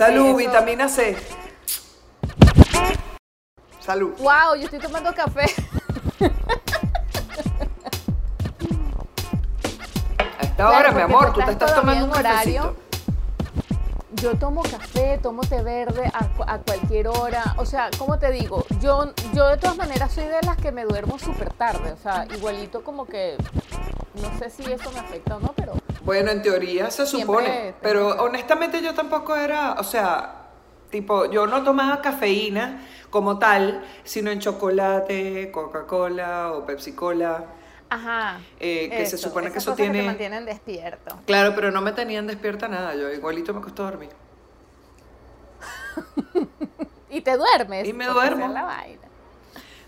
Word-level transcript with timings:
Salud, 0.00 0.34
vitamina 0.34 0.88
C. 0.88 1.14
Salud. 3.80 4.14
Wow, 4.16 4.56
yo 4.56 4.62
estoy 4.64 4.78
tomando 4.78 5.12
café. 5.12 5.44
A 10.38 10.42
esta 10.42 10.56
Claro, 10.56 10.78
hora, 10.78 10.92
mi 10.92 11.02
amor, 11.02 11.34
tú 11.34 11.42
te 11.44 11.50
estás 11.50 11.74
tomando 11.74 12.06
un 12.06 12.12
horario. 12.12 12.76
Yo 14.12 14.38
tomo 14.38 14.62
café, 14.62 15.18
tomo 15.22 15.42
té 15.42 15.62
verde 15.62 16.10
a 16.14 16.58
cualquier 16.60 17.08
hora. 17.08 17.54
O 17.58 17.66
sea, 17.66 17.90
¿cómo 17.98 18.18
te 18.18 18.32
digo? 18.32 18.64
Yo, 18.80 19.12
yo 19.34 19.48
de 19.48 19.58
todas 19.58 19.76
maneras 19.76 20.14
soy 20.14 20.24
de 20.24 20.40
las 20.46 20.56
que 20.56 20.72
me 20.72 20.84
duermo 20.84 21.18
súper 21.18 21.52
tarde. 21.52 21.92
O 21.92 21.98
sea, 21.98 22.26
igualito 22.34 22.82
como 22.82 23.04
que, 23.04 23.36
no 24.14 24.38
sé 24.38 24.48
si 24.48 24.62
eso 24.72 24.90
me 24.92 25.00
afecta 25.00 25.36
o 25.36 25.40
no, 25.40 25.52
pero 25.54 25.74
Bueno, 26.02 26.30
en 26.30 26.42
teoría 26.42 26.90
se 26.90 27.06
supone. 27.06 27.74
Pero 27.82 28.14
que- 28.14 28.20
honestamente 28.22 28.82
yo 28.82 28.94
tampoco 28.94 29.36
era, 29.36 29.72
o 29.74 29.84
sea, 29.84 30.46
tipo, 30.90 31.30
yo 31.30 31.46
no 31.46 31.62
tomaba 31.62 32.00
cafeína 32.00 32.86
como 33.10 33.38
tal, 33.38 33.84
sino 34.04 34.30
en 34.30 34.40
chocolate, 34.40 35.50
Coca-Cola 35.52 36.52
o 36.52 36.64
Pepsi-Cola. 36.66 37.44
Ajá. 37.90 38.40
Eh, 38.60 38.88
que 38.88 39.04
se 39.06 39.18
supone 39.18 39.50
que 39.50 39.58
eso 39.58 39.72
cosas 39.72 39.84
te 39.86 39.90
tiene- 39.92 40.06
mantienen 40.06 40.44
despierto. 40.46 41.18
Claro, 41.26 41.52
pero 41.54 41.70
no 41.72 41.80
me 41.82 41.92
tenían 41.92 42.26
despierta 42.26 42.68
nada, 42.68 42.94
yo 42.94 43.10
igualito 43.12 43.52
me 43.52 43.60
costó 43.60 43.82
dormir. 43.84 44.10
Y 47.12 47.22
te 47.22 47.36
duermes. 47.36 47.88
Y 47.88 47.92
me 47.92 48.06
duermo. 48.06 48.46
la 48.48 48.62
vaina. 48.62 49.00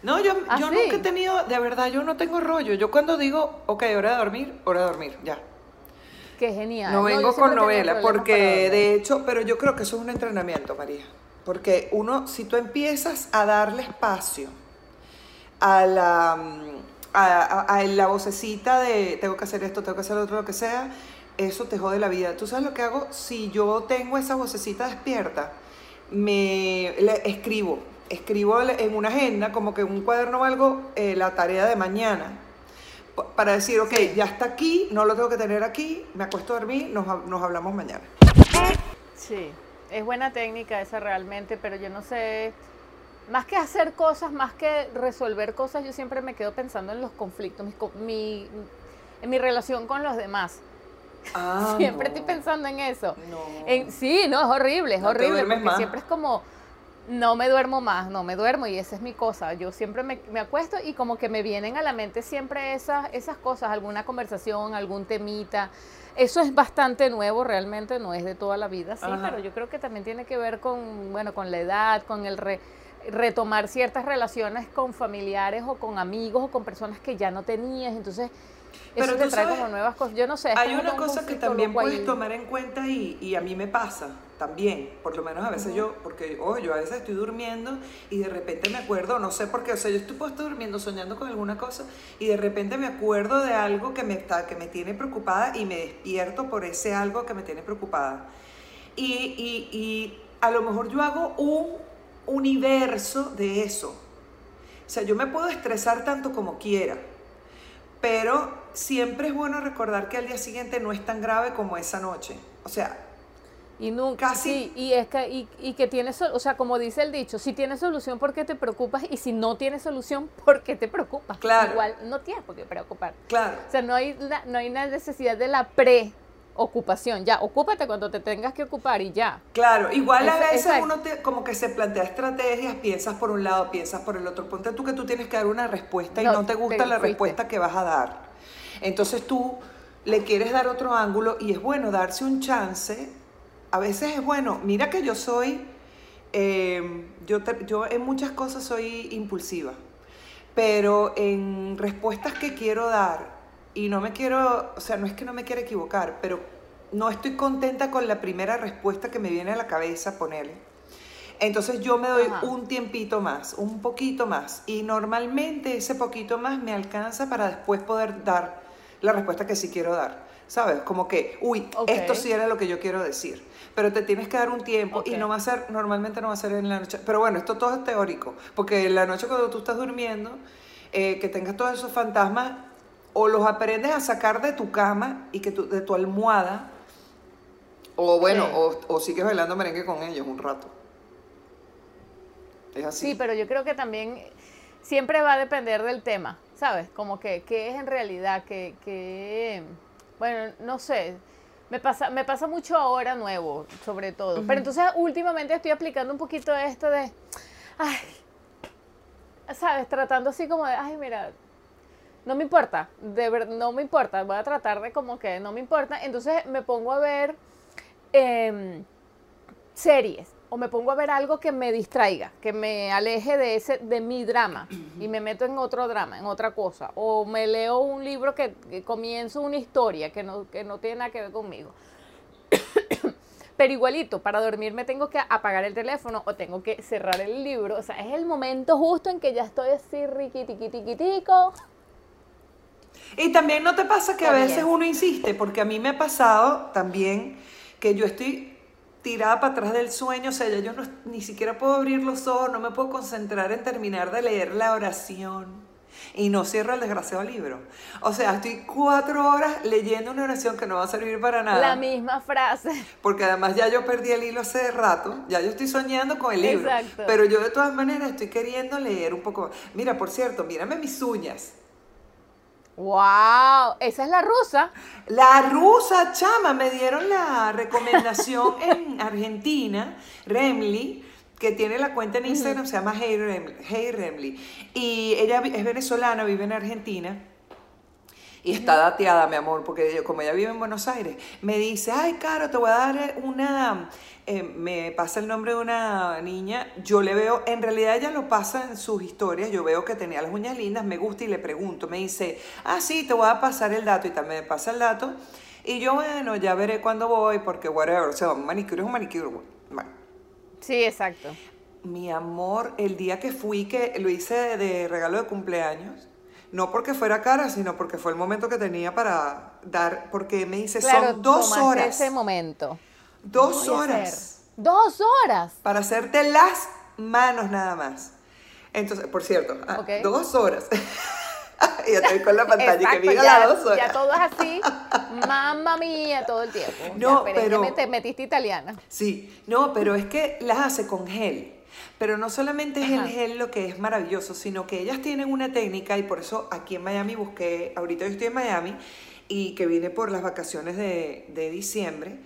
No, 0.02 0.18
yo, 0.20 0.32
¿Ah, 0.48 0.58
yo 0.58 0.68
sí? 0.70 0.74
nunca 0.74 0.96
he 0.96 0.98
tenido, 0.98 1.44
de 1.44 1.56
verdad, 1.60 1.86
yo 1.86 2.02
no 2.02 2.16
tengo 2.16 2.40
rollo. 2.40 2.74
Yo 2.74 2.90
cuando 2.90 3.16
digo, 3.16 3.62
ok, 3.66 3.84
hora 3.96 4.10
de 4.12 4.16
dormir, 4.16 4.60
hora 4.64 4.80
de 4.80 4.86
dormir, 4.86 5.16
ya. 5.22 5.38
Qué 6.38 6.52
genial. 6.52 6.92
No 6.92 7.02
vengo 7.04 7.34
con 7.34 7.54
novela, 7.54 7.92
porque 8.02 8.34
de 8.70 8.94
hecho, 8.94 9.22
pero 9.24 9.40
yo 9.42 9.58
creo 9.58 9.76
que 9.76 9.84
eso 9.84 9.96
es 9.96 10.02
un 10.02 10.10
entrenamiento, 10.10 10.74
María. 10.74 11.04
Porque 11.44 11.88
uno, 11.92 12.26
si 12.28 12.44
tú 12.44 12.56
empiezas 12.56 13.28
a 13.32 13.44
darle 13.46 13.82
espacio 13.82 14.48
a 15.60 15.86
la, 15.86 16.36
mm, 16.36 16.60
a, 17.14 17.42
a- 17.42 17.60
a 17.78 17.84
la 17.84 18.06
vocecita 18.06 18.80
de 18.80 19.18
tengo 19.20 19.36
que 19.36 19.44
hacer 19.44 19.62
esto, 19.64 19.82
tengo 19.82 19.94
que 19.94 20.00
hacer 20.00 20.16
lo 20.16 20.22
otro, 20.22 20.36
lo 20.36 20.44
que 20.44 20.52
sea, 20.52 20.88
eso 21.38 21.64
te 21.64 21.78
jode 21.78 21.98
la 21.98 22.08
vida. 22.08 22.36
¿Tú 22.36 22.46
sabes 22.46 22.64
lo 22.64 22.74
que 22.74 22.82
hago? 22.82 23.06
Si 23.10 23.50
yo 23.50 23.84
tengo 23.84 24.18
esa 24.18 24.34
vocecita 24.34 24.86
despierta, 24.86 25.52
me 26.10 26.94
le 26.98 27.22
escribo, 27.28 27.78
escribo 28.08 28.60
en 28.60 28.94
una 28.94 29.08
agenda, 29.08 29.52
como 29.52 29.72
que 29.74 29.80
en 29.82 29.90
un 29.90 30.02
cuaderno 30.02 30.40
o 30.40 30.44
algo, 30.44 30.80
eh, 30.96 31.14
la 31.16 31.34
tarea 31.34 31.66
de 31.66 31.76
mañana. 31.76 32.38
Pa- 33.14 33.26
Para 33.28 33.52
decir, 33.52 33.80
ok, 33.80 33.92
ya 34.14 34.24
está 34.24 34.44
aquí, 34.46 34.88
no 34.92 35.04
lo 35.04 35.14
tengo 35.14 35.28
que 35.28 35.36
tener 35.36 35.62
aquí, 35.64 36.06
me 36.14 36.24
acuesto 36.24 36.54
a 36.54 36.58
dormir, 36.60 36.88
nos, 36.90 37.06
nos 37.26 37.42
hablamos 37.42 37.74
mañana. 37.74 38.02
Sí, 39.16 39.50
es 39.90 40.04
buena 40.04 40.32
técnica 40.32 40.80
esa 40.80 41.00
realmente, 41.00 41.56
pero 41.56 41.76
yo 41.76 41.88
no 41.88 42.02
sé, 42.02 42.52
más 43.30 43.46
que 43.46 43.56
hacer 43.56 43.92
cosas, 43.92 44.32
más 44.32 44.52
que 44.54 44.88
resolver 44.94 45.54
cosas, 45.54 45.84
yo 45.84 45.92
siempre 45.92 46.20
me 46.22 46.34
quedo 46.34 46.52
pensando 46.52 46.92
en 46.92 47.00
los 47.00 47.10
conflictos, 47.12 47.64
mis 47.66 47.76
mi, 47.96 48.48
en 49.22 49.30
mi 49.30 49.38
relación 49.38 49.86
con 49.86 50.02
los 50.02 50.16
demás. 50.16 50.58
Ah, 51.34 51.74
siempre 51.78 52.08
no. 52.08 52.14
estoy 52.14 52.26
pensando 52.26 52.66
en 52.68 52.80
eso. 52.80 53.14
No. 53.30 53.38
En- 53.66 53.92
sí, 53.92 54.26
no, 54.28 54.40
es 54.40 54.46
horrible, 54.60 54.96
es 54.96 55.02
No 55.02 55.10
horrible, 55.10 55.44
porque 55.44 55.56
más. 55.60 55.76
siempre 55.76 56.00
es 56.00 56.04
como, 56.06 56.42
no 57.08 57.34
me 57.36 57.48
duermo 57.48 57.80
más, 57.80 58.08
no 58.10 58.22
me 58.22 58.36
duermo 58.36 58.66
y 58.66 58.78
esa 58.78 58.94
es 58.96 59.02
mi 59.02 59.12
cosa. 59.12 59.54
Yo 59.54 59.72
siempre 59.72 60.02
me, 60.02 60.20
me 60.30 60.40
acuesto 60.40 60.76
y 60.84 60.94
como 60.94 61.16
que 61.16 61.28
me 61.28 61.42
vienen 61.42 61.76
a 61.76 61.82
la 61.82 61.92
mente 61.92 62.22
siempre 62.22 62.74
esas, 62.74 63.08
esas 63.12 63.36
cosas, 63.36 63.70
alguna 63.70 64.04
conversación, 64.04 64.74
algún 64.74 65.04
temita. 65.04 65.70
Eso 66.14 66.40
es 66.40 66.54
bastante 66.54 67.10
nuevo, 67.10 67.42
realmente 67.42 67.98
no 67.98 68.12
es 68.14 68.24
de 68.24 68.34
toda 68.34 68.56
la 68.56 68.68
vida, 68.68 68.96
sí, 68.96 69.06
Ajá. 69.06 69.30
pero 69.30 69.38
yo 69.42 69.50
creo 69.52 69.68
que 69.70 69.78
también 69.78 70.04
tiene 70.04 70.26
que 70.26 70.36
ver 70.36 70.60
con, 70.60 71.10
bueno, 71.10 71.32
con 71.34 71.50
la 71.50 71.58
edad, 71.58 72.02
con 72.04 72.26
el 72.26 72.36
re- 72.36 72.60
retomar 73.10 73.66
ciertas 73.66 74.04
relaciones 74.04 74.68
con 74.68 74.92
familiares 74.94 75.64
o 75.66 75.74
con 75.76 75.98
amigos 75.98 76.44
o 76.44 76.48
con 76.48 76.64
personas 76.64 76.98
que 77.00 77.16
ya 77.16 77.30
no 77.30 77.42
tenías, 77.42 77.94
entonces 77.94 78.30
Pero 78.94 79.06
eso 79.06 79.14
te 79.16 79.28
trae 79.28 79.44
sabes, 79.44 79.58
como 79.58 79.68
nuevas 79.70 79.96
cosas. 79.96 80.14
Yo 80.14 80.26
no 80.26 80.36
sé. 80.36 80.52
Hay 80.54 80.74
una 80.74 80.94
cosa 80.96 81.26
que 81.26 81.34
también 81.34 81.70
ahí. 81.70 81.74
puedes 81.74 82.04
tomar 82.04 82.30
en 82.32 82.44
cuenta 82.44 82.86
y, 82.86 83.16
y 83.20 83.34
a 83.34 83.40
mí 83.40 83.56
me 83.56 83.66
pasa 83.66 84.10
también, 84.42 84.90
por 85.04 85.16
lo 85.16 85.22
menos 85.22 85.44
a 85.44 85.50
veces 85.50 85.72
yo, 85.72 85.94
porque 86.02 86.36
oh, 86.40 86.58
yo 86.58 86.74
a 86.74 86.78
veces 86.78 86.96
estoy 86.96 87.14
durmiendo 87.14 87.78
y 88.10 88.18
de 88.18 88.28
repente 88.28 88.68
me 88.70 88.78
acuerdo, 88.78 89.20
no 89.20 89.30
sé 89.30 89.46
por 89.46 89.62
qué, 89.62 89.72
o 89.74 89.76
sea, 89.76 89.88
yo 89.88 89.98
estoy 89.98 90.16
durmiendo 90.36 90.80
soñando 90.80 91.16
con 91.16 91.28
alguna 91.28 91.56
cosa 91.56 91.84
y 92.18 92.26
de 92.26 92.36
repente 92.36 92.76
me 92.76 92.88
acuerdo 92.88 93.40
de 93.44 93.54
algo 93.54 93.94
que 93.94 94.02
me, 94.02 94.14
está, 94.14 94.48
que 94.48 94.56
me 94.56 94.66
tiene 94.66 94.94
preocupada 94.94 95.56
y 95.56 95.64
me 95.64 95.76
despierto 95.76 96.50
por 96.50 96.64
ese 96.64 96.92
algo 96.92 97.24
que 97.24 97.34
me 97.34 97.44
tiene 97.44 97.62
preocupada. 97.62 98.30
Y, 98.96 99.04
y, 99.12 99.78
y 99.78 100.20
a 100.40 100.50
lo 100.50 100.62
mejor 100.62 100.88
yo 100.88 101.00
hago 101.02 101.34
un 101.36 101.76
universo 102.26 103.30
de 103.36 103.62
eso. 103.62 103.90
O 103.90 104.90
sea, 104.90 105.04
yo 105.04 105.14
me 105.14 105.28
puedo 105.28 105.46
estresar 105.46 106.04
tanto 106.04 106.32
como 106.32 106.58
quiera, 106.58 106.96
pero 108.00 108.52
siempre 108.72 109.28
es 109.28 109.34
bueno 109.34 109.60
recordar 109.60 110.08
que 110.08 110.16
al 110.16 110.26
día 110.26 110.36
siguiente 110.36 110.80
no 110.80 110.90
es 110.90 111.06
tan 111.06 111.20
grave 111.20 111.54
como 111.54 111.76
esa 111.76 112.00
noche. 112.00 112.36
O 112.64 112.68
sea, 112.68 113.11
Y 113.82 113.90
nunca, 113.90 114.28
Casi- 114.28 114.42
sí, 114.66 114.72
y 114.76 114.92
es 114.92 115.08
que, 115.08 115.28
y, 115.28 115.48
y 115.60 115.72
que 115.74 115.88
tiene, 115.88 116.10
o 116.32 116.38
sea, 116.38 116.56
como 116.56 116.78
dice 116.78 117.02
el 117.02 117.10
dicho, 117.10 117.40
si 117.40 117.52
tienes 117.52 117.80
solución, 117.80 118.20
¿por 118.20 118.32
qué 118.32 118.44
te 118.44 118.54
preocupas? 118.54 119.02
Y 119.10 119.16
si 119.16 119.32
no 119.32 119.56
tienes 119.56 119.82
solución, 119.82 120.30
¿por 120.44 120.62
qué 120.62 120.76
te 120.76 120.86
preocupas? 120.86 121.36
Claro. 121.38 121.72
Igual 121.72 121.96
no 122.04 122.20
tienes 122.20 122.44
por 122.44 122.54
qué 122.54 122.64
preocupar. 122.64 123.12
claro. 123.28 123.56
O 123.66 123.70
sea, 123.72 123.82
no 123.82 123.92
hay, 123.94 124.14
la- 124.20 124.44
no 124.46 124.58
hay 124.58 124.70
una 124.70 124.86
necesidad 124.86 125.36
de 125.36 125.48
la 125.48 125.64
preocupación. 125.70 127.24
Ya, 127.24 127.40
ocúpate 127.40 127.86
cuando 127.88 128.08
te 128.08 128.20
tengas 128.20 128.52
que 128.54 128.62
ocupar 128.62 129.00
y 129.00 129.10
ya. 129.10 129.40
Claro, 129.52 129.90
igual 129.92 130.28
a 130.28 130.36
veces 130.36 130.66
exacto. 130.66 130.84
uno 130.84 131.00
te- 131.00 131.20
como 131.22 131.42
que 131.42 131.54
se 131.56 131.68
plantea 131.68 132.04
estrategias, 132.04 132.76
piensas 132.76 133.14
por 133.14 133.30
un 133.32 133.42
lado, 133.42 133.70
piensas 133.72 134.02
por 134.02 134.16
el 134.16 134.24
otro. 134.28 134.48
Ponte 134.48 134.70
tú 134.72 134.84
que 134.84 134.92
tú 134.92 135.04
tienes 135.06 135.26
que 135.26 135.36
dar 135.36 135.46
una 135.46 135.66
respuesta 135.66 136.22
y 136.22 136.26
No, 136.26 136.34
no 136.34 136.46
te 136.46 136.54
gusta 136.54 136.76
te 136.84 136.86
la 136.86 136.96
fuiste. 137.00 137.08
respuesta 137.08 137.48
que 137.48 137.58
vas 137.58 137.74
a 137.74 137.82
dar. 137.82 138.16
Entonces 138.80 139.26
tú 139.26 139.56
le 140.04 140.22
quieres 140.24 140.52
dar 140.52 140.68
otro 140.68 140.94
ángulo 140.94 141.36
y 141.40 141.52
es 141.52 141.60
bueno 141.60 141.90
darse 141.90 142.24
un 142.24 142.40
chance. 142.40 143.10
A 143.72 143.78
veces 143.78 144.14
es 144.16 144.22
bueno, 144.24 144.60
mira 144.62 144.90
que 144.90 145.02
yo 145.02 145.14
soy, 145.14 145.62
eh, 146.34 147.06
yo, 147.26 147.42
te- 147.42 147.64
yo 147.66 147.86
en 147.86 148.02
muchas 148.02 148.30
cosas 148.32 148.62
soy 148.62 149.08
impulsiva, 149.12 149.72
pero 150.54 151.14
en 151.16 151.78
respuestas 151.78 152.34
que 152.34 152.52
quiero 152.54 152.86
dar 152.88 153.30
y 153.74 153.88
no 153.88 154.02
me 154.02 154.12
quiero, 154.12 154.72
o 154.76 154.80
sea, 154.80 154.98
no 154.98 155.06
es 155.06 155.14
que 155.14 155.24
no 155.24 155.32
me 155.32 155.44
quiera 155.44 155.62
equivocar, 155.62 156.18
pero 156.20 156.40
no 156.92 157.08
estoy 157.08 157.34
contenta 157.36 157.90
con 157.90 158.06
la 158.06 158.20
primera 158.20 158.58
respuesta 158.58 159.10
que 159.10 159.18
me 159.18 159.30
viene 159.30 159.52
a 159.52 159.56
la 159.56 159.66
cabeza 159.66 160.18
ponerle. 160.18 160.52
Entonces 161.40 161.80
yo 161.80 161.96
me 161.96 162.08
doy 162.08 162.26
Ajá. 162.26 162.44
un 162.46 162.68
tiempito 162.68 163.22
más, 163.22 163.54
un 163.54 163.80
poquito 163.80 164.26
más. 164.26 164.62
Y 164.66 164.82
normalmente 164.82 165.78
ese 165.78 165.94
poquito 165.94 166.36
más 166.38 166.62
me 166.62 166.74
alcanza 166.74 167.30
para 167.30 167.48
después 167.48 167.82
poder 167.82 168.22
dar 168.22 168.60
la 169.02 169.12
respuesta 169.12 169.46
que 169.46 169.54
sí 169.56 169.68
quiero 169.70 169.94
dar. 169.94 170.30
¿Sabes? 170.48 170.80
Como 170.82 171.08
que, 171.08 171.38
uy, 171.40 171.66
esto 171.86 172.14
sí 172.14 172.30
era 172.32 172.46
lo 172.46 172.56
que 172.58 172.66
yo 172.66 172.78
quiero 172.78 173.02
decir. 173.02 173.42
Pero 173.74 173.90
te 173.92 174.02
tienes 174.02 174.28
que 174.28 174.36
dar 174.36 174.50
un 174.50 174.62
tiempo 174.62 175.02
y 175.06 175.16
no 175.16 175.28
va 175.28 175.36
a 175.36 175.40
ser, 175.40 175.70
normalmente 175.70 176.20
no 176.20 176.28
va 176.28 176.34
a 176.34 176.36
ser 176.36 176.52
en 176.52 176.68
la 176.68 176.78
noche. 176.78 176.98
Pero 177.06 177.20
bueno, 177.20 177.38
esto 177.38 177.56
todo 177.56 177.74
es 177.74 177.84
teórico. 177.84 178.34
Porque 178.54 178.84
en 178.86 178.94
la 178.94 179.06
noche 179.06 179.26
cuando 179.28 179.48
tú 179.48 179.58
estás 179.58 179.76
durmiendo, 179.78 180.32
eh, 180.92 181.18
que 181.20 181.28
tengas 181.30 181.56
todos 181.56 181.72
esos 181.72 181.90
fantasmas, 181.90 182.52
o 183.14 183.28
los 183.28 183.46
aprendes 183.46 183.92
a 183.92 184.00
sacar 184.00 184.42
de 184.42 184.52
tu 184.52 184.70
cama 184.70 185.26
y 185.32 185.40
que 185.40 185.52
tu- 185.52 185.68
de 185.68 185.80
tu 185.80 185.94
almohada, 185.94 186.70
o 187.96 188.18
bueno, 188.20 188.46
o, 188.54 188.78
o 188.88 189.00
sigues 189.00 189.24
bailando 189.24 189.56
merengue 189.56 189.84
con 189.86 190.02
ellos 190.02 190.26
un 190.26 190.38
rato. 190.38 190.66
Es 192.74 192.84
así. 192.84 193.06
Sí, 193.08 193.14
pero 193.14 193.34
yo 193.34 193.46
creo 193.46 193.64
que 193.64 193.74
también 193.74 194.18
siempre 194.82 195.22
va 195.22 195.34
a 195.34 195.38
depender 195.38 195.82
del 195.82 196.02
tema, 196.02 196.38
¿sabes? 196.62 196.88
Como 196.90 197.18
que 197.18 197.42
qué 197.42 197.70
es 197.70 197.74
en 197.74 197.88
realidad, 197.88 198.44
que, 198.44 198.76
que 198.84 199.64
bueno, 200.20 200.54
no 200.60 200.78
sé. 200.78 201.16
Me 201.70 201.80
pasa, 201.80 202.08
me 202.08 202.24
pasa 202.24 202.46
mucho 202.46 202.76
ahora 202.76 203.16
nuevo, 203.16 203.66
sobre 203.84 204.12
todo. 204.12 204.44
Pero 204.46 204.58
entonces 204.58 204.84
últimamente 204.94 205.54
estoy 205.54 205.72
aplicando 205.72 206.12
un 206.12 206.20
poquito 206.20 206.54
esto 206.54 206.88
de, 206.88 207.10
ay, 207.78 207.96
¿sabes? 209.54 209.88
Tratando 209.88 210.30
así 210.30 210.46
como 210.46 210.64
de, 210.64 210.74
ay, 210.74 210.96
mira, 210.98 211.32
no 212.24 212.36
me 212.36 212.44
importa, 212.44 212.88
de 213.00 213.28
ver, 213.28 213.48
no 213.48 213.72
me 213.72 213.82
importa, 213.82 214.22
voy 214.22 214.36
a 214.36 214.44
tratar 214.44 214.80
de 214.82 214.92
como 214.92 215.18
que 215.18 215.40
no 215.40 215.50
me 215.50 215.58
importa. 215.58 216.04
Entonces 216.04 216.46
me 216.46 216.62
pongo 216.62 216.92
a 216.92 217.00
ver 217.00 217.34
em, 218.12 218.84
series 219.74 220.32
o 220.52 220.58
me 220.58 220.68
pongo 220.68 220.90
a 220.90 220.94
ver 220.94 221.10
algo 221.10 221.40
que 221.40 221.50
me 221.50 221.72
distraiga, 221.72 222.30
que 222.42 222.52
me 222.52 222.92
aleje 222.92 223.38
de 223.38 223.54
ese 223.54 223.78
de 223.78 224.02
mi 224.02 224.26
drama 224.26 224.68
y 225.00 225.08
me 225.08 225.18
meto 225.18 225.46
en 225.46 225.56
otro 225.56 225.88
drama, 225.88 226.18
en 226.18 226.26
otra 226.26 226.50
cosa, 226.50 226.90
o 226.94 227.24
me 227.24 227.46
leo 227.46 227.78
un 227.78 228.04
libro 228.04 228.34
que, 228.34 228.52
que 228.68 228.82
comienzo 228.82 229.40
una 229.40 229.56
historia 229.56 230.12
que 230.12 230.22
no, 230.22 230.46
que 230.50 230.62
no 230.62 230.76
tiene 230.76 230.96
nada 230.96 231.10
que 231.10 231.22
ver 231.22 231.32
conmigo. 231.32 231.70
Pero 233.56 233.72
igualito, 233.72 234.18
para 234.18 234.42
dormir 234.42 234.74
me 234.74 234.84
tengo 234.84 235.08
que 235.08 235.18
apagar 235.26 235.64
el 235.64 235.72
teléfono 235.72 236.22
o 236.26 236.34
tengo 236.34 236.62
que 236.62 236.82
cerrar 236.82 237.18
el 237.22 237.42
libro. 237.42 237.78
O 237.78 237.82
sea, 237.82 237.98
es 238.06 238.12
el 238.12 238.26
momento 238.26 238.76
justo 238.76 239.08
en 239.08 239.20
que 239.20 239.32
ya 239.32 239.44
estoy 239.44 239.70
así 239.70 240.06
riquitiquitiquitico. 240.06 241.54
Y 243.16 243.32
también 243.32 243.64
no 243.64 243.74
te 243.74 243.86
pasa 243.86 244.18
que 244.18 244.26
a 244.26 244.32
veces 244.32 244.64
uno 244.64 244.84
insiste, 244.84 245.32
porque 245.32 245.62
a 245.62 245.64
mí 245.64 245.78
me 245.78 245.88
ha 245.88 245.98
pasado 245.98 246.72
también 246.74 247.38
que 247.80 247.94
yo 247.94 248.04
estoy 248.04 248.51
tirada 249.02 249.40
para 249.40 249.52
atrás 249.52 249.72
del 249.72 249.90
sueño, 249.90 250.30
o 250.30 250.32
sea, 250.32 250.48
ya 250.48 250.58
yo 250.58 250.72
no, 250.72 250.84
ni 251.04 251.20
siquiera 251.20 251.58
puedo 251.58 251.74
abrir 251.74 252.02
los 252.02 252.26
ojos, 252.26 252.50
no 252.50 252.60
me 252.60 252.70
puedo 252.70 252.90
concentrar 252.90 253.52
en 253.52 253.62
terminar 253.62 254.10
de 254.10 254.22
leer 254.22 254.54
la 254.54 254.72
oración. 254.72 255.62
Y 256.14 256.28
no 256.28 256.44
cierro 256.44 256.74
el 256.74 256.80
desgraciado 256.80 257.22
libro. 257.22 257.60
O 258.00 258.12
sea, 258.12 258.34
estoy 258.34 258.64
cuatro 258.66 259.28
horas 259.28 259.64
leyendo 259.64 260.10
una 260.10 260.24
oración 260.24 260.56
que 260.56 260.66
no 260.66 260.76
va 260.76 260.84
a 260.84 260.88
servir 260.88 261.20
para 261.20 261.42
nada. 261.42 261.60
La 261.60 261.76
misma 261.76 262.20
frase. 262.20 262.70
Porque 263.00 263.24
además 263.24 263.54
ya 263.54 263.68
yo 263.68 263.84
perdí 263.84 264.10
el 264.10 264.22
hilo 264.22 264.40
hace 264.40 264.70
rato, 264.72 265.24
ya 265.28 265.40
yo 265.40 265.50
estoy 265.50 265.68
soñando 265.68 266.18
con 266.18 266.34
el 266.34 266.42
libro. 266.42 266.70
Exacto. 266.70 267.04
Pero 267.06 267.24
yo 267.24 267.40
de 267.40 267.50
todas 267.50 267.72
maneras 267.72 268.10
estoy 268.10 268.28
queriendo 268.28 268.78
leer 268.78 269.14
un 269.14 269.22
poco. 269.22 269.50
Mira, 269.74 269.96
por 269.96 270.10
cierto, 270.10 270.44
mírame 270.44 270.76
mis 270.76 271.00
uñas. 271.02 271.52
¡Wow! 272.82 273.76
Esa 273.78 274.02
es 274.02 274.10
la 274.10 274.22
rusa. 274.22 274.72
La 275.06 275.42
rusa, 275.42 276.12
chama, 276.12 276.52
me 276.52 276.68
dieron 276.68 277.08
la 277.08 277.52
recomendación 277.52 278.56
en 278.62 279.00
Argentina, 279.00 279.96
Remly, 280.26 281.04
que 281.38 281.52
tiene 281.52 281.78
la 281.78 281.94
cuenta 281.94 282.18
en 282.18 282.26
Instagram, 282.26 282.66
se 282.66 282.72
llama 282.72 282.92
Hey 282.98 283.16
Remly, 283.18 283.54
hey 283.60 283.92
Remly. 283.92 284.40
Y 284.74 285.14
ella 285.16 285.40
es 285.42 285.64
venezolana, 285.64 286.24
vive 286.24 286.42
en 286.42 286.52
Argentina. 286.52 287.31
Y 288.44 288.52
está 288.52 288.76
dateada, 288.76 289.26
mi 289.28 289.36
amor, 289.36 289.62
porque 289.64 289.94
yo, 289.94 290.02
como 290.02 290.22
ella 290.22 290.32
vive 290.32 290.50
en 290.50 290.58
Buenos 290.58 290.88
Aires, 290.88 291.16
me 291.42 291.58
dice, 291.58 291.92
ay, 291.92 292.14
Caro, 292.14 292.50
te 292.50 292.56
voy 292.56 292.70
a 292.70 292.74
dar 292.74 293.14
una... 293.22 293.88
eh, 294.26 294.42
me 294.42 294.90
pasa 294.92 295.20
el 295.20 295.28
nombre 295.28 295.54
de 295.54 295.60
una 295.60 296.20
niña, 296.22 296.72
yo 296.82 297.02
le 297.02 297.14
veo, 297.14 297.42
en 297.46 297.62
realidad 297.62 297.96
ella 297.96 298.10
lo 298.10 298.28
pasa 298.28 298.66
en 298.68 298.76
sus 298.76 299.02
historias, 299.02 299.50
yo 299.52 299.62
veo 299.62 299.84
que 299.84 299.94
tenía 299.94 300.22
las 300.22 300.32
uñas 300.32 300.56
lindas, 300.58 300.84
me 300.84 300.96
gusta 300.96 301.22
y 301.24 301.28
le 301.28 301.38
pregunto, 301.38 301.86
me 301.88 301.98
dice, 301.98 302.40
ah, 302.64 302.80
sí, 302.80 303.06
te 303.06 303.14
voy 303.14 303.28
a 303.28 303.40
pasar 303.40 303.72
el 303.72 303.84
dato 303.84 304.08
y 304.08 304.10
también 304.10 304.40
me 304.42 304.46
pasa 304.48 304.72
el 304.72 304.80
dato. 304.80 305.14
Y 305.64 305.78
yo, 305.80 305.94
bueno, 305.94 306.34
ya 306.36 306.54
veré 306.54 306.80
cuándo 306.80 307.06
voy, 307.08 307.38
porque 307.40 307.68
whatever, 307.68 308.08
o 308.08 308.12
sea, 308.12 308.32
un 308.32 308.44
manicure 308.44 308.82
es 308.82 308.86
un 308.86 308.92
manicure. 308.92 309.26
Bueno, 309.28 309.90
Sí, 310.60 310.84
exacto. 310.84 311.36
mi 311.84 312.10
amor, 312.10 312.74
el 312.78 312.96
día 312.96 313.18
que 313.20 313.32
fui, 313.32 313.66
que 313.66 313.92
lo 313.98 314.08
hice 314.08 314.34
de, 314.34 314.56
de 314.56 314.88
regalo 314.88 315.18
de 315.22 315.28
cumpleaños, 315.28 316.08
no 316.52 316.70
porque 316.70 316.94
fuera 316.94 317.22
cara, 317.22 317.48
sino 317.50 317.76
porque 317.76 317.98
fue 317.98 318.12
el 318.12 318.18
momento 318.18 318.48
que 318.48 318.58
tenía 318.58 318.94
para 318.94 319.52
dar, 319.62 320.10
porque 320.10 320.46
me 320.46 320.58
dice, 320.58 320.78
Claro, 320.80 321.12
son 321.12 321.22
dos 321.22 321.52
horas. 321.56 321.86
ese 321.86 322.10
momento. 322.10 322.78
Dos 323.24 323.68
horas. 323.68 324.28
Dos 324.56 325.00
horas. 325.00 325.52
para 325.62 325.80
hacerte 325.80 326.22
las 326.30 326.68
manos 326.98 327.50
nada 327.50 327.74
más. 327.74 328.12
Entonces, 328.74 329.06
por 329.06 329.22
cierto, 329.24 329.56
ah, 329.66 329.82
dos 330.02 330.34
horas. 330.34 330.66
y 331.88 331.92
estoy 331.92 332.20
con 332.22 332.36
la 332.36 332.46
pantalla 332.46 332.76
que 332.76 332.84
Exacto, 332.84 333.10
diga 333.10 333.22
ya, 333.22 333.38
las 333.40 333.48
dos 333.48 333.66
horas. 333.66 333.78
ya 333.86 333.92
todo 333.92 334.12
es 334.12 334.20
así, 334.20 334.60
mamma 335.26 335.76
mía, 335.76 336.24
todo 336.26 336.42
el 336.42 336.50
tiempo. 336.50 336.72
No, 336.96 337.26
ya, 337.26 337.32
pero- 337.34 337.62
que 337.62 337.70
me- 337.70 337.72
te 337.72 337.86
metiste 337.86 338.22
italiana. 338.24 338.74
Sí, 338.88 339.42
no, 339.46 339.72
pero 339.72 339.94
es 339.94 340.06
que 340.06 340.38
las 340.42 340.58
hace 340.58 340.86
con 340.86 341.06
gel. 341.06 341.51
Pero 342.02 342.18
no 342.18 342.30
solamente 342.30 342.80
es 342.80 342.90
Ajá. 342.90 343.04
el 343.04 343.12
gel 343.12 343.38
lo 343.38 343.52
que 343.52 343.64
es 343.66 343.78
maravilloso, 343.78 344.34
sino 344.34 344.66
que 344.66 344.80
ellas 344.80 345.00
tienen 345.02 345.30
una 345.30 345.52
técnica 345.52 345.96
y 345.98 346.02
por 346.02 346.18
eso 346.18 346.48
aquí 346.50 346.74
en 346.74 346.82
Miami 346.82 347.14
busqué, 347.14 347.72
ahorita 347.76 348.06
yo 348.06 348.10
estoy 348.10 348.26
en 348.26 348.34
Miami 348.34 348.74
y 349.28 349.54
que 349.54 349.66
vine 349.66 349.88
por 349.88 350.10
las 350.10 350.20
vacaciones 350.20 350.76
de, 350.76 351.26
de 351.32 351.50
diciembre. 351.50 352.18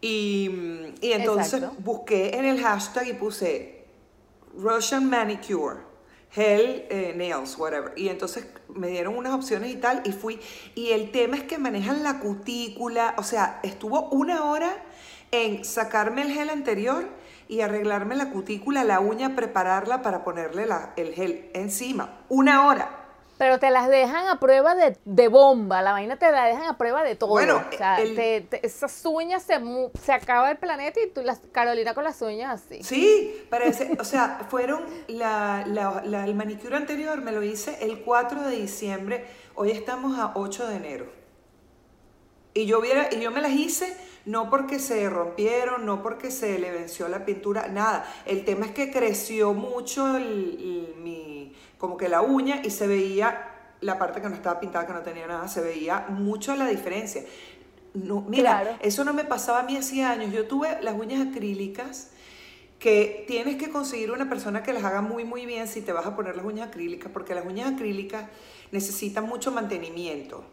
Y, 0.00 0.50
mm, 0.50 0.94
y 1.02 1.12
entonces 1.12 1.54
Exacto. 1.54 1.76
busqué 1.84 2.36
en 2.36 2.46
el 2.46 2.60
hashtag 2.60 3.06
y 3.06 3.12
puse 3.12 3.84
Russian 4.58 5.08
Manicure, 5.08 5.76
Hell 6.34 6.86
eh, 6.90 7.14
Nails, 7.16 7.56
whatever. 7.58 7.92
Y 7.94 8.08
entonces 8.08 8.48
me 8.74 8.88
dieron 8.88 9.16
unas 9.16 9.34
opciones 9.34 9.70
y 9.70 9.76
tal, 9.76 10.02
y 10.04 10.10
fui. 10.10 10.40
Y 10.74 10.90
el 10.90 11.12
tema 11.12 11.36
es 11.36 11.44
que 11.44 11.58
manejan 11.58 12.02
la 12.02 12.18
cutícula, 12.18 13.14
o 13.18 13.22
sea, 13.22 13.60
estuvo 13.62 14.08
una 14.08 14.46
hora 14.50 14.82
en 15.30 15.64
sacarme 15.64 16.22
el 16.22 16.32
gel 16.32 16.50
anterior 16.50 17.08
y 17.48 17.60
arreglarme 17.60 18.16
la 18.16 18.30
cutícula, 18.30 18.84
la 18.84 19.00
uña, 19.00 19.36
prepararla 19.36 20.02
para 20.02 20.24
ponerle 20.24 20.66
la- 20.66 20.92
el 20.96 21.14
gel 21.14 21.50
encima. 21.54 22.20
Una 22.28 22.66
hora. 22.66 23.02
Pero 23.38 23.58
te 23.58 23.70
las 23.70 23.86
dejan 23.88 24.28
a 24.28 24.40
prueba 24.40 24.74
de, 24.74 24.96
de 25.04 25.28
bomba, 25.28 25.82
la 25.82 25.92
vaina 25.92 26.16
te 26.18 26.30
la 26.32 26.44
dejan 26.46 26.64
a 26.64 26.78
prueba 26.78 27.02
de 27.02 27.16
todo. 27.16 27.28
Bueno, 27.28 27.62
o 27.70 27.76
sea, 27.76 28.00
el- 28.00 28.14
te- 28.14 28.40
te- 28.40 28.66
esas 28.66 29.04
uñas 29.04 29.42
se, 29.42 29.60
se 30.02 30.12
acaba 30.14 30.50
el 30.50 30.56
planeta 30.56 30.98
y 31.00 31.10
tú 31.10 31.20
las 31.22 31.40
Carolina 31.52 31.92
con 31.92 32.04
las 32.04 32.22
uñas 32.22 32.62
así. 32.64 32.82
Sí, 32.82 33.44
parece, 33.50 33.90
o 34.00 34.04
sea, 34.04 34.46
fueron 34.48 34.84
la, 35.08 35.64
la- 35.66 36.02
la- 36.06 36.24
el 36.24 36.34
manicure 36.34 36.76
anterior 36.76 37.20
me 37.20 37.30
lo 37.32 37.42
hice 37.42 37.76
el 37.84 38.00
4 38.00 38.40
de 38.42 38.56
diciembre, 38.56 39.26
hoy 39.54 39.70
estamos 39.70 40.18
a 40.18 40.32
8 40.34 40.66
de 40.66 40.76
enero. 40.76 41.06
Y 42.54 42.64
yo, 42.64 42.80
viera, 42.80 43.08
y 43.12 43.20
yo 43.20 43.30
me 43.30 43.42
las 43.42 43.52
hice 43.52 43.94
no 44.26 44.50
porque 44.50 44.78
se 44.78 45.08
rompieron, 45.08 45.86
no 45.86 46.02
porque 46.02 46.30
se 46.30 46.58
le 46.58 46.70
venció 46.72 47.08
la 47.08 47.24
pintura, 47.24 47.68
nada. 47.68 48.04
El 48.26 48.44
tema 48.44 48.66
es 48.66 48.72
que 48.72 48.90
creció 48.90 49.54
mucho 49.54 50.16
el- 50.16 50.24
el- 50.94 50.94
mi, 51.02 51.54
como 51.78 51.96
que 51.96 52.08
la 52.08 52.20
uña 52.22 52.60
y 52.64 52.70
se 52.70 52.86
veía 52.86 53.52
la 53.80 53.98
parte 53.98 54.20
que 54.20 54.28
no 54.28 54.34
estaba 54.34 54.58
pintada, 54.60 54.86
que 54.86 54.92
no 54.92 55.00
tenía 55.02 55.26
nada, 55.26 55.48
se 55.48 55.60
veía 55.60 56.06
mucho 56.08 56.54
la 56.56 56.66
diferencia. 56.66 57.22
No, 57.94 58.20
mira, 58.28 58.60
Claro. 58.62 58.76
eso 58.82 59.04
no 59.04 59.14
me 59.14 59.24
pasaba 59.24 59.60
a 59.60 59.62
mí 59.62 59.76
hace 59.76 60.02
años. 60.02 60.32
Yo 60.32 60.46
tuve 60.46 60.76
las 60.82 60.94
uñas 60.94 61.26
acrílicas 61.28 62.10
que 62.78 63.24
tienes 63.26 63.56
que 63.56 63.70
conseguir 63.70 64.10
una 64.10 64.28
persona 64.28 64.62
que 64.62 64.72
las 64.74 64.84
haga 64.84 65.00
muy 65.00 65.24
muy 65.24 65.46
bien 65.46 65.66
si 65.66 65.80
te 65.80 65.92
vas 65.92 66.04
a 66.04 66.14
poner 66.14 66.36
las 66.36 66.44
uñas 66.44 66.68
acrílicas, 66.68 67.10
porque 67.12 67.34
las 67.34 67.46
uñas 67.46 67.72
acrílicas 67.72 68.26
necesitan 68.70 69.26
mucho 69.26 69.50
mantenimiento. 69.52 70.44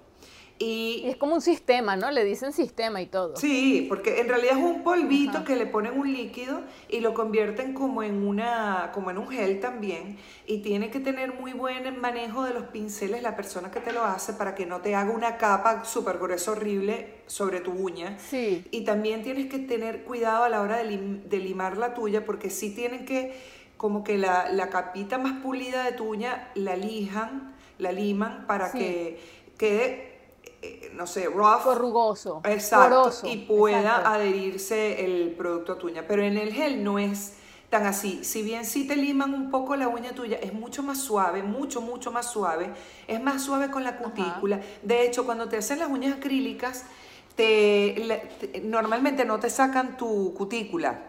Y 0.60 1.02
Y 1.06 1.10
es 1.10 1.18
como 1.18 1.34
un 1.36 1.42
sistema, 1.42 1.96
¿no? 1.96 2.12
Le 2.12 2.24
dicen 2.24 2.54
sistema 2.54 3.02
y 3.02 3.08
todo. 3.08 3.36
sí, 3.38 3.86
porque 3.90 4.22
en 4.22 4.30
realidad 4.30 4.58
es 4.58 4.64
un 4.64 4.84
polvito 4.84 5.38
Ajá. 5.40 5.44
que 5.44 5.56
le 5.56 5.66
ponen 5.66 5.98
un 6.00 6.12
líquido 6.14 6.62
y 6.90 7.00
lo 7.02 7.14
convierten 7.14 7.74
como 7.74 8.04
en 8.04 8.26
una 8.26 8.92
como 8.94 9.10
en 9.12 9.18
un 9.18 9.28
gel 9.28 9.60
también 9.60 10.18
y 10.46 10.60
tiene 10.60 10.90
que 10.92 11.00
tener 11.00 11.34
muy 11.34 11.54
buen 11.54 12.00
manejo 12.00 12.44
de 12.44 12.54
los 12.54 12.66
pinceles 12.66 13.24
la 13.24 13.36
persona 13.36 13.72
que 13.72 13.80
te 13.80 13.92
lo 13.92 14.04
hace 14.06 14.34
para 14.34 14.54
que 14.56 14.66
no 14.66 14.82
te 14.82 14.96
haga 14.96 15.12
una 15.12 15.38
capa 15.38 15.84
súper 15.86 16.18
gruesa 16.20 16.52
horrible 16.52 17.08
sobre 17.28 17.60
tu 17.60 17.72
uña. 17.72 18.18
Sí. 18.20 18.64
Y 18.72 18.82
también 18.86 19.24
tienes 19.24 19.48
que 19.50 19.60
tener 19.60 20.04
cuidado 20.04 20.44
a 20.44 20.50
la 20.50 20.62
hora 20.62 20.78
de, 20.78 20.86
lim- 20.92 21.24
de 21.24 21.38
limar 21.40 21.78
la 21.78 21.94
tuya, 21.94 22.26
porque 22.26 22.50
sí 22.50 22.70
tienen 22.76 23.06
que, 23.06 23.34
como 23.78 24.04
que 24.04 24.18
la, 24.18 24.50
la 24.52 24.70
capita 24.70 25.18
más 25.18 25.42
pulida 25.42 25.84
de 25.84 25.94
tu 25.94 26.06
uña, 26.06 26.50
la 26.56 26.76
lijan, 26.76 27.54
la 27.80 27.92
liman 27.92 28.46
para 28.48 28.72
Sí. 28.72 28.78
que 28.78 29.20
quede, 29.58 30.13
no 30.96 31.08
sé, 31.08 31.26
rough. 31.26 31.64
Corrugoso. 31.64 32.42
Exacto. 32.46 32.90
poroso, 33.04 33.28
y 33.28 33.38
pueda 33.38 33.80
exacto. 33.80 34.10
adherirse 34.10 35.06
el 35.06 35.32
producto 35.32 35.74
a 35.74 35.78
tu 35.78 35.88
uña. 35.88 36.06
Pero 36.08 36.24
en 36.24 36.38
el 36.38 36.54
gel 36.54 36.84
no 36.84 37.00
es 37.00 37.34
tan 37.70 37.86
así. 37.86 38.24
Si 38.24 38.44
bien 38.44 38.66
sí 38.66 38.88
te 38.88 38.96
liman 38.96 39.34
un 39.34 39.50
poco 39.50 39.76
la 39.76 39.88
uña 39.88 40.12
tuya, 40.14 40.38
es 40.38 40.54
mucho 40.54 40.84
más 40.84 41.00
suave, 41.00 41.42
mucho, 41.44 41.82
mucho 41.82 42.12
más 42.12 42.32
suave. 42.32 42.72
Es 43.08 43.22
más 43.22 43.42
suave 43.44 43.72
con 43.72 43.84
la 43.84 43.98
cutícula. 43.98 44.62
De 44.84 45.06
hecho, 45.06 45.26
cuando 45.26 45.50
te 45.50 45.58
hacen 45.58 45.80
las 45.80 45.90
uñas 45.90 46.18
acrílicas, 46.18 46.86
te- 47.36 48.62
normalmente 48.64 49.26
no 49.26 49.40
te 49.40 49.50
sacan 49.50 49.98
tu 49.98 50.34
cutícula 50.36 51.00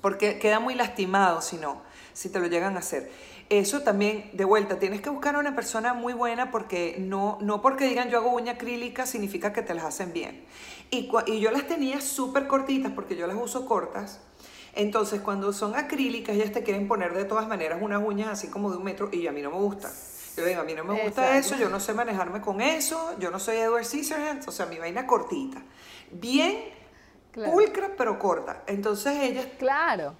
porque 0.00 0.38
queda 0.38 0.58
muy 0.60 0.74
lastimado 0.74 1.40
si 1.40 1.56
no, 1.56 1.80
si 2.12 2.28
te 2.28 2.40
lo 2.40 2.46
llegan 2.46 2.76
a 2.76 2.80
hacer. 2.80 3.10
Eso 3.50 3.82
también, 3.82 4.30
de 4.32 4.44
vuelta, 4.44 4.78
tienes 4.78 5.00
que 5.00 5.10
buscar 5.10 5.36
a 5.36 5.38
una 5.38 5.54
persona 5.54 5.92
muy 5.92 6.12
buena 6.14 6.50
porque 6.50 6.96
no, 6.98 7.38
no 7.40 7.60
porque 7.60 7.86
digan 7.86 8.08
yo 8.08 8.18
hago 8.18 8.30
uña 8.30 8.52
acrílica 8.52 9.06
significa 9.06 9.52
que 9.52 9.62
te 9.62 9.74
las 9.74 9.84
hacen 9.84 10.12
bien. 10.12 10.44
Y, 10.90 11.10
y 11.26 11.40
yo 11.40 11.50
las 11.50 11.66
tenía 11.66 12.00
súper 12.00 12.46
cortitas 12.46 12.92
porque 12.92 13.16
yo 13.16 13.26
las 13.26 13.36
uso 13.36 13.66
cortas. 13.66 14.20
Entonces, 14.74 15.20
cuando 15.20 15.52
son 15.52 15.76
acrílicas, 15.76 16.34
ellas 16.34 16.52
te 16.52 16.62
quieren 16.62 16.88
poner 16.88 17.14
de 17.14 17.24
todas 17.24 17.46
maneras 17.46 17.78
unas 17.80 18.02
uñas 18.02 18.28
así 18.28 18.48
como 18.48 18.70
de 18.70 18.78
un 18.78 18.84
metro 18.84 19.08
y 19.12 19.26
a 19.26 19.32
mí 19.32 19.40
no 19.40 19.50
me 19.50 19.58
gusta. 19.58 19.90
Yo 20.36 20.44
digo, 20.44 20.62
a 20.62 20.64
mí 20.64 20.74
no 20.74 20.82
me 20.82 20.94
gusta 21.04 21.36
Exacto. 21.36 21.54
eso, 21.54 21.56
yo 21.56 21.68
no 21.68 21.78
sé 21.78 21.94
manejarme 21.94 22.40
con 22.40 22.60
eso, 22.60 23.14
yo 23.20 23.30
no 23.30 23.38
soy 23.38 23.56
Edward 23.58 23.84
Scissorhands, 23.84 24.48
o 24.48 24.52
sea, 24.52 24.66
mi 24.66 24.78
vaina 24.78 25.06
cortita. 25.06 25.62
Bien 26.10 26.64
Claro. 27.30 27.52
pulcra, 27.52 27.90
pero 27.96 28.18
corta. 28.18 28.62
Entonces, 28.66 29.16
ellas 29.20 29.46
Claro. 29.58 30.14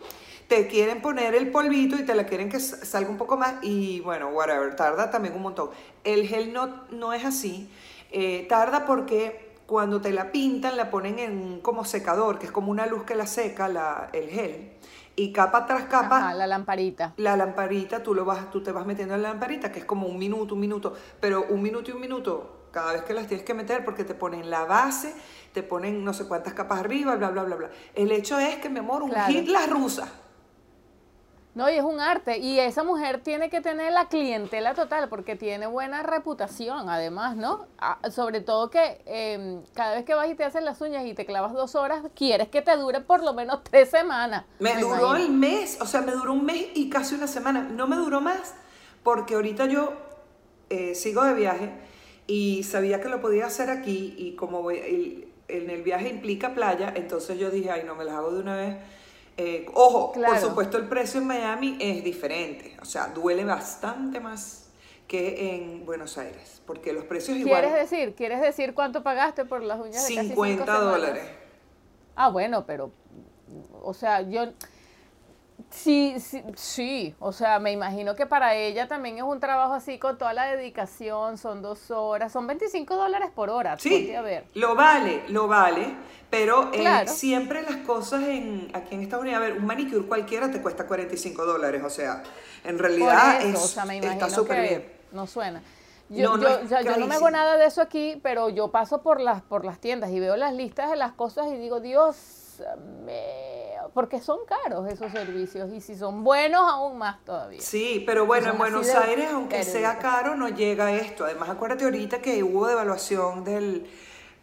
Te 0.49 0.67
quieren 0.67 1.01
poner 1.01 1.35
el 1.35 1.51
polvito 1.51 1.97
y 1.97 2.05
te 2.05 2.15
la 2.15 2.27
quieren 2.27 2.49
que 2.49 2.61
salga 2.61 3.09
un 3.11 3.17
poco 3.17 3.37
más 3.37 3.55
y 3.63 4.01
bueno, 4.01 4.29
whatever, 4.29 4.75
tarda 4.77 5.11
también 5.11 5.35
un 5.35 5.43
montón. 5.43 5.71
El 6.05 6.27
gel 6.27 6.53
no, 6.53 6.85
no 6.91 7.13
es 7.13 7.25
así, 7.25 7.71
eh, 8.13 8.47
tarda 8.49 8.85
porque 8.87 9.53
cuando 9.67 10.01
te 10.01 10.13
la 10.13 10.31
pintan 10.31 10.77
la 10.77 10.91
ponen 10.91 11.19
en 11.19 11.61
como 11.61 11.85
secador, 11.85 12.39
que 12.39 12.47
es 12.47 12.53
como 12.53 12.71
una 12.71 12.87
luz 12.87 13.05
que 13.05 13.15
la 13.15 13.27
seca 13.27 13.69
la, 13.69 14.11
el 14.13 14.29
gel, 14.29 14.73
y 15.17 15.33
capa 15.33 15.65
tras 15.65 15.85
capa 15.85 16.19
Ajá, 16.19 16.35
la 16.35 16.47
lamparita. 16.47 17.15
la 17.17 17.37
lamparita, 17.37 18.03
tú, 18.03 18.15
lo 18.15 18.25
vas, 18.25 18.51
tú 18.51 18.63
te 18.63 18.73
vas 18.73 18.85
metiendo 18.85 19.15
en 19.15 19.23
la 19.23 19.29
lamparita, 19.31 19.73
que 19.73 19.79
es 19.79 19.85
como 19.87 20.07
un 20.07 20.19
minuto, 20.19 20.55
un 20.55 20.61
minuto, 20.61 20.93
pero 21.21 21.47
un 21.49 21.63
minuto 21.63 21.91
y 21.91 21.95
un 21.95 22.01
minuto 22.01 22.65
cada 22.73 22.93
vez 22.93 23.03
que 23.03 23.15
las 23.15 23.29
tienes 23.29 23.47
que 23.47 23.55
meter 23.55 23.85
porque 23.85 24.03
te 24.05 24.15
ponen 24.15 24.51
la 24.51 24.65
base, 24.65 25.15
te 25.53 25.63
ponen 25.63 26.05
no 26.05 26.13
sé 26.13 26.27
cuántas 26.27 26.53
capas 26.55 26.81
arriba, 26.81 27.15
bla, 27.15 27.31
bla, 27.31 27.45
bla, 27.45 27.55
bla. 27.57 27.71
El 27.95 28.11
hecho 28.11 28.39
es 28.41 28.57
que, 28.57 28.69
mi 28.69 28.81
amor, 28.81 29.03
un 29.05 29.11
Claro. 29.11 29.33
hit 29.33 29.47
las 29.49 29.71
rusas. 29.71 30.11
No, 31.55 31.71
y 31.71 31.75
es 31.75 31.85
un 31.85 32.01
arte. 32.01 32.39
Y 32.39 32.59
esa 32.59 32.83
mujer 32.83 33.21
tiene 33.21 33.49
que 33.49 33.61
tener 33.61 33.93
la 33.93 34.09
clientela 34.09 34.75
total 34.75 35.09
porque 35.09 35.37
tiene 35.37 35.67
buena 35.67 36.03
reputación, 36.03 36.89
además, 36.89 37.37
¿no? 37.37 37.67
Ah, 37.79 37.99
sobre 38.11 38.41
todo 38.41 38.71
que 38.71 39.01
em, 39.07 39.63
cada 39.73 39.95
vez 39.95 40.05
que 40.05 40.15
vas 40.15 40.29
y 40.29 40.35
te 40.35 40.45
haces 40.45 40.63
las 40.65 40.81
uñas 40.81 41.07
y 41.07 41.15
te 41.15 41.25
clavas 41.25 41.53
dos 41.53 41.77
horas, 41.77 42.03
quieres 42.17 42.49
que 42.49 42.61
te 42.61 42.77
dure 42.77 43.01
por 43.01 43.23
lo 43.23 43.35
menos 43.35 43.63
tres 43.63 43.89
semanas. 43.89 44.45
Me, 44.59 44.77
duró 44.79 45.15
el 45.15 45.31
mes, 45.31 45.79
o 45.81 45.87
sea, 45.87 46.01
me 46.01 46.13
duró 46.13 46.33
un 46.33 46.45
mes 46.45 46.67
y 46.75 46.91
casi 46.91 47.15
una 47.15 47.29
semana. 47.29 47.63
No 47.63 47.87
me 47.87 47.97
duró 47.97 48.21
más 48.21 48.55
porque 49.05 49.35
ahorita 49.35 49.67
yo 49.67 49.93
eh, 50.71 50.97
sigo 50.97 51.23
de 51.23 51.35
viaje 51.35 51.71
y 52.27 52.65
sabía 52.65 53.01
que 53.01 53.09
lo 53.09 53.21
podía 53.21 53.47
hacer 53.47 53.71
aquí 53.71 54.15
y 54.19 54.35
como 54.35 54.71
en 54.71 55.31
el 55.49 55.83
viaje 55.83 56.09
implica 56.09 56.55
playa, 56.55 56.93
entonces 56.97 57.39
yo 57.39 57.51
dije, 57.51 57.71
ay, 57.71 57.83
no 57.85 57.95
me 57.95 58.05
las 58.05 58.15
hago 58.15 58.33
de 58.33 58.41
una 58.41 58.57
vez 58.57 58.77
eh, 59.37 59.67
ojo, 59.75 60.13
por 60.13 60.39
supuesto 60.39 60.79
el 60.79 60.89
precio 60.89 61.21
en 61.21 61.27
Miami 61.27 61.77
es 61.81 62.05
diferente, 62.05 62.77
o 62.81 62.85
sea, 62.85 63.09
duele 63.09 63.45
bastante 63.45 64.21
más 64.21 64.69
que 65.09 65.55
en 65.55 65.85
Buenos 65.85 66.17
Aires, 66.19 66.63
porque 66.67 66.93
los 66.93 67.05
precios 67.05 67.37
igual... 67.37 67.63
¿Quieres 67.63 67.91
decir, 67.91 68.15
¿Quieres 68.15 68.41
decir 68.41 68.75
cuánto 68.75 69.03
pagaste 69.03 69.45
por 69.45 69.63
las 69.63 69.81
uñas 69.81 70.07
de 70.09 70.15
50 70.15 70.65
dólares. 70.81 71.25
Ah, 72.17 72.31
bueno, 72.31 72.65
pero, 72.65 72.93
o 73.83 73.93
sea, 73.93 74.23
yo 74.23 74.53
Sí, 75.71 76.17
sí, 76.21 76.43
sí, 76.55 77.15
o 77.19 77.33
sea, 77.33 77.59
me 77.59 77.73
imagino 77.73 78.15
que 78.15 78.27
para 78.27 78.55
ella 78.55 78.87
también 78.87 79.19
es 79.19 79.25
un 79.25 79.41
trabajo 79.41 79.75
así 79.75 79.99
con 79.99 80.19
toda 80.19 80.33
la 80.33 80.47
dedicación, 80.47 81.37
son 81.37 81.63
dos 81.63 81.91
horas, 81.91 82.33
son 82.33 82.47
25 82.47 82.95
dólares 82.95 83.31
por 83.35 83.51
hora. 83.51 83.77
Sí, 83.79 84.13
lo 84.55 84.75
vale, 84.77 85.25
lo 85.29 85.49
vale, 85.49 85.95
pero 86.31 86.71
eh, 86.73 87.07
siempre 87.07 87.63
las 87.63 87.77
cosas 87.79 88.23
en, 88.23 88.71
aquí 88.73 88.95
en 88.95 89.03
Estados 89.03 89.23
Unidos, 89.23 89.43
a 89.43 89.47
ver, 89.47 89.59
un 89.59 89.67
manicure 89.67 90.07
cualquiera 90.07 90.51
te 90.51 90.63
cuesta 90.63 90.87
45 90.87 91.45
dólares, 91.45 91.83
o 91.85 91.91
sea, 91.91 92.23
en 92.63 92.79
realidad 92.79 93.43
es, 93.43 93.77
está 93.77 94.31
súper 94.31 94.63
bien. 94.63 94.93
No 95.13 95.27
suena. 95.27 95.61
Yo 96.09 96.37
no, 96.37 96.63
yo, 96.65 96.81
yo, 96.83 96.97
no 96.99 97.07
me 97.07 97.15
hago 97.17 97.31
nada 97.31 97.57
de 97.57 97.67
eso 97.67 97.81
aquí, 97.81 98.21
pero 98.23 98.49
yo 98.49 98.71
paso 98.71 99.03
por 99.03 99.21
las, 99.21 99.43
por 99.43 99.65
las 99.65 99.81
tiendas 99.81 100.11
y 100.11 100.21
veo 100.21 100.37
las 100.37 100.53
listas 100.53 100.91
de 100.91 100.97
las 100.97 101.13
cosas 101.13 101.49
y 101.49 101.57
digo, 101.57 101.81
Dios 101.81 102.63
me 103.05 103.64
porque 103.93 104.21
son 104.21 104.39
caros 104.47 104.91
esos 104.91 105.13
servicios 105.13 105.73
y 105.73 105.81
si 105.81 105.97
son 105.97 106.25
buenos 106.25 106.63
aún 106.63 106.99
más 106.99 107.25
todavía. 107.25 107.61
Sí, 107.61 108.03
pero 108.07 108.27
bueno, 108.27 108.51
en 108.51 108.59
Buenos 108.59 108.89
Aires, 108.89 109.31
aunque 109.33 109.63
sea 109.65 109.99
caro, 109.99 110.35
no 110.35 110.49
llega 110.49 110.93
esto. 110.93 111.25
Además, 111.25 111.51
acuérdate 111.51 111.85
ahorita 111.85 112.23
que 112.23 112.43
hubo 112.43 112.67
devaluación 112.67 113.45
del, 113.45 113.87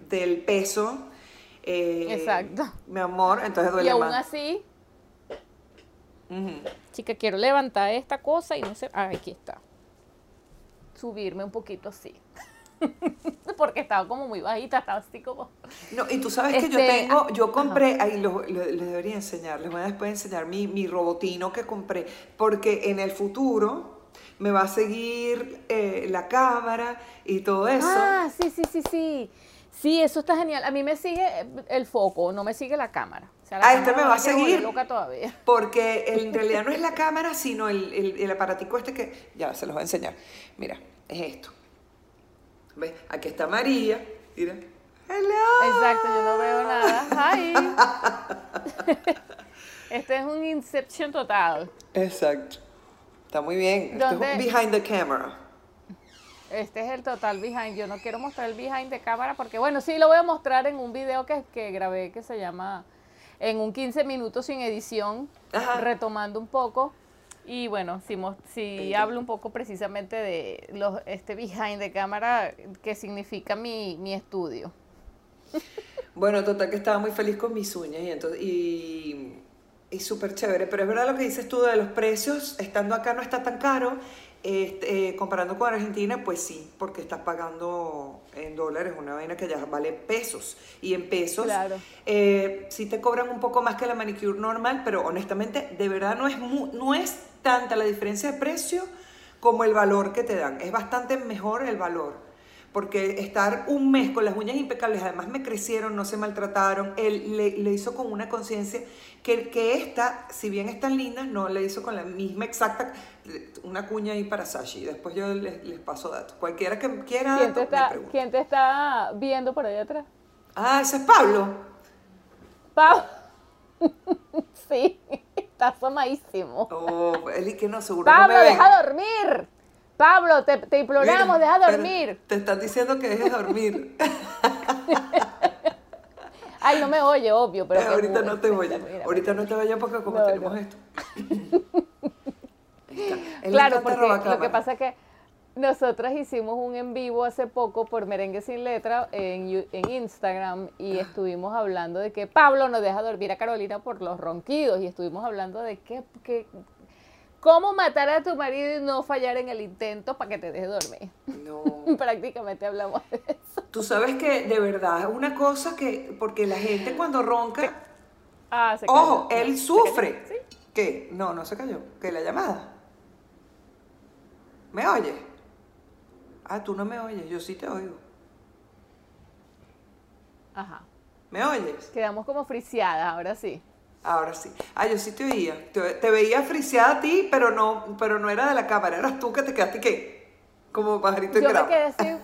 del 0.10 0.42
peso. 0.44 0.98
Eh, 1.64 2.08
Exacto. 2.10 2.72
Mi 2.88 3.00
amor, 3.00 3.42
entonces 3.44 3.72
duele 3.72 3.88
Y 3.88 3.92
aún 3.92 4.04
así, 4.04 4.64
chica, 6.92 7.16
quiero 7.16 7.38
levantar 7.38 7.92
esta 7.92 8.22
cosa 8.22 8.58
y 8.58 8.62
no 8.62 8.76
sé, 8.76 8.90
ah, 8.94 9.10
aquí 9.14 9.32
está. 9.32 9.60
Subirme 10.96 11.44
un 11.44 11.52
poquito 11.52 11.90
así. 11.90 12.16
porque 13.58 13.82
estaba 13.82 14.08
como 14.08 14.28
muy 14.28 14.42
bajita, 14.42 14.80
estaba 14.80 15.00
así 15.00 15.22
como... 15.22 15.50
No, 15.92 16.06
y 16.10 16.20
tú 16.20 16.30
sabes 16.30 16.64
que 16.64 16.70
yo 16.70 16.80
este, 16.80 17.08
tengo, 17.08 17.30
yo 17.30 17.52
compré, 17.52 17.98
ahí 18.00 18.22
les 18.48 18.80
debería 18.80 19.16
enseñar, 19.16 19.62
les 19.62 19.72
voy 19.72 19.82
a 19.82 19.86
después 19.86 20.10
enseñar 20.10 20.46
mi, 20.46 20.68
mi 20.68 20.88
robotino 20.88 21.52
que 21.54 21.66
compré, 21.66 22.06
porque 22.38 22.90
en 22.90 23.00
el 23.00 23.12
futuro 23.12 24.02
me 24.40 24.52
va 24.52 24.62
a 24.62 24.68
seguir 24.68 25.64
eh, 25.70 26.08
la 26.10 26.28
cámara 26.28 27.00
y 27.26 27.42
todo 27.42 27.68
eso. 27.68 27.88
Ah, 27.88 28.30
sí, 28.36 28.50
sí, 28.50 28.64
sí, 28.72 28.82
sí. 28.90 29.30
Sí, 29.72 30.02
eso 30.02 30.20
está 30.20 30.36
genial. 30.36 30.64
A 30.64 30.72
mí 30.72 30.84
me 30.84 30.96
sigue 30.96 31.26
el 31.70 31.86
foco, 31.86 32.32
no 32.34 32.44
me 32.44 32.54
sigue 32.54 32.76
la 32.76 32.92
cámara. 32.92 33.32
ah, 33.52 33.74
este 33.74 33.94
me 33.94 34.04
va 34.04 34.16
a 34.16 34.20
seguir. 34.20 34.62
Loca 34.62 34.86
todavía. 34.86 35.34
Porque 35.46 36.06
en 36.08 36.34
realidad 36.34 36.66
no 36.66 36.72
es 36.72 36.82
la 36.82 36.94
cámara, 36.96 37.34
sino 37.34 37.70
el, 37.70 37.94
el, 37.94 38.20
el 38.20 38.32
aparatico 38.32 38.78
este 38.78 38.94
que. 38.94 39.32
Ya 39.36 39.54
se 39.54 39.66
los 39.66 39.74
voy 39.74 39.82
a 39.82 39.84
enseñar. 39.84 40.16
Mira, 40.58 40.78
es 41.08 41.36
esto. 41.36 41.52
¿Ves? 42.76 42.94
Aquí 43.10 43.28
está 43.28 43.48
María. 43.48 44.04
Mira. 44.36 44.56
Hello. 45.10 45.66
Exacto, 45.66 46.08
yo 46.08 46.22
no 46.24 46.38
veo 46.38 46.64
nada. 46.64 47.08
Hi. 47.12 47.54
este 49.90 50.18
es 50.18 50.24
un 50.24 50.46
Inception 50.46 51.12
total. 51.12 51.70
Exacto. 51.94 52.58
Está 53.26 53.42
muy 53.42 53.58
bien. 53.58 53.92
Este 53.94 54.06
es 54.06 54.12
un 54.14 54.20
behind 54.20 54.72
the 54.72 54.82
camera. 54.82 55.38
Este 56.50 56.82
es 56.82 56.92
el 56.92 57.04
total 57.04 57.40
behind. 57.40 57.78
Yo 57.78 57.88
no 57.88 57.98
quiero 57.98 58.20
mostrar 58.20 58.50
el 58.50 58.56
behind 58.56 58.90
the 58.90 59.00
camera 59.00 59.34
porque, 59.36 59.58
bueno, 59.60 59.82
sí 59.82 59.98
lo 59.98 60.08
voy 60.08 60.18
a 60.18 60.24
mostrar 60.24 60.66
en 60.68 60.78
un 60.78 60.94
video 60.94 61.26
que, 61.26 61.44
que 61.54 61.72
grabé 61.72 62.12
que 62.12 62.24
se 62.24 62.38
llama 62.40 62.86
En 63.40 63.60
un 63.60 63.74
15 63.74 64.04
minutos 64.06 64.46
sin 64.46 64.62
edición, 64.62 65.30
retomando 65.80 66.40
un 66.40 66.48
poco. 66.48 66.94
Y 67.46 67.68
bueno, 67.68 68.02
si, 68.08 68.18
si 68.54 68.94
hablo 68.94 69.20
un 69.20 69.26
poco 69.26 69.50
precisamente 69.50 70.16
de 70.16 70.70
los, 70.74 71.02
este 71.06 71.36
behind 71.36 71.80
de 71.80 71.92
cámara, 71.92 72.54
que 72.84 72.96
significa 72.96 73.56
mi, 73.56 73.98
mi 73.98 74.14
estudio. 74.14 74.72
Bueno, 76.14 76.44
total 76.44 76.70
que 76.70 76.76
estaba 76.76 77.00
muy 77.00 77.12
feliz 77.12 77.38
con 77.38 77.54
mis 77.54 77.74
uñas 77.74 78.02
y 78.02 78.12
entonces 78.12 78.42
y, 78.42 79.32
y 79.90 80.00
súper 80.02 80.36
chévere, 80.36 80.68
pero 80.68 80.84
es 80.84 80.90
verdad 80.90 81.08
lo 81.08 81.16
que 81.16 81.24
dices 81.24 81.48
tú 81.48 81.62
de 81.62 81.78
los 81.78 81.88
precios, 81.88 82.60
estando 82.60 82.96
acá 82.96 83.14
no 83.14 83.22
está 83.22 83.44
tan 83.44 83.60
caro, 83.60 83.98
este, 84.44 85.10
eh, 85.10 85.16
comparando 85.16 85.58
con 85.58 85.74
Argentina, 85.74 86.24
pues 86.24 86.42
sí, 86.42 86.70
porque 86.80 87.02
estás 87.02 87.22
pagando 87.22 88.22
en 88.36 88.56
dólares 88.56 88.94
una 88.98 89.14
vaina 89.14 89.38
que 89.38 89.48
ya 89.48 89.64
vale 89.66 89.94
pesos. 89.94 90.58
Y 90.82 90.96
en 90.96 91.10
pesos 91.10 91.46
claro. 91.46 91.78
eh, 92.06 92.66
sí 92.70 92.88
te 92.88 93.00
cobran 93.00 93.30
un 93.30 93.40
poco 93.40 93.62
más 93.62 93.76
que 93.76 93.86
la 93.86 93.94
manicure 93.94 94.40
normal, 94.40 94.82
pero 94.84 95.06
honestamente, 95.06 95.76
de 95.78 95.90
verdad 95.90 96.18
no 96.18 96.28
es, 96.28 96.40
no 96.40 96.94
es 96.96 97.20
tanta 97.42 97.76
la 97.76 97.86
diferencia 97.86 98.32
de 98.32 98.38
precio 98.40 98.84
como 99.40 99.64
el 99.64 99.74
valor 99.74 100.14
que 100.14 100.24
te 100.24 100.36
dan. 100.36 100.62
Es 100.62 100.72
bastante 100.72 101.18
mejor 101.18 101.64
el 101.64 101.78
valor. 101.78 102.32
Porque 102.72 103.20
estar 103.20 103.66
un 103.68 103.92
mes 103.92 104.12
con 104.12 104.24
las 104.24 104.38
uñas 104.38 104.56
impecables, 104.56 105.04
además 105.04 105.28
me 105.28 105.44
crecieron, 105.44 105.94
no 105.94 106.06
se 106.06 106.16
maltrataron, 106.16 106.94
él 106.96 107.36
le, 107.36 107.72
hizo 107.72 107.94
con 107.96 108.10
una 108.10 108.30
conciencia 108.30 108.82
que, 109.24 109.50
que 109.50 109.74
esta, 109.74 110.26
si 110.30 110.50
bien 110.50 110.70
están 110.70 110.96
lindas, 110.96 111.28
no 111.28 111.50
le 111.50 111.64
hizo 111.64 111.84
con 111.84 111.98
la 111.98 112.04
misma 112.04 112.46
exacta, 112.46 112.94
una 113.64 113.88
cuña 113.88 114.14
ahí 114.14 114.24
para 114.24 114.46
Sashi. 114.46 114.86
Después 114.86 115.14
yo 115.16 115.34
les, 115.34 115.66
les 115.66 115.80
paso 115.80 116.08
datos. 116.08 116.38
Cualquiera 116.40 116.80
que 116.80 117.04
quiera 117.04 117.40
¿Quién 117.40 117.54
te, 117.54 117.64
está, 117.64 117.92
¿Quién 118.10 118.32
te 118.32 118.40
está 118.40 119.12
viendo 119.16 119.54
por 119.54 119.66
allá 119.66 119.82
atrás? 119.82 120.06
Ah, 120.56 120.80
ese 120.82 120.96
es 120.96 121.04
Pablo. 121.04 121.50
Pablo. 122.74 123.04
sí. 124.70 124.98
Está 125.62 125.68
asomadísimo. 125.68 126.68
Oh, 126.72 127.30
él 127.30 127.56
que 127.56 127.68
no, 127.68 127.84
seguro 127.84 128.06
Pablo, 128.06 128.34
no 128.34 128.40
me 128.40 128.46
deja 128.50 128.82
dormir. 128.82 129.48
Pablo, 129.96 130.44
te, 130.44 130.58
te 130.58 130.80
imploramos, 130.80 131.38
deja 131.38 131.60
dormir. 131.60 132.20
Te 132.26 132.34
están 132.34 132.60
diciendo 132.60 132.98
que 132.98 133.10
dejes 133.10 133.32
dormir. 133.32 133.96
Ay, 136.62 136.80
no 136.80 136.88
me 136.88 137.00
oye, 137.02 137.32
obvio, 137.32 137.68
pero. 137.68 137.82
ahorita 137.82 138.24
no 138.24 138.40
te 138.40 138.50
oye. 138.50 139.04
ahorita 139.06 139.36
no 139.36 139.46
te 139.46 139.54
vaya 139.54 139.78
porque 139.78 140.04
como 140.04 140.24
tenemos 140.24 140.58
esto. 140.58 140.78
claro, 143.44 143.84
porque 143.84 144.30
lo 144.30 144.40
que 144.40 144.50
pasa 144.50 144.72
es 144.72 144.80
que 144.80 144.96
nosotras 145.56 146.14
hicimos 146.14 146.56
un 146.58 146.76
en 146.76 146.94
vivo 146.94 147.26
hace 147.26 147.46
poco 147.46 147.86
por 147.86 148.06
Merengue 148.06 148.42
Sin 148.42 148.64
Letra 148.64 149.10
en, 149.12 149.68
en 149.72 149.90
Instagram 149.90 150.70
y 150.78 150.98
estuvimos 150.98 151.54
hablando 151.54 152.00
de 152.00 152.14
que 152.14 152.26
Pablo 152.26 152.70
no 152.70 152.80
deja 152.80 153.02
dormir 153.02 153.32
a 153.32 153.38
Carolina 153.38 153.80
por 153.80 154.02
los 154.02 154.20
ronquidos 154.20 154.80
y 154.82 154.88
estuvimos 154.88 155.26
hablando 155.26 155.62
de 155.62 155.78
que, 155.78 156.46
cómo 157.42 157.74
matar 157.74 158.08
a 158.10 158.24
tu 158.24 158.36
marido 158.36 158.80
y 158.80 158.82
no 158.82 159.04
fallar 159.04 159.36
en 159.38 159.50
el 159.50 159.60
intento 159.60 160.18
para 160.18 160.30
que 160.30 160.38
te 160.38 160.52
deje 160.54 160.68
dormir. 160.68 161.10
No. 161.26 161.64
Prácticamente 161.98 162.66
hablamos 162.66 163.02
de 163.12 163.22
eso. 163.28 163.62
Tú 163.72 163.84
sabes 163.84 164.16
que 164.16 164.48
de 164.48 164.60
verdad 164.60 165.02
es 165.02 165.08
una 165.08 165.36
cosa 165.36 165.76
que, 165.76 166.16
porque 166.18 166.48
la 166.48 166.58
gente 166.58 166.96
cuando 166.96 167.22
ronca, 167.24 167.74
ah, 168.52 168.78
se 168.78 168.86
ojo, 168.88 169.28
él 169.30 169.58
sufre. 169.58 170.24
¿Sí? 170.28 170.36
¿Qué? 170.74 171.10
No, 171.12 171.34
no 171.34 171.44
se 171.44 171.58
cayó. 171.58 171.80
¿Qué 172.00 172.10
la 172.14 172.22
llamada? 172.22 172.74
¿Me 174.72 174.88
oye? 174.88 175.31
Ah, 176.54 176.62
tú 176.62 176.76
no 176.76 176.84
me 176.84 177.00
oyes, 177.00 177.30
yo 177.30 177.40
sí 177.40 177.56
te 177.56 177.66
oigo. 177.66 177.96
Ajá. 180.54 180.82
¿Me 181.30 181.46
oyes? 181.46 181.86
Quedamos 181.94 182.26
como 182.26 182.44
friseadas, 182.44 183.14
ahora 183.14 183.36
sí. 183.36 183.62
Ahora 184.04 184.34
sí. 184.34 184.52
Ah, 184.76 184.86
yo 184.86 184.98
sí 184.98 185.14
te 185.14 185.24
oía. 185.24 185.72
Te, 185.72 186.12
veía 186.12 186.42
friseada 186.42 186.98
a 186.98 187.00
ti, 187.00 187.30
pero 187.32 187.52
no, 187.52 187.96
pero 187.98 188.20
no 188.20 188.30
era 188.30 188.50
de 188.50 188.54
la 188.54 188.68
cámara, 188.68 188.98
eras 188.98 189.18
tú 189.18 189.32
que 189.32 189.44
te 189.44 189.54
quedaste 189.54 189.80
qué? 189.80 190.30
Como 190.74 191.00
pajarito 191.00 191.38
en 191.38 191.46
Yo 191.46 191.54
me 191.54 191.68
quedé 191.68 191.84
así 191.84 192.18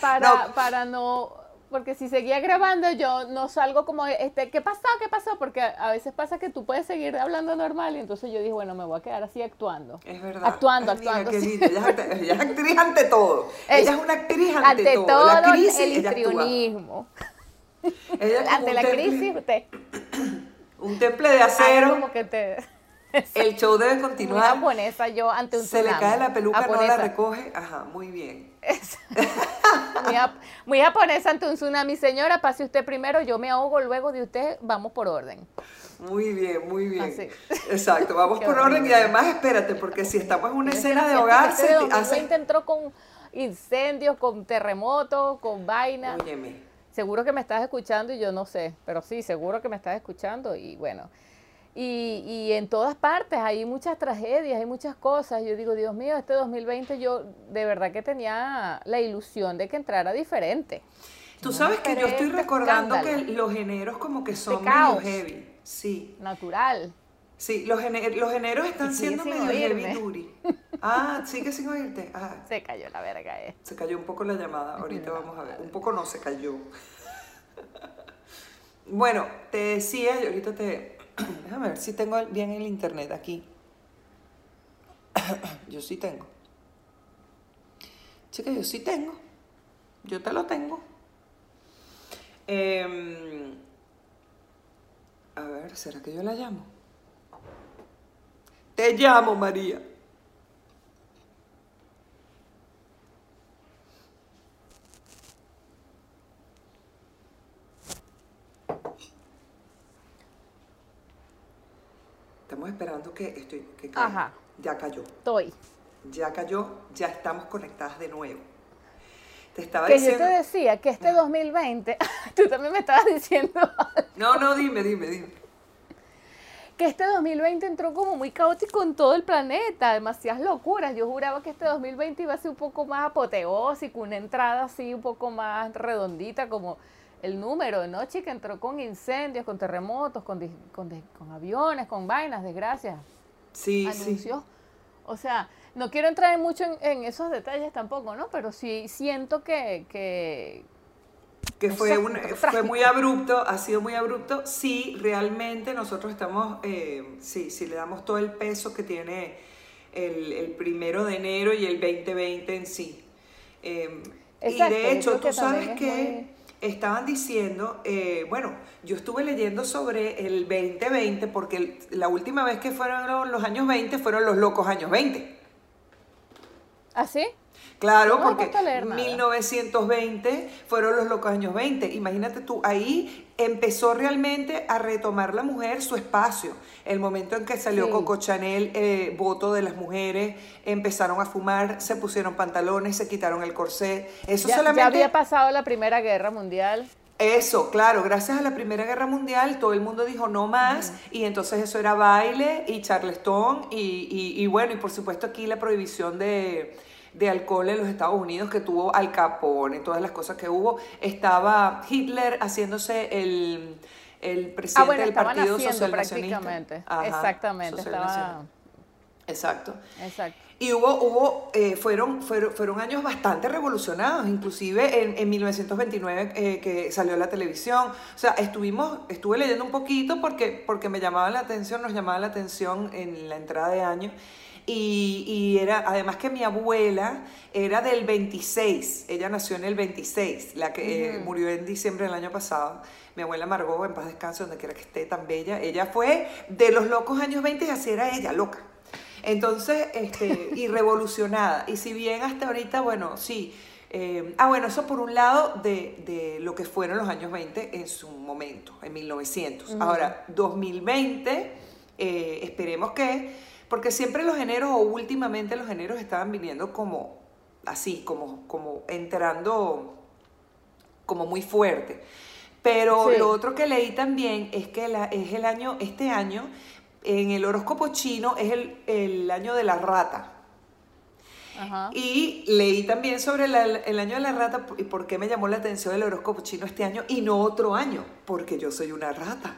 para, 0.00 0.46
para 0.54 0.86
no 0.86 1.34
porque 1.70 1.94
si 1.94 2.08
seguía 2.08 2.40
grabando 2.40 2.90
yo 2.92 3.28
no 3.28 3.48
salgo 3.48 3.84
como, 3.84 4.06
este, 4.06 4.50
¿qué 4.50 4.60
pasó? 4.60 4.80
¿Qué 5.00 5.08
pasó? 5.08 5.38
Porque 5.38 5.60
a 5.60 5.90
veces 5.90 6.12
pasa 6.12 6.38
que 6.38 6.48
tú 6.48 6.64
puedes 6.64 6.86
seguir 6.86 7.16
hablando 7.16 7.56
normal 7.56 7.96
y 7.96 8.00
entonces 8.00 8.32
yo 8.32 8.38
dije, 8.38 8.52
bueno, 8.52 8.74
me 8.74 8.84
voy 8.84 8.98
a 8.98 9.02
quedar 9.02 9.22
así 9.22 9.42
actuando. 9.42 10.00
Es 10.04 10.22
verdad. 10.22 10.44
Actuando, 10.46 10.92
actuando. 10.92 11.30
Ella, 11.30 11.38
es, 11.38 12.40
actriz 12.40 12.78
ante 12.78 13.04
todo. 13.04 13.48
Ella 13.68 13.92
es 13.92 13.98
una 13.98 14.12
actriz 14.12 14.56
ante, 14.56 14.94
todo. 14.94 15.26
la 15.26 15.42
crisis, 15.52 15.80
el 15.80 15.92
histrionismo. 15.92 17.06
ante 18.48 18.74
la 18.74 18.82
crisis, 18.82 19.36
usted. 19.36 19.64
Un 20.78 20.98
temple 20.98 21.28
de 21.28 21.42
acero. 21.42 21.90
como 21.90 22.12
que 22.12 22.24
te... 22.24 22.56
El 23.34 23.56
show 23.56 23.78
debe 23.78 23.94
Muy 23.94 24.02
continuar. 24.02 24.54
japonesa 24.54 25.08
yo 25.08 25.30
ante 25.30 25.58
un 25.58 25.64
Se 25.64 25.82
le 25.82 25.90
cae 25.98 26.18
la 26.18 26.32
peluca, 26.32 26.60
no 26.60 26.66
la 26.66 26.72
Japonesa. 26.72 26.96
recoge. 26.96 27.52
Ajá, 27.54 27.84
muy 27.92 28.08
bien. 28.10 28.52
muy, 30.04 30.14
jap- 30.14 30.32
muy 30.66 30.80
japonesa 30.80 31.30
ante 31.30 31.46
un 31.48 31.54
tsunami. 31.54 31.96
Señora, 31.96 32.40
pase 32.40 32.64
usted 32.64 32.84
primero, 32.84 33.22
yo 33.22 33.38
me 33.38 33.48
ahogo 33.50 33.80
luego 33.80 34.12
de 34.12 34.22
usted, 34.22 34.58
vamos 34.60 34.92
por 34.92 35.08
orden. 35.08 35.46
Muy 36.00 36.32
bien, 36.32 36.68
muy 36.68 36.86
bien. 36.88 37.04
Así. 37.04 37.28
Exacto, 37.70 38.14
vamos 38.16 38.40
Qué 38.40 38.46
por 38.46 38.58
orden 38.58 38.84
y 38.86 38.92
además 38.92 39.26
espérate, 39.26 39.74
porque 39.74 40.04
si 40.04 40.18
estamos 40.18 40.50
en 40.50 40.56
una 40.56 40.72
escena 40.72 41.02
de 41.06 41.12
Este 41.14 41.22
hogar, 41.22 41.52
se 41.56 41.66
te 41.66 41.74
2020 41.74 41.94
hace... 42.24 42.34
entró 42.34 42.64
con 42.64 42.92
incendios, 43.32 44.16
con 44.18 44.44
terremotos, 44.44 45.38
con 45.40 45.66
vaina. 45.66 46.16
Óyeme, 46.22 46.68
Seguro 46.92 47.22
que 47.24 47.32
me 47.32 47.40
estás 47.40 47.62
escuchando 47.62 48.12
y 48.12 48.18
yo 48.18 48.32
no 48.32 48.44
sé, 48.44 48.74
pero 48.84 49.02
sí, 49.02 49.22
seguro 49.22 49.62
que 49.62 49.68
me 49.68 49.76
estás 49.76 49.94
escuchando 49.96 50.56
y 50.56 50.74
bueno. 50.76 51.08
Y, 51.80 52.24
y 52.26 52.52
en 52.54 52.66
todas 52.68 52.96
partes 52.96 53.38
hay 53.38 53.64
muchas 53.64 53.96
tragedias, 54.00 54.58
hay 54.58 54.66
muchas 54.66 54.96
cosas. 54.96 55.44
Yo 55.44 55.54
digo, 55.54 55.76
Dios 55.76 55.94
mío, 55.94 56.16
este 56.16 56.32
2020 56.32 56.98
yo 56.98 57.22
de 57.50 57.64
verdad 57.64 57.92
que 57.92 58.02
tenía 58.02 58.80
la 58.84 59.00
ilusión 59.00 59.56
de 59.58 59.68
que 59.68 59.76
entrara 59.76 60.12
diferente. 60.12 60.82
Tú 61.40 61.52
sabes 61.52 61.78
que 61.78 61.94
yo 61.94 62.08
estoy 62.08 62.30
recordando 62.30 63.00
que 63.00 63.18
los 63.18 63.54
eneros 63.54 63.96
como 63.98 64.24
que 64.24 64.34
son 64.34 64.64
medio 64.64 64.98
heavy. 65.00 65.48
Sí, 65.62 66.16
Natural. 66.18 66.92
sí, 67.36 67.64
los, 67.64 67.80
ene- 67.80 68.12
los 68.16 68.32
eneros 68.32 68.66
están 68.66 68.92
siendo 68.92 69.24
medio 69.24 69.46
heavy 69.46 69.92
duty. 69.94 70.34
Ah, 70.82 71.22
sigue 71.26 71.50
sin 71.52 71.68
oírte. 71.68 72.10
Ah, 72.14 72.36
Se 72.48 72.62
cayó 72.62 72.88
la 72.90 73.00
verga, 73.00 73.40
eh. 73.42 73.54
se 73.64 73.74
cayó 73.74 73.98
un 73.98 74.04
poco 74.04 74.22
la 74.24 74.34
llamada. 74.34 74.78
Ahorita 74.78 75.10
vamos 75.10 75.36
a 75.38 75.42
ver. 75.42 75.60
Un 75.60 75.70
poco 75.70 75.92
no, 75.92 76.04
se 76.06 76.18
cayó. 76.18 76.54
Bueno, 78.86 79.26
te 79.50 79.58
decía, 79.58 80.22
y 80.22 80.26
ahorita 80.26 80.54
te... 80.54 80.97
Déjame 81.44 81.68
ver 81.68 81.76
si 81.76 81.92
tengo 81.92 82.24
bien 82.26 82.50
el 82.50 82.66
internet 82.66 83.10
aquí. 83.12 83.42
Yo 85.68 85.80
sí 85.80 85.96
tengo. 85.96 86.26
Chica, 88.30 88.52
yo 88.52 88.62
sí 88.62 88.80
tengo. 88.80 89.14
Yo 90.04 90.22
te 90.22 90.32
lo 90.32 90.46
tengo. 90.46 90.80
Em, 92.46 93.54
a 95.34 95.40
ver, 95.42 95.76
¿será 95.76 96.00
que 96.00 96.14
yo 96.14 96.22
la 96.22 96.34
llamo? 96.34 96.64
Te 98.74 98.96
llamo, 98.96 99.34
María. 99.34 99.82
Estamos 112.48 112.70
esperando 112.70 113.12
que 113.12 113.26
estoy 113.28 113.60
que 113.78 113.90
caiga. 113.90 114.06
Ajá. 114.06 114.32
Ya 114.62 114.78
cayó. 114.78 115.02
Estoy. 115.02 115.52
Ya 116.10 116.32
cayó, 116.32 116.66
ya 116.94 117.08
estamos 117.08 117.44
conectadas 117.44 117.98
de 117.98 118.08
nuevo. 118.08 118.40
Te 119.54 119.60
estaba 119.60 119.86
Que 119.86 119.98
yo 119.98 120.00
diciendo. 120.00 120.24
te 120.24 120.30
decía 120.30 120.80
que 120.80 120.88
este 120.88 121.12
2020, 121.12 121.98
tú 122.34 122.48
también 122.48 122.72
me 122.72 122.78
estabas 122.78 123.04
diciendo 123.04 123.60
No, 124.16 124.36
no, 124.36 124.54
dime, 124.54 124.82
dime, 124.82 125.08
dime. 125.08 125.28
que 126.78 126.86
este 126.86 127.04
2020 127.04 127.66
entró 127.66 127.92
como 127.92 128.16
muy 128.16 128.30
caótico 128.30 128.82
en 128.82 128.94
todo 128.94 129.14
el 129.14 129.24
planeta, 129.24 129.92
demasiadas 129.92 130.40
locuras. 130.40 130.96
Yo 130.96 131.06
juraba 131.06 131.42
que 131.42 131.50
este 131.50 131.66
2020 131.66 132.22
iba 132.22 132.32
a 132.32 132.38
ser 132.38 132.50
un 132.52 132.56
poco 132.56 132.86
más 132.86 133.04
apoteósico, 133.10 134.00
una 134.00 134.16
entrada 134.16 134.64
así 134.64 134.94
un 134.94 135.02
poco 135.02 135.30
más 135.30 135.70
redondita, 135.74 136.48
como 136.48 136.78
el 137.22 137.40
número, 137.40 137.86
¿no, 137.86 138.04
chica? 138.06 138.30
Entró 138.32 138.60
con 138.60 138.80
incendios, 138.80 139.44
con 139.44 139.58
terremotos, 139.58 140.22
con, 140.24 140.40
con, 140.72 141.32
aviones, 141.32 141.86
con 141.88 142.06
vainas, 142.06 142.42
desgracias, 142.42 142.98
Sí, 143.52 143.92
sí. 143.92 144.16
anuncios. 144.16 144.44
O 145.04 145.16
sea, 145.16 145.50
no 145.74 145.90
quiero 145.90 146.08
entrar 146.08 146.34
en 146.34 146.42
mucho 146.42 146.64
en, 146.64 146.78
en 146.82 147.04
esos 147.04 147.30
detalles 147.30 147.72
tampoco, 147.72 148.16
¿no? 148.16 148.28
Pero 148.30 148.52
sí 148.52 148.88
siento 148.88 149.44
que, 149.44 149.86
que 149.90 150.64
Que 151.58 151.70
no 151.70 151.76
fue, 151.78 151.98
sé, 151.98 151.98
un- 151.98 152.16
fue 152.36 152.62
muy 152.62 152.82
abrupto, 152.82 153.38
ha 153.46 153.58
sido 153.58 153.80
muy 153.80 153.94
abrupto. 153.94 154.42
Sí, 154.46 154.96
realmente 155.00 155.74
nosotros 155.74 156.12
estamos, 156.12 156.58
eh, 156.62 157.16
sí, 157.20 157.50
sí 157.50 157.66
le 157.66 157.74
damos 157.74 158.04
todo 158.04 158.18
el 158.18 158.30
peso 158.32 158.72
que 158.72 158.84
tiene 158.84 159.34
el, 159.92 160.32
el 160.32 160.52
primero 160.52 161.04
de 161.04 161.16
enero 161.16 161.52
y 161.52 161.66
el 161.66 161.80
2020 161.80 162.54
en 162.54 162.66
sí. 162.66 163.04
Eh, 163.62 164.02
y 164.46 164.50
Exacto, 164.50 164.68
de 164.68 164.92
yo 164.94 164.98
hecho, 164.98 165.18
tú 165.20 165.32
sabes 165.32 165.70
que 165.70 166.26
estaban 166.60 167.06
diciendo, 167.06 167.80
eh, 167.84 168.26
bueno, 168.28 168.52
yo 168.82 168.96
estuve 168.96 169.24
leyendo 169.24 169.64
sobre 169.64 170.26
el 170.26 170.48
2020 170.48 171.26
porque 171.28 171.78
la 171.90 172.08
última 172.08 172.44
vez 172.44 172.58
que 172.58 172.70
fueron 172.70 173.30
los 173.30 173.44
años 173.44 173.66
20 173.66 173.98
fueron 173.98 174.24
los 174.24 174.36
locos 174.36 174.66
años 174.66 174.90
20. 174.90 175.38
¿Así? 176.94 177.26
Claro, 177.78 178.18
No 178.18 178.24
porque 178.24 178.44
gusta 178.46 178.62
leer 178.62 178.86
nada. 178.86 179.00
1920 179.00 180.50
fueron 180.66 180.96
los 180.96 181.06
locos 181.06 181.30
años 181.30 181.54
20. 181.54 181.86
Imagínate 181.94 182.40
tú, 182.40 182.60
ahí 182.64 183.26
empezó 183.38 183.94
realmente 183.94 184.64
a 184.68 184.78
retomar 184.78 185.32
la 185.34 185.42
mujer 185.44 185.80
su 185.82 185.94
espacio. 185.94 186.54
El 186.84 186.98
momento 186.98 187.36
en 187.36 187.44
que 187.44 187.56
salió 187.56 187.86
Sí. 187.86 187.90
Coco 187.92 188.16
Chanel, 188.16 188.72
eh, 188.74 189.14
voto 189.16 189.52
de 189.52 189.62
las 189.62 189.76
mujeres, 189.76 190.34
empezaron 190.64 191.20
a 191.20 191.24
fumar, 191.26 191.80
se 191.80 191.94
pusieron 191.96 192.34
pantalones, 192.34 192.96
se 192.96 193.06
quitaron 193.08 193.42
el 193.44 193.54
corsé. 193.54 194.10
Eso 194.26 194.48
Ya, 194.48 194.54
ya 194.54 194.56
solamente... 194.58 194.82
había 194.82 195.12
pasado 195.12 195.50
la 195.52 195.62
Primera 195.62 196.00
Guerra 196.00 196.30
Mundial. 196.32 196.88
Eso, 197.20 197.70
claro, 197.70 198.02
gracias 198.04 198.38
a 198.38 198.42
la 198.42 198.54
Primera 198.54 198.84
Guerra 198.84 199.06
Mundial 199.06 199.58
todo 199.58 199.72
el 199.72 199.80
mundo 199.80 200.04
dijo 200.04 200.28
no 200.28 200.46
más 200.46 200.92
y 201.10 201.24
entonces 201.24 201.60
eso 201.64 201.80
era 201.80 201.94
baile 201.94 202.62
y 202.68 202.80
charleston 202.80 203.66
y, 203.72 204.06
y- 204.08 204.40
y 204.40 204.46
bueno, 204.46 204.72
y 204.74 204.76
por 204.76 204.92
supuesto 204.92 205.26
aquí 205.26 205.48
la 205.48 205.56
prohibición 205.58 206.16
de, 206.20 206.76
de 207.18 207.28
alcohol 207.28 207.68
en 207.68 207.78
los 207.78 207.88
Estados 207.88 208.20
Unidos 208.20 208.48
que 208.48 208.60
tuvo 208.60 208.94
Al 208.94 209.10
Capone, 209.10 209.80
todas 209.80 210.00
las 210.00 210.12
cosas 210.12 210.36
que 210.36 210.48
hubo, 210.48 210.78
estaba 211.00 211.82
Hitler 211.88 212.38
haciéndose 212.40 213.08
el, 213.20 213.76
el 214.20 214.50
presidente 214.50 214.80
Ah, 214.80 214.84
bueno, 214.84 215.02
del 215.02 215.14
Partido 215.14 215.58
Social 215.58 215.90
prácticamente. 215.90 216.84
Ajá, 216.86 217.06
Exactamente, 217.06 217.80
estaba... 217.80 218.42
Exacto. 219.26 219.74
Exacto. 220.00 220.38
Y 220.60 220.72
hubo, 220.72 220.94
hubo 220.94 221.50
eh, 221.54 221.76
fueron, 221.76 222.20
fueron, 222.20 222.52
fueron 222.52 222.80
años 222.80 223.02
bastante 223.02 223.48
revolucionados, 223.48 224.26
inclusive 224.26 225.04
en, 225.04 225.16
en 225.16 225.28
1929 225.28 226.32
eh, 226.34 226.60
que 226.60 226.90
salió 226.90 227.16
la 227.16 227.28
televisión. 227.28 227.88
O 227.90 228.18
sea, 228.18 228.32
estuvimos, 228.32 228.98
estuve 229.08 229.38
leyendo 229.38 229.64
un 229.64 229.70
poquito 229.70 230.20
porque, 230.20 230.64
porque 230.66 230.88
me 230.88 230.98
llamaba 230.98 231.30
la 231.30 231.40
atención, 231.40 231.80
nos 231.80 231.92
llamaba 231.92 232.18
la 232.18 232.28
atención 232.28 232.90
en 232.92 233.28
la 233.28 233.36
entrada 233.36 233.68
de 233.68 233.82
año. 233.82 234.10
Y, 234.70 235.24
y 235.26 235.58
era, 235.58 235.82
además 235.86 236.16
que 236.16 236.28
mi 236.28 236.44
abuela 236.44 237.24
era 237.54 237.80
del 237.80 238.04
26, 238.04 239.06
ella 239.08 239.30
nació 239.30 239.56
en 239.56 239.64
el 239.64 239.74
26, 239.74 240.56
la 240.56 240.74
que 240.74 241.16
eh, 241.16 241.18
murió 241.20 241.48
en 241.48 241.64
diciembre 241.64 242.04
del 242.04 242.12
año 242.12 242.30
pasado. 242.30 242.82
Mi 243.16 243.22
abuela 243.22 243.46
Margot, 243.46 243.82
en 243.86 243.94
paz 243.94 244.04
descanse, 244.04 244.42
donde 244.42 244.58
quiera 244.58 244.74
que 244.74 244.82
esté, 244.82 245.06
tan 245.06 245.26
bella. 245.26 245.58
Ella 245.58 245.86
fue 245.86 246.28
de 246.50 246.70
los 246.70 246.86
locos 246.86 247.18
años 247.18 247.42
20 247.42 247.64
y 247.64 247.70
así 247.70 247.88
era 247.90 248.14
ella, 248.14 248.32
loca. 248.32 248.58
Entonces, 249.22 249.88
este, 249.94 250.50
y 250.54 250.68
revolucionada. 250.68 251.64
Y 251.66 251.78
si 251.78 251.94
bien 251.94 252.22
hasta 252.22 252.46
ahorita, 252.48 252.82
bueno, 252.82 253.16
sí. 253.16 253.54
eh, 253.88 254.34
ah, 254.36 254.48
bueno, 254.48 254.66
eso 254.66 254.86
por 254.86 255.00
un 255.00 255.14
lado 255.14 255.62
de, 255.62 255.96
de 256.04 256.40
lo 256.40 256.54
que 256.54 256.66
fueron 256.66 256.98
los 256.98 257.08
años 257.08 257.32
20 257.32 257.74
en 257.74 257.88
su 257.88 258.10
momento, 258.10 258.74
en 258.82 258.92
1900. 258.92 259.76
Ahora, 259.80 260.26
2020, 260.28 261.52
eh, 261.96 262.40
esperemos 262.42 262.92
que, 262.92 263.47
porque 263.68 263.90
siempre 263.90 264.22
los 264.22 264.36
generos 264.36 264.70
o 264.70 264.78
últimamente 264.78 265.56
los 265.56 265.66
generos 265.66 266.00
estaban 266.00 266.32
viniendo 266.32 266.72
como 266.72 267.18
así, 267.66 268.02
como, 268.04 268.46
como 268.46 268.82
entrando 268.88 269.94
como 271.06 271.26
muy 271.26 271.42
fuerte. 271.42 272.02
Pero 272.62 273.10
Sí. 273.10 273.18
lo 273.18 273.30
otro 273.30 273.54
que 273.54 273.66
leí 273.66 273.92
también 273.92 274.50
es 274.52 274.68
que 274.68 274.88
la- 274.88 275.04
es 275.06 275.32
el 275.32 275.44
año, 275.44 275.76
este 275.80 276.10
año, 276.10 276.46
en 277.04 277.30
el 277.30 277.44
horóscopo 277.44 277.88
chino, 277.88 278.36
es 278.36 278.52
el, 278.52 278.82
el 278.86 279.30
año 279.30 279.54
de 279.54 279.64
la 279.64 279.76
rata. 279.76 280.32
Ajá. 281.58 281.90
Y 281.92 282.44
leí 282.46 282.84
también 282.84 283.20
sobre 283.20 283.48
la- 283.48 283.64
el 283.64 283.98
año 283.98 284.14
de 284.14 284.20
la 284.20 284.32
rata 284.32 284.66
y 284.76 284.84
por 284.84 285.06
qué 285.06 285.18
me 285.18 285.28
llamó 285.28 285.48
la 285.48 285.56
atención 285.58 285.94
el 285.94 286.02
horóscopo 286.02 286.42
chino 286.42 286.66
este 286.66 286.84
año 286.84 287.04
y 287.08 287.20
no 287.20 287.38
otro 287.40 287.74
año, 287.74 288.04
porque 288.26 288.58
yo 288.58 288.70
soy 288.70 288.92
una 288.92 289.12
rata. 289.12 289.54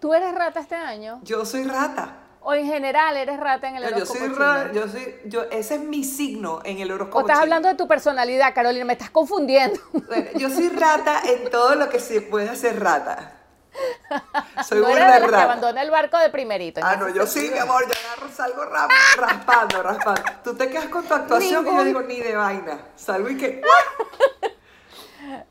¿Tú 0.00 0.12
eres 0.12 0.34
rata 0.34 0.60
este 0.60 0.74
año? 0.74 1.20
Yo 1.22 1.44
soy 1.46 1.64
rata. 1.64 2.18
¿O 2.46 2.52
en 2.54 2.66
general 2.66 3.16
eres 3.16 3.40
rata 3.40 3.68
en 3.68 3.76
el 3.76 3.82
No, 3.84 3.88
yo 3.90 3.96
horóscopo 3.96 4.18
soy 4.20 4.28
chino? 4.28 4.38
rata, 4.38 4.72
yo 4.72 4.86
soy, 4.88 5.16
yo, 5.24 5.42
ese 5.44 5.74
es 5.76 5.80
mi 5.80 6.04
signo 6.04 6.60
en 6.64 6.78
el 6.78 6.92
horóscopo 6.92 7.18
¿O 7.18 7.20
estás 7.22 7.36
chino. 7.36 7.42
hablando 7.42 7.68
de 7.68 7.74
tu 7.74 7.88
personalidad, 7.88 8.54
Carolina? 8.54 8.84
Me 8.84 8.92
estás 8.92 9.10
confundiendo. 9.10 9.80
Bueno, 9.92 10.30
yo 10.34 10.50
soy 10.50 10.68
rata 10.68 11.22
en 11.24 11.50
todo 11.50 11.74
lo 11.74 11.88
que 11.88 11.98
se 12.00 12.20
puede 12.20 12.50
hacer 12.50 12.78
rata. 12.80 13.32
Soy 14.68 14.80
no 14.80 14.86
de 14.86 14.94
las 15.00 15.20
que 15.20 15.26
rata. 15.26 15.42
abandona 15.42 15.82
el 15.82 15.90
barco 15.90 16.16
de 16.18 16.30
primerito. 16.30 16.80
Ah, 16.84 16.94
no, 16.94 17.08
yo 17.08 17.26
sí, 17.26 17.50
mi 17.52 17.58
amor, 17.58 17.82
yo 17.84 17.92
agarro, 18.12 18.32
salgo 18.32 18.64
ra- 18.66 18.86
raspando, 19.16 19.82
raspando. 19.82 20.22
Tú 20.44 20.54
te 20.54 20.68
quedas 20.68 20.86
con 20.86 21.02
tu 21.04 21.12
actuación 21.12 21.64
y 21.64 21.66
yo 21.66 21.72
Ningún- 21.72 21.84
digo, 21.86 22.02
ni 22.02 22.20
de 22.20 22.36
vaina. 22.36 22.78
Salgo 22.94 23.28
y 23.30 23.36
que... 23.36 23.62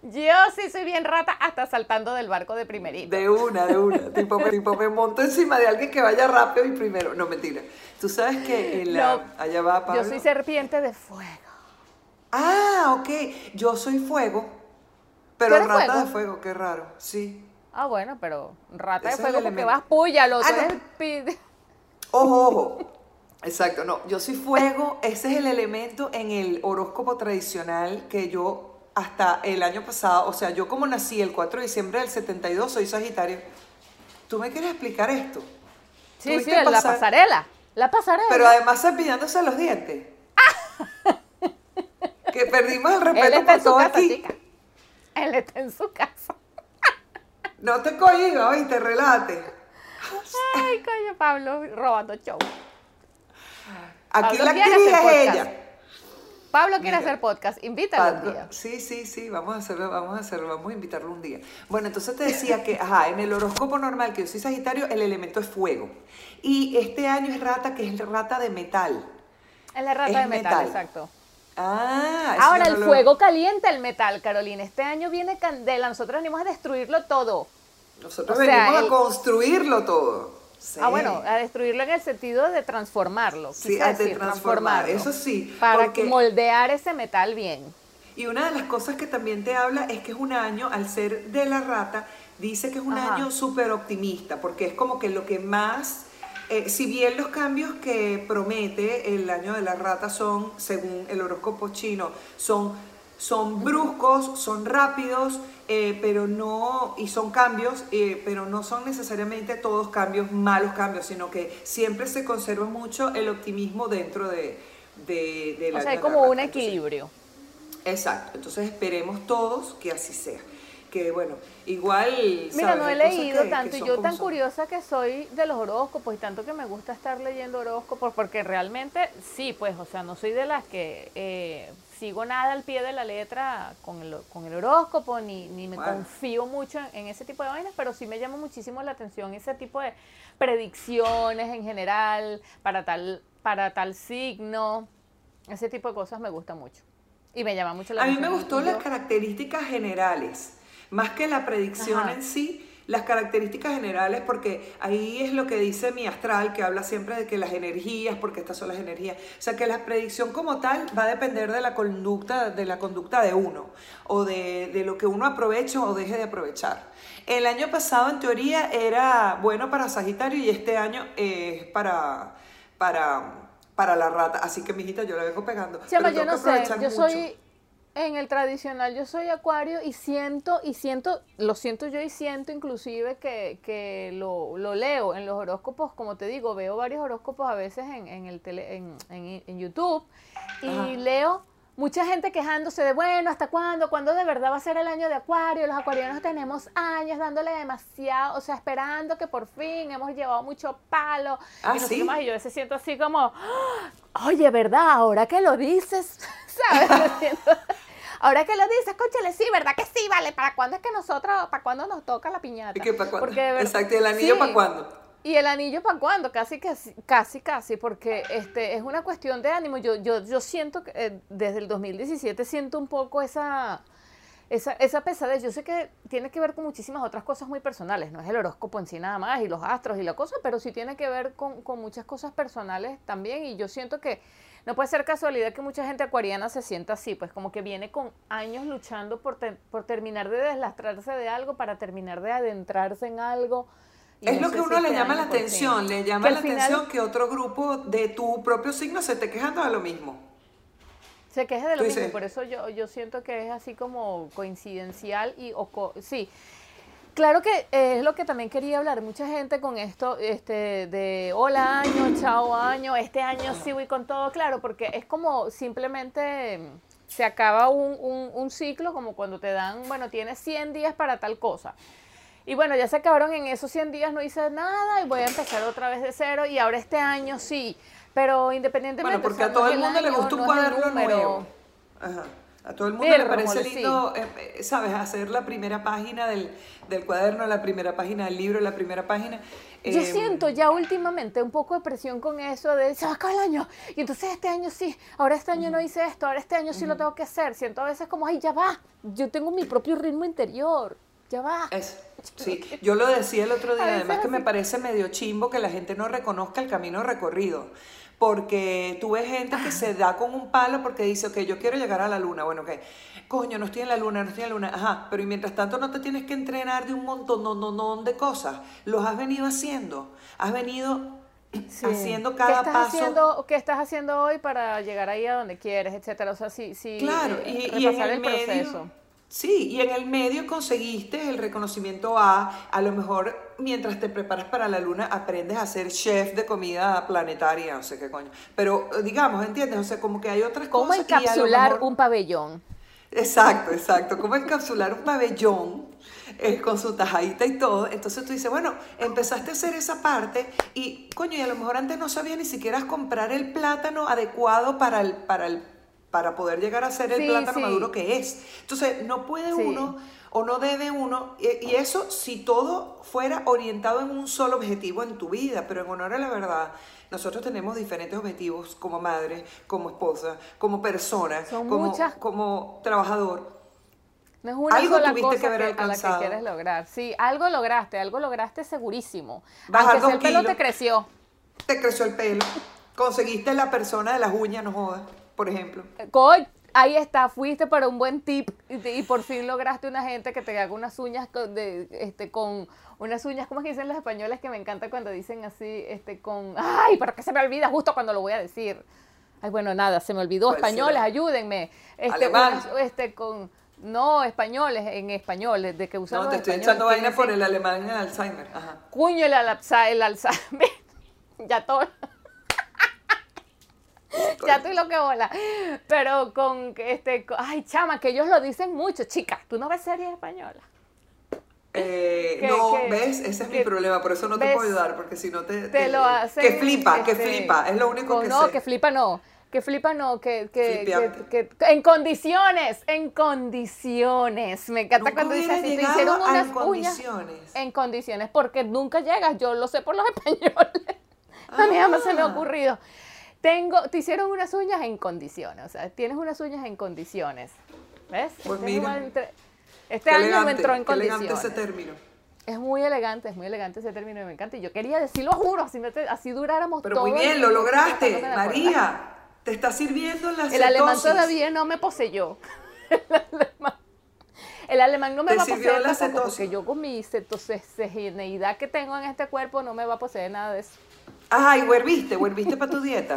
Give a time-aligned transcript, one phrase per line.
[0.04, 3.16] Yo sí soy bien rata hasta saltando del barco de primerito.
[3.16, 4.00] De una, de una.
[4.14, 7.14] tipo, me, tipo, me monto encima de alguien que vaya rápido y primero.
[7.14, 7.62] No, mentira.
[8.00, 10.04] Tú sabes que en la- No, allá va Pablo.
[10.04, 11.30] Yo soy serpiente de fuego.
[12.32, 13.10] Ah, ok.
[13.54, 14.46] Yo soy fuego.
[15.38, 16.00] Pero ¿Tú eres rata fuego?
[16.06, 16.86] de fuego, qué raro.
[16.98, 17.46] Sí.
[17.74, 21.34] Ah, bueno, pero rata Ese de fuego porque vas puya, lo Ah, no.
[22.12, 22.78] Ojo, ojo.
[23.44, 24.00] Exacto, no.
[24.08, 25.00] Yo soy fuego.
[25.02, 30.34] Ese es el elemento en el horóscopo tradicional que yo hasta el año pasado, o
[30.34, 33.40] sea, yo como nací el 4 de diciembre del 72, soy Sagitario.
[34.28, 35.42] ¿Tú me quieres explicar esto?
[36.20, 37.46] Sí, ¿Tuviste sí, la pasar- pasarela.
[37.76, 38.28] La pasarela.
[38.30, 40.08] Pero además cepillándose los dientes.
[42.32, 44.08] que perdimos el respeto por todo casa, aquí.
[44.10, 44.34] chica.
[45.16, 46.36] Él está en su casa.
[47.60, 49.44] No te cohiba, oíste, relate.
[50.56, 52.38] Ay, coño, Pablo, robando show.
[54.12, 55.54] Aquí Pablo la actriz es ella.
[56.54, 57.10] Pablo quiere Mira.
[57.10, 58.48] hacer podcast, invítalo un día.
[58.52, 61.40] Sí, sí, sí, vamos a hacerlo, vamos a hacerlo, vamos a invitarlo un día.
[61.68, 65.02] Bueno, entonces te decía que, ajá, en el horóscopo normal que yo soy Sagitario, el
[65.02, 65.90] elemento es fuego.
[66.44, 69.04] Y este año es rata, que es rata de metal.
[69.76, 70.68] Es la rata Es de metal, metal.
[70.68, 71.10] exacto.
[71.58, 74.62] Ah, Ahora, el no lo- fuego calienta el metal, Carolina.
[74.62, 75.90] Este año viene candela.
[75.90, 77.48] Nosotros venimos a destruirlo todo.
[78.04, 80.43] Nosotros o sea, venimos el- a construirlo todo.
[80.64, 80.80] Sí.
[80.82, 83.52] Ah, bueno, a destruirlo en el sentido de transformarlo.
[83.52, 87.74] Sí, de decir, transformar, eso sí, Para porque- moldear ese metal bien.
[88.16, 90.88] Y una de las cosas que también te habla es que es un año, al
[90.88, 93.16] ser de la rata, dice que es un Ajá.
[93.16, 96.04] año súper optimista, porque es como que lo que más,
[96.50, 101.20] eh, si bien los cambios que promete el año de la rata son, según el
[101.22, 102.74] horóscopo chino, son,
[103.24, 109.56] son bruscos, son rápidos, eh, pero no, y son cambios, eh, pero no son necesariamente
[109.56, 114.60] todos cambios, malos cambios, sino que siempre se conserva mucho el optimismo dentro de,
[115.08, 117.10] de, del O año sea, hay de la como un equilibrio.
[117.86, 120.42] Exacto, entonces esperemos todos que así sea.
[120.92, 122.50] Que bueno, igual.
[122.54, 126.14] Mira, no he leído que- tanto y yo tan curiosa que soy de los horóscopos
[126.14, 130.16] y tanto que me gusta estar leyendo horóscopos porque realmente sí, pues, o sea, no
[130.16, 131.72] soy de las que eh,
[132.04, 135.78] sigo nada al pie de la letra con el, con el horóscopo ni, ni me
[135.78, 135.94] Bueno.
[135.94, 139.34] confío mucho en, en ese tipo de vainas, pero sí me llama muchísimo la atención
[139.34, 139.94] ese tipo de
[140.38, 144.86] predicciones en general para tal, para tal signo,
[145.48, 146.82] ese tipo de cosas me gusta mucho
[147.34, 148.34] y me llama mucho la A mí me atención.
[148.42, 150.56] gustó las características generales,
[150.90, 152.12] más que la predicción Ajá.
[152.16, 156.84] en sí, las características generales, porque ahí es lo que dice mi astral, que habla
[156.84, 160.32] siempre de que las energías, porque estas son las energías, o sea que la predicción
[160.34, 163.70] como tal va a depender de la conducta, de la conducta de uno,
[164.06, 166.92] o de, de lo que uno aproveche o deje de aprovechar.
[167.26, 172.36] El año pasado, en teoría, era bueno para Sagitario y este año es para,
[172.78, 174.40] para, para la rata.
[174.40, 175.80] Así que, mijita, yo la vengo pegando.
[175.90, 176.90] Pero yo no que sé, yo mucho.
[176.92, 177.38] soy
[177.96, 182.52] en el tradicional, yo soy acuario y siento, y siento, lo siento yo y siento
[182.52, 187.48] inclusive que, que lo, lo leo en los horóscopos, como te digo, veo varios horóscopos
[187.50, 190.04] a veces en, en el tele, en, en- en YouTube
[190.64, 190.88] y Ajá.
[190.98, 191.44] leo
[191.76, 193.90] mucha gente quejándose de, bueno, ¿hasta cuándo?
[193.90, 195.66] ¿Cuándo de verdad va a ser el año de acuario?
[195.68, 200.78] Los acuarianos tenemos años dándole demasiado, o sea, esperando que por fin hemos llevado mucho
[200.90, 201.38] palo.
[201.64, 201.98] Ah, y no sé ¿sí?
[201.98, 203.34] qué más, y yo veces siento así como,
[204.26, 204.88] Oye, ¿verdad?
[204.92, 206.90] Ahora que lo dices, ¿sabes?
[208.24, 210.08] Ahora que lo dices, cónchale, sí, ¿verdad que sí?
[210.10, 212.72] Vale, ¿para cuándo es que nosotros, para cuándo nos toca la piñata?
[212.80, 213.28] ¿Y para cuándo?
[213.28, 214.40] Porque Exacto, ¿y el anillo Sí.
[214.40, 215.00] para cuándo?
[215.24, 219.50] Y el anillo para cuándo, casi, casi, casi, casi, porque este, es una cuestión de
[219.52, 219.78] ánimo.
[219.78, 223.82] Yo, yo, yo siento que eh, desde el 2017 siento un poco esa,
[224.50, 225.44] esa, esa pesadez.
[225.44, 228.38] Yo sé que tiene que ver con muchísimas otras cosas muy personales, no es el
[228.38, 231.10] horóscopo en sí nada más y los astros y la cosa, pero sí tiene que
[231.10, 233.44] ver con, con muchas cosas personales también.
[233.44, 234.22] Y yo siento que
[234.66, 237.92] no puede ser casualidad que mucha gente acuariana se sienta así, pues como que viene
[237.92, 243.08] con años luchando por, te- por terminar de deslastrarse de algo, para terminar de adentrarse
[243.08, 243.68] en algo.
[244.22, 246.58] y Es no lo que si uno le llama la atención, le llama la final
[246.60, 250.18] atención que otro grupo de tu propio signo se esté quejando de lo mismo.
[251.32, 255.34] Se queje de lo mismo, por eso yo, yo siento que es así como coincidencial
[255.38, 256.30] y o co- sí.
[257.14, 259.02] Claro que eh, es lo que también quería hablar.
[259.02, 264.08] Mucha gente con esto este, de hola año, chao año, este año sí voy con
[264.08, 269.40] todo, claro, porque es como simplemente mm, se acaba un, un- un ciclo, como cuando
[269.40, 271.76] te dan, bueno, tienes 100 días para tal cosa.
[272.48, 275.28] Y bueno, ya se acabaron en esos 100 días, no hice nada y voy a
[275.28, 277.78] empezar otra vez de cero y ahora este año sí.
[278.16, 279.18] Pero independientemente...
[279.18, 281.16] Bueno, o porque sea, a todo el mundo le gusta un no cuaderno número.
[281.16, 281.48] nuevo.
[282.02, 282.24] Ajá.
[282.66, 283.76] A todo el mundo le Pero, parece mole, sí.
[283.76, 284.26] lindo, eh,
[284.58, 284.94] eh, ¿sabes?
[284.94, 286.50] Hacer la primera página del,
[286.88, 289.42] del cuaderno, la primera página del libro, la primera página.
[289.84, 293.16] Yo Eh, siento ya últimamente un poco de presión con eso de se va a
[293.16, 296.40] acabar el año y entonces este año sí, ahora este año no hice esto, ahora
[296.40, 297.54] este año sí lo tengo que hacer.
[297.54, 300.98] Siento a veces como, ay, ya va, yo tengo mi propio ritmo interior,
[301.30, 301.68] ya va.
[301.70, 301.98] Eso,
[302.38, 302.62] sí.
[302.82, 305.96] Yo lo decía el otro día, además que me parece medio chimbo que la gente
[305.96, 307.68] no reconozca el camino recorrido.
[308.20, 311.78] Porque tú ves gente que se da con un palo porque dice, ok, yo quiero
[311.78, 312.44] llegar a la luna.
[312.44, 312.72] Bueno, ok,
[313.28, 314.72] coño, no estoy en la luna, no estoy en la luna.
[314.74, 317.72] Ajá, pero y mientras tanto no te tienes que entrenar de un montón no, no,
[317.72, 318.62] no, de cosas.
[318.86, 320.12] Los has venido haciendo.
[320.38, 321.22] Has venido
[321.70, 321.86] Sí.
[321.86, 322.98] haciendo ¿Qué cada estás paso.
[322.98, 326.32] Haciendo, ¿Qué estás haciendo hoy para llegar ahí a donde quieres, etcétera?
[326.32, 328.88] O sea, sí, sí, Claro, eh, y, y en repasar el, el, medio, proceso.
[329.34, 334.46] Sí, y en el medio conseguiste el reconocimiento A, a lo mejor mientras te preparas
[334.46, 338.90] para la luna aprendes a ser chef de comida planetaria, no sé qué coño, pero
[338.94, 339.80] eh, digamos, ¿entiendes?
[339.80, 342.62] O sea, como que hay otras ¿Cómo cosas lo encapsular mejor- un pabellón?
[343.12, 344.18] Exacto, exacto.
[344.20, 345.86] Cómo encapsular un pabellón
[346.40, 347.88] eh, con su tajadita y todo.
[347.88, 351.78] Entonces tú dices, bueno, empezaste a hacer esa parte y, coño, y a lo mejor
[351.78, 355.64] antes no sabías ni siquiera comprar el plátano adecuado para el, para el,
[356.14, 357.62] para poder llegar a ser el Sí, plátano sí.
[357.64, 358.44] maduro que es.
[358.62, 359.64] Entonces, no puede Sí.
[359.64, 359.98] uno
[360.30, 365.02] o no debe uno, y, y eso si todo fuera orientado en un solo objetivo
[365.02, 366.72] en tu vida, pero en honor a la verdad,
[367.10, 373.52] nosotros tenemos diferentes objetivos como madre, como esposa, como persona, Son como, muchas- como trabajador.
[374.44, 376.20] No es una Algo sola tuviste cosa que haber que- a la que alcanzado.
[376.20, 376.86] quieres lograr.
[376.88, 379.42] Sí, algo lograste, algo lograste segurísimo.
[379.68, 381.08] Bajar Aunque sea el dos pelo te creció.
[381.66, 382.46] Te creció el pelo,
[382.96, 385.02] conseguiste la persona de las uñas, no jodas,
[385.36, 385.84] por ejemplo.
[386.12, 390.04] Coy, ahí está, fuiste para un buen tip y, te- y por fin lograste una
[390.04, 392.68] gente que te haga unas uñas con, de, este, con
[393.00, 394.40] unas uñas, ¿cómo es que dicen los españoles?
[394.40, 397.94] Que me encanta cuando dicen así, este, con, ay, pero que se me olvida justo
[397.94, 398.84] cuando lo voy a decir.
[399.42, 401.04] Ay, bueno, nada, se me olvidó, ¿Cuál españoles, será?
[401.04, 401.70] ayúdenme.
[401.98, 402.54] Este, Alemán.
[402.54, 407.12] unas- este, con, no, españoles, en español, de que usan No, te estoy echando vaina
[407.12, 408.48] por el alemán en el Alzheimer.
[408.54, 408.78] Ajá.
[408.90, 410.70] Cuño el el Alzheimer.
[411.50, 411.82] ya todo.
[414.48, 415.30] ya estoy lo que bola.
[415.88, 419.40] Pero con este, con- ay, chama, que ellos lo dicen mucho, chica.
[419.48, 420.64] Tú no ves series españolas.
[421.76, 423.20] Eh, Que- no, que- ¿ves?
[423.22, 425.70] Ese es mi problema, por eso no te puedo ayudar, porque si no te...
[425.70, 426.44] Te lo hacen.
[426.44, 428.52] Que flipa, que este, flipa, es lo único que No, sé.
[428.52, 429.22] que flipa no.
[429.50, 434.68] Que flipa no, que, que, en condiciones, en condiciones.
[434.70, 437.56] Me encanta Nunca cuando dice hubiera así, te hicieron unas en uñas condiciones.
[437.56, 440.98] en condiciones, porque nunca llegas, yo lo sé por los españoles.
[441.50, 442.28] A mí jamás se me ha Ah.
[442.28, 442.80] ocurrido.
[443.44, 447.52] Tengo, te hicieron unas uñas en condiciones, o sea, tienes unas uñas en condiciones.
[448.10, 448.32] ¿Ves?
[448.46, 449.02] Pues Este, mira.
[449.90, 451.54] este año elegante, me entró en qué elegante condiciones.
[451.58, 451.94] ese término.
[452.46, 454.56] Es muy elegante, es muy elegante ese término y me encanta.
[454.56, 458.22] Y yo quería decirlo, juro, así, así duráramos Pero todo muy bien, lo lograste.
[458.22, 459.10] María.
[459.44, 462.38] Te está sirviendo la El alemán todavía no me poseyó.
[462.90, 463.74] El alemán,
[464.70, 466.24] el alemán no me Te va a poseer la cetosis.
[466.38, 470.32] porque yo con mi cetogeneidad que tengo en este cuerpo no me va a poseer
[470.32, 470.72] nada de eso.
[471.36, 473.16] Ay, huerviste, huerviste para tu dieta.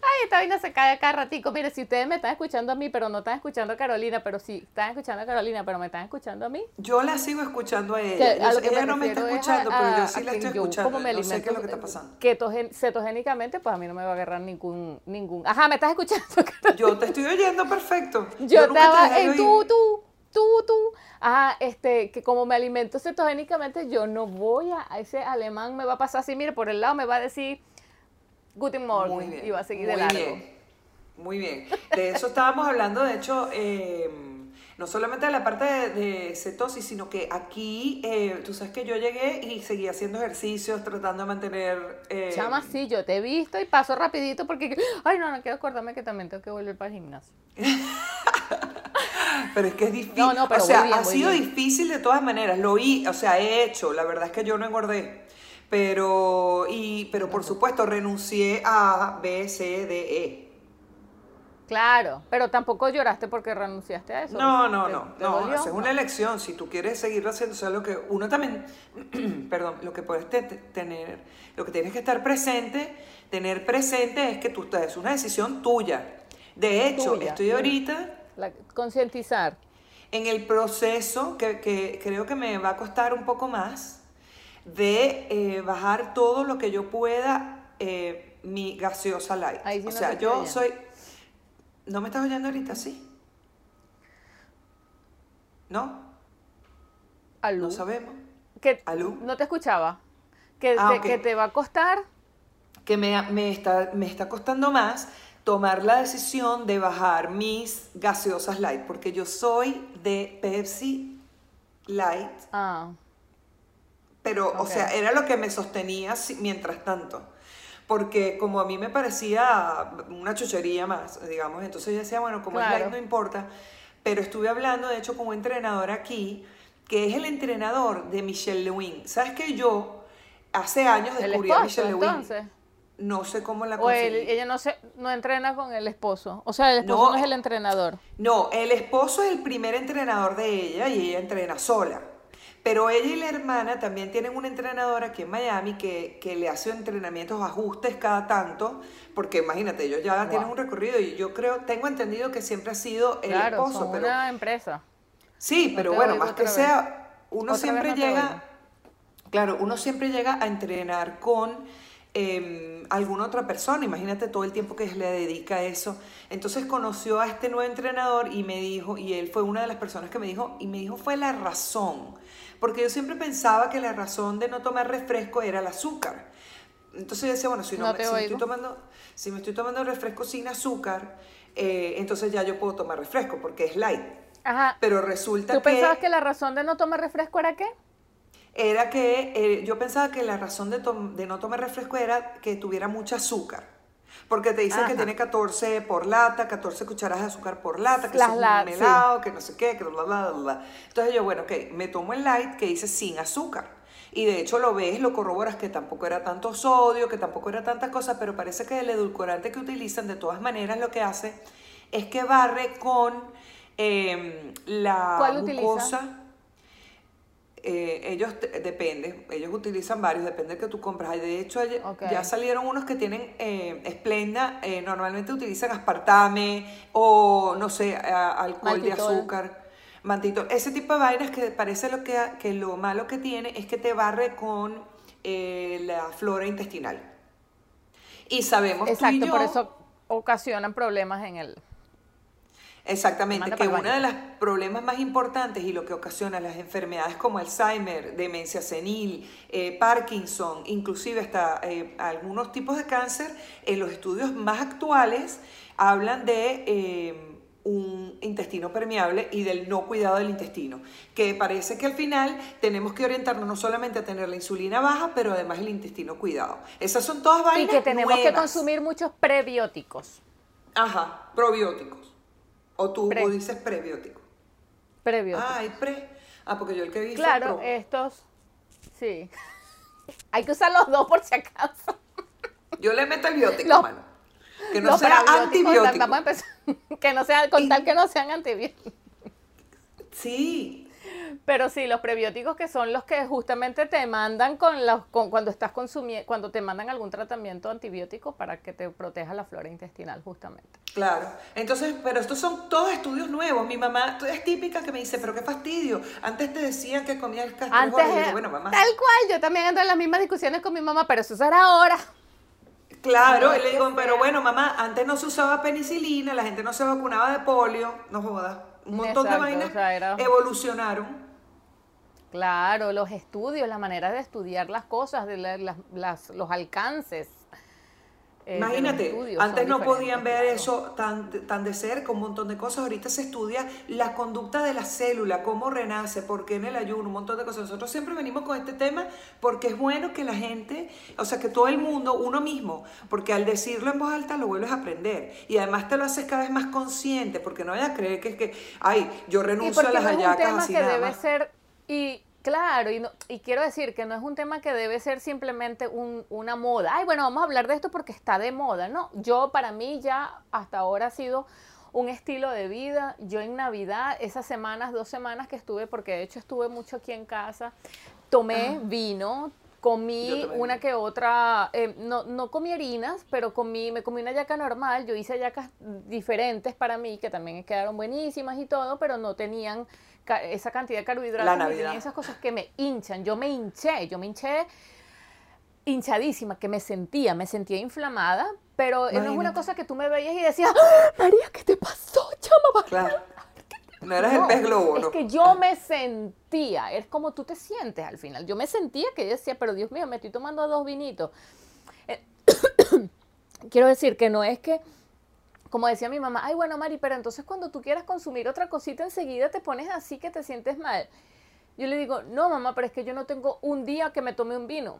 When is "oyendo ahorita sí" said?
92.24-93.04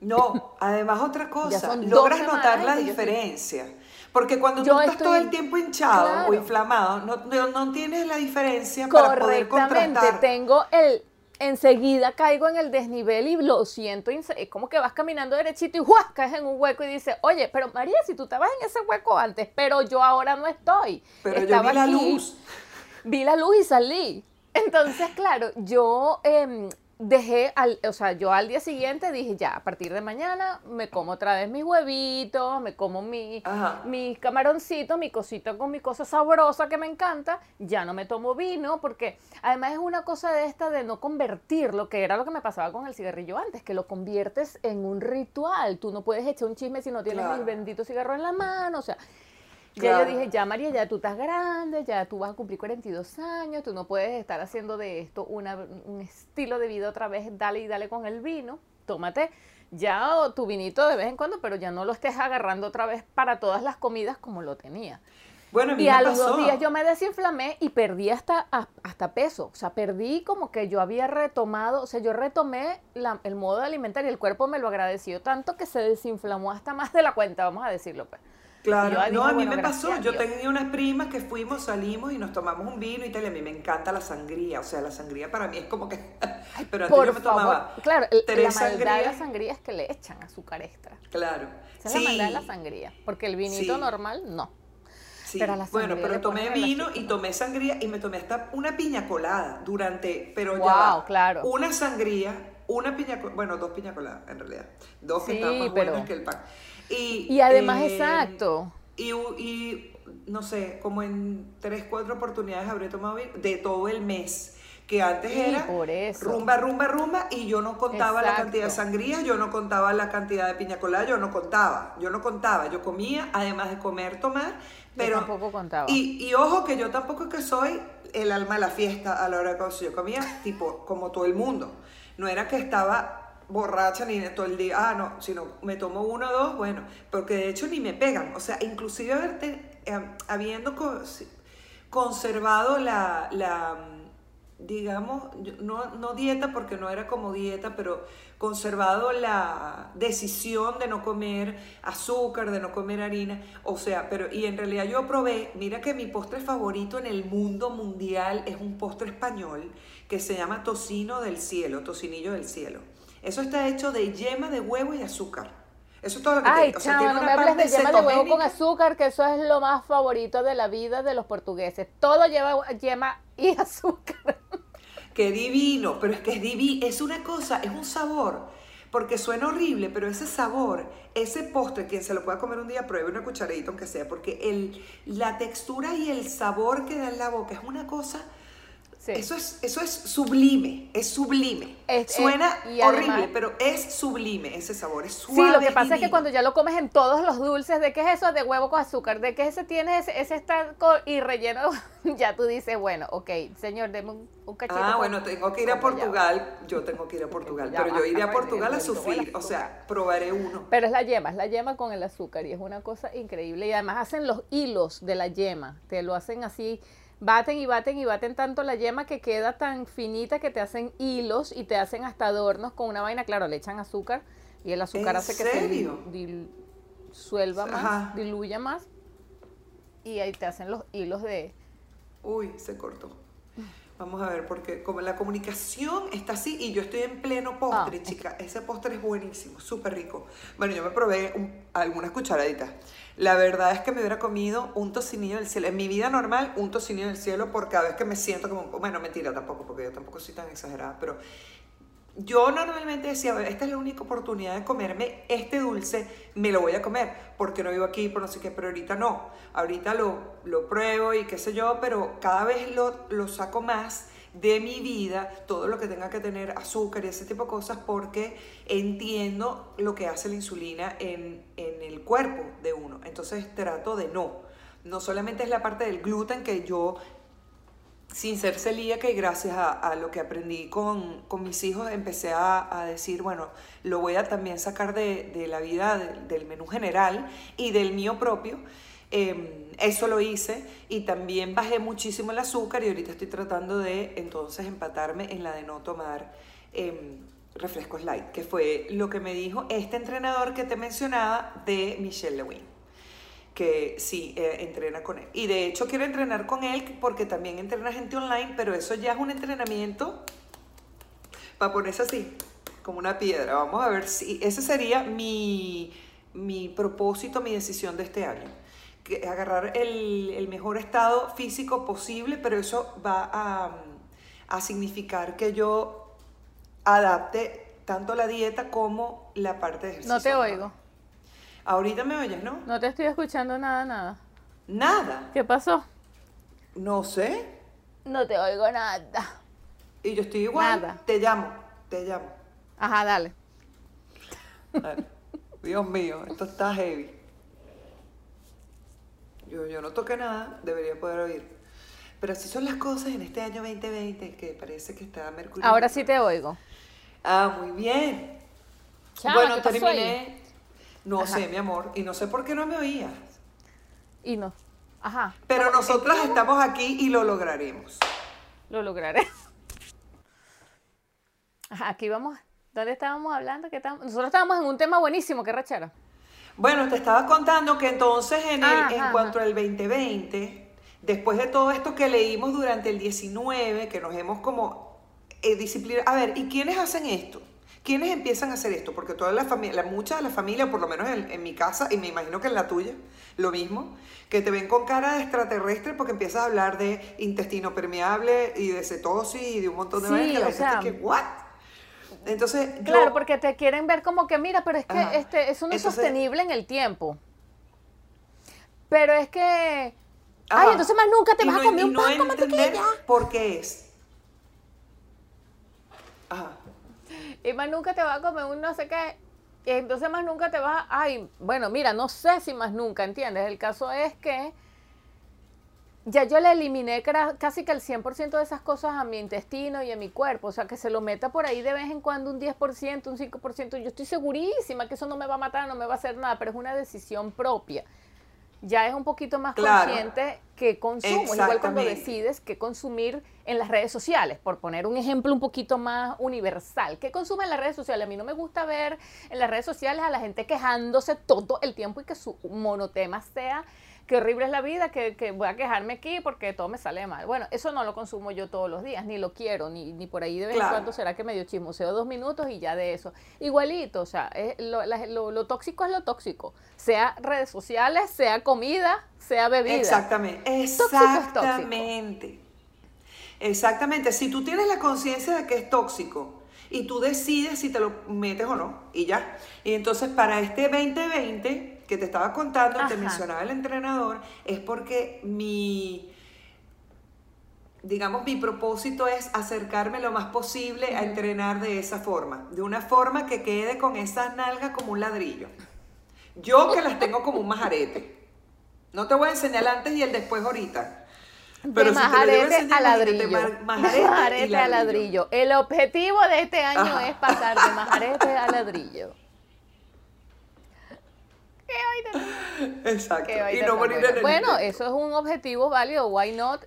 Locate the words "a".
29.54-29.62, 52.30-52.34, 65.88-66.02, 77.64-77.70, 79.24-79.32, 83.26-83.30, 129.24-129.28, 205.70-205.80, 207.24-207.28, 208.22-208.30, 208.74-208.80, 234.22-234.28, 256.74-256.82, 279.56-279.94, 282.32-282.84, 284.16-284.28, 313.84-313.88, 323.32-323.70, 324.48-324.60, 386.06-386.16, 388.50-388.52, 396.42-396.44, 411.58-411.62, 418.18-418.22, 420.88-421.00, 428.94-429.04, 429.92-429.96, 435.34-435.38, 435.94-435.96, 448.06-448.08, 450.02-450.10, 455.46-455.54, 490.94-491.02, 499.28-499.32, 502.72-502.80, 504.56-504.68, 508.36-508.46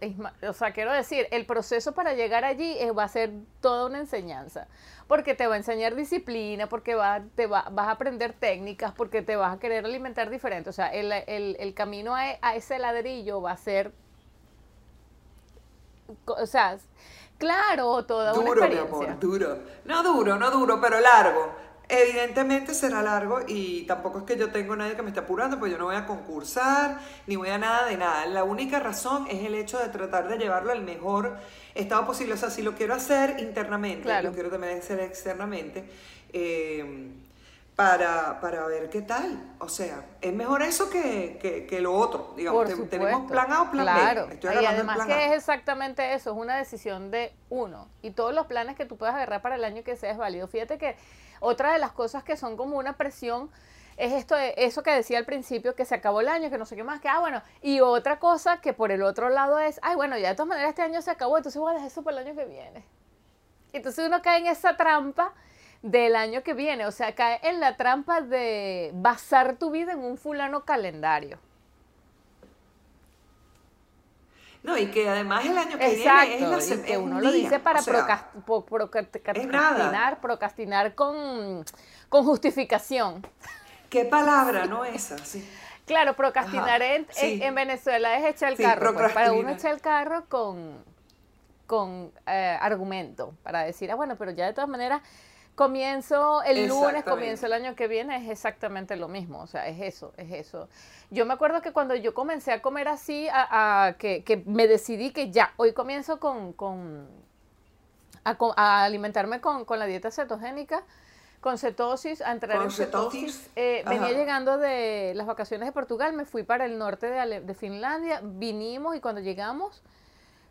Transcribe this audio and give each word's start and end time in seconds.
o 0.48 0.54
sea, 0.54 0.72
quiero 0.72 0.94
decir, 0.94 1.28
el 1.32 1.46
proceso 1.46 1.94
para 1.94 2.14
llegar 2.14 2.46
allí 2.46 2.78
va 2.98 3.04
a 3.06 3.08
ser 3.08 3.32
toda 3.62 3.88
una 3.88 4.00
enseñanza, 4.00 4.68
porque 5.08 5.34
te 5.34 5.48
va 5.48 5.56
a 5.56 5.58
enseñar 5.58 5.96
disciplina, 5.96 6.68
porque 6.68 6.96
va, 6.96 7.22
te 7.36 7.48
va, 7.48 7.68
vas 7.72 7.88
a 7.88 7.92
aprender 7.92 8.34
técnicas, 8.34 8.94
porque 8.94 9.22
te 9.22 9.36
vas 9.36 9.56
a 9.56 9.60
querer 9.60 9.86
alimentar 9.86 10.30
diferente. 10.30 10.70
O 10.70 10.74
sea, 10.74 10.88
el, 10.88 11.74
camino 11.74 12.16
a, 12.16 12.56
ese 12.56 12.78
ladrillo 12.80 13.42
va 13.42 13.52
a 13.52 13.58
ser, 13.58 13.92
o 16.26 16.46
sea, 16.46 16.78
claro, 17.38 18.06
toda 18.06 18.34
una 18.34 18.50
experiencia. 18.50 18.86
Duro, 18.86 19.00
mi 19.00 19.06
amor, 19.06 19.20
duro. 19.20 19.58
No 19.86 20.04
duro, 20.04 20.38
no 20.38 20.52
duro, 20.52 20.80
pero 20.80 21.00
largo 21.00 21.71
Evidentemente 21.94 22.74
será 22.74 23.02
largo 23.02 23.42
y 23.46 23.82
tampoco 23.82 24.20
es 24.20 24.24
que 24.24 24.38
yo 24.38 24.50
tengo 24.50 24.78
nadie 24.78 24.96
que 24.96 25.02
me 25.02 25.10
esté 25.10 25.20
apurando, 25.20 25.60
pues 25.60 25.74
yo 25.74 25.78
no 25.78 25.86
voy 25.86 25.98
a 25.98 26.06
concursar 26.06 27.00
ni 27.28 27.36
voy 27.36 27.50
a 27.50 27.58
nada 27.58 27.86
de 27.86 27.98
nada. 27.98 28.26
La 28.28 28.46
única 28.46 28.80
razón 28.80 29.28
es 29.30 29.44
el 29.44 29.56
hecho 29.56 29.78
de 29.78 29.90
tratar 29.90 30.30
de 30.30 30.38
llevarlo 30.38 30.72
al 30.72 30.84
mejor 30.84 31.36
estado 31.76 32.06
posible. 32.06 32.36
O 32.36 32.38
sea, 32.38 32.50
si 32.50 32.62
lo 32.62 32.76
quiero 32.76 32.94
hacer 32.94 33.42
internamente, 33.42 34.24
lo 34.24 34.32
quiero 34.32 34.50
también 34.50 34.78
hacer 34.78 35.02
externamente. 35.02 35.84
Eh, 36.32 37.12
para, 37.76 38.40
para, 38.40 38.66
ver 38.68 38.90
qué 38.90 39.02
tal. 39.02 39.56
O 39.60 39.70
sea, 39.70 40.06
es 40.22 40.34
mejor 40.34 40.62
eso 40.62 40.90
que, 40.90 41.66
que, 41.68 41.82
lo 41.82 41.94
otro. 41.94 42.34
Digamos, 42.36 42.68
tenemos 42.90 43.30
plan 43.30 43.52
A 43.52 43.64
o 43.64 43.72
plan 43.72 43.86
claro. 43.86 44.28
B. 44.28 44.40
y 44.62 44.66
además 44.66 45.06
que 45.06 45.26
es 45.26 45.32
exactamente 45.32 46.14
eso, 46.14 46.32
es 46.32 46.38
una 46.38 46.58
decisión 46.58 47.12
de 47.12 47.34
uno. 47.50 47.88
Y 48.02 48.12
todos 48.12 48.34
los 48.34 48.46
planes 48.46 48.76
que 48.76 48.86
tú 48.86 48.98
puedas 48.98 49.16
agarrar 49.16 49.42
para 49.42 49.56
el 49.56 49.64
año 49.64 49.84
que 49.84 49.96
sea 49.96 50.12
es 50.12 50.18
válido. 50.18 50.48
Fíjate 50.48 50.78
que 50.78 50.96
otra 51.40 51.74
de 51.74 51.80
las 51.80 51.92
cosas 51.92 52.24
que 52.24 52.38
son 52.38 52.58
como 52.58 52.78
una 52.78 52.98
presión 52.98 53.50
es 53.98 54.14
esto 54.14 54.36
de 54.36 54.54
eso 54.58 54.84
que 54.84 54.92
decía 54.92 55.18
al 55.18 55.26
principio, 55.26 55.76
que 55.76 55.86
se 55.86 55.96
acabó 55.96 56.22
el 56.22 56.28
año, 56.28 56.50
que 56.50 56.58
no 56.58 56.66
sé 56.66 56.76
qué 56.76 56.84
más, 56.84 57.02
que 57.02 57.08
ah, 57.08 57.20
bueno, 57.20 57.42
y 57.62 57.82
otra 57.82 58.20
cosa 58.20 58.62
que 58.62 58.74
por 58.74 58.92
el 58.92 59.04
otro 59.04 59.30
lado 59.30 59.60
es, 59.60 59.80
ay, 59.84 59.96
bueno, 59.96 60.18
ya 60.18 60.30
de 60.30 60.36
todas 60.36 60.48
maneras 60.48 60.70
este 60.70 60.82
año 60.82 61.02
se 61.02 61.12
acabó, 61.12 61.38
entonces 61.38 61.60
voy 61.60 61.72
a 61.72 61.74
dejar 61.74 61.88
eso 61.88 62.04
para 62.04 62.20
el 62.20 62.28
año 62.28 62.36
que 62.36 62.46
viene. 62.46 62.84
Entonces 63.74 64.06
uno 64.06 64.22
cae 64.22 64.40
en 64.40 64.48
esa 64.48 64.76
trampa 64.76 65.34
del 65.82 66.16
año 66.16 66.44
que 66.44 66.54
viene, 66.54 66.86
o 66.86 66.92
sea, 66.92 67.16
cae 67.16 67.40
en 67.44 67.60
la 67.60 67.76
trampa 67.78 68.22
de 68.22 68.92
basar 68.94 69.56
tu 69.58 69.72
vida 69.72 69.94
en 69.94 70.00
un 70.00 70.18
fulano 70.18 70.64
calendario. 70.64 71.40
No, 74.64 74.78
y 74.78 74.92
que 74.92 75.10
además 75.10 75.44
el 75.44 75.58
año 75.58 75.78
que 75.80 75.88
viene 75.88 76.02
es 76.02 76.06
la 76.06 76.26
y 76.26 76.82
que 76.84 76.98
uno 76.98 77.16
un 77.18 77.24
lo 77.24 77.32
día, 77.32 77.44
dice 77.46 77.60
para 77.60 77.80
o 77.80 77.82
sea, 77.82 78.30
procrastinar, 78.36 80.22
procrastinar 80.22 80.94
con, 80.94 81.66
con 82.10 82.24
justificación. 82.26 83.26
¿Qué 83.90 84.06
palabra, 84.06 84.66
no 84.68 84.86
esa? 84.86 85.18
Sí. 85.18 85.48
Claro, 85.88 86.16
procrastinar 86.16 86.82
Ajá, 86.82 86.94
en, 86.94 87.02
en- 87.02 87.08
sí. 87.10 87.40
en 87.44 87.56
Venezuela 87.56 88.16
es 88.20 88.36
echar 88.36 88.52
el 88.52 88.58
Sí, 88.58 88.64
carro. 88.64 88.94
pues, 88.94 89.12
para 89.14 89.34
uno 89.34 89.50
echar 89.50 89.72
el 89.74 89.82
carro 89.82 90.26
con, 90.30 90.86
con 91.66 92.12
eh, 92.28 92.56
argumento, 92.62 93.34
para 93.42 93.64
decir, 93.64 93.92
ah, 93.92 93.96
bueno, 93.96 94.16
pero 94.16 94.30
ya 94.30 94.46
de 94.46 94.54
todas 94.54 94.70
maneras 94.70 95.02
comienzo 95.56 96.42
el 96.44 96.68
lunes, 96.68 97.04
comienzo 97.04 97.46
el 97.46 97.54
año 97.54 97.76
que 97.76 97.88
viene, 97.88 98.16
es 98.18 98.30
exactamente 98.30 98.96
lo 98.96 99.08
mismo, 99.08 99.42
o 99.42 99.48
sea, 99.48 99.68
es 99.68 99.80
eso, 99.82 100.14
es 100.18 100.32
eso. 100.32 100.70
Yo 101.10 101.26
me 101.26 101.34
acuerdo 101.34 101.62
que 101.62 101.72
cuando 101.74 101.94
yo 101.96 102.14
comencé 102.14 102.52
a 102.52 102.62
comer 102.62 102.88
así, 102.88 103.28
a, 103.30 103.88
a- 103.88 103.94
que, 103.94 104.24
que 104.24 104.38
me 104.46 104.68
decidí 104.68 105.12
que 105.12 105.30
ya, 105.32 105.54
hoy 105.58 105.74
comienzo 105.74 106.20
con, 106.20 106.54
con 106.54 107.08
a, 108.24 108.38
a 108.56 108.84
alimentarme 108.86 109.42
con, 109.42 109.66
con 109.66 109.78
la 109.80 109.86
dieta 109.86 110.10
cetogénica, 110.12 110.84
con 111.42 111.58
cetosis, 111.58 112.22
a 112.22 112.32
entrar 112.32 112.58
Con 112.58 112.66
en 112.68 112.72
cetosis. 112.72 113.22
cetosis, 113.34 113.50
Eh, 113.56 113.84
venía 113.88 114.12
llegando 114.14 114.58
de 114.60 115.14
las 115.16 115.26
vacaciones 115.26 115.68
de 115.68 115.72
Portugal, 115.72 116.14
me 116.14 116.26
fui 116.26 116.44
para 116.44 116.66
el 116.66 116.78
norte 116.78 117.08
de, 117.08 117.20
Ale- 117.20 117.42
de 117.42 117.54
Finlandia, 117.56 118.22
vinimos 118.24 118.96
y 118.96 119.00
cuando 119.02 119.22
llegamos, 119.22 119.82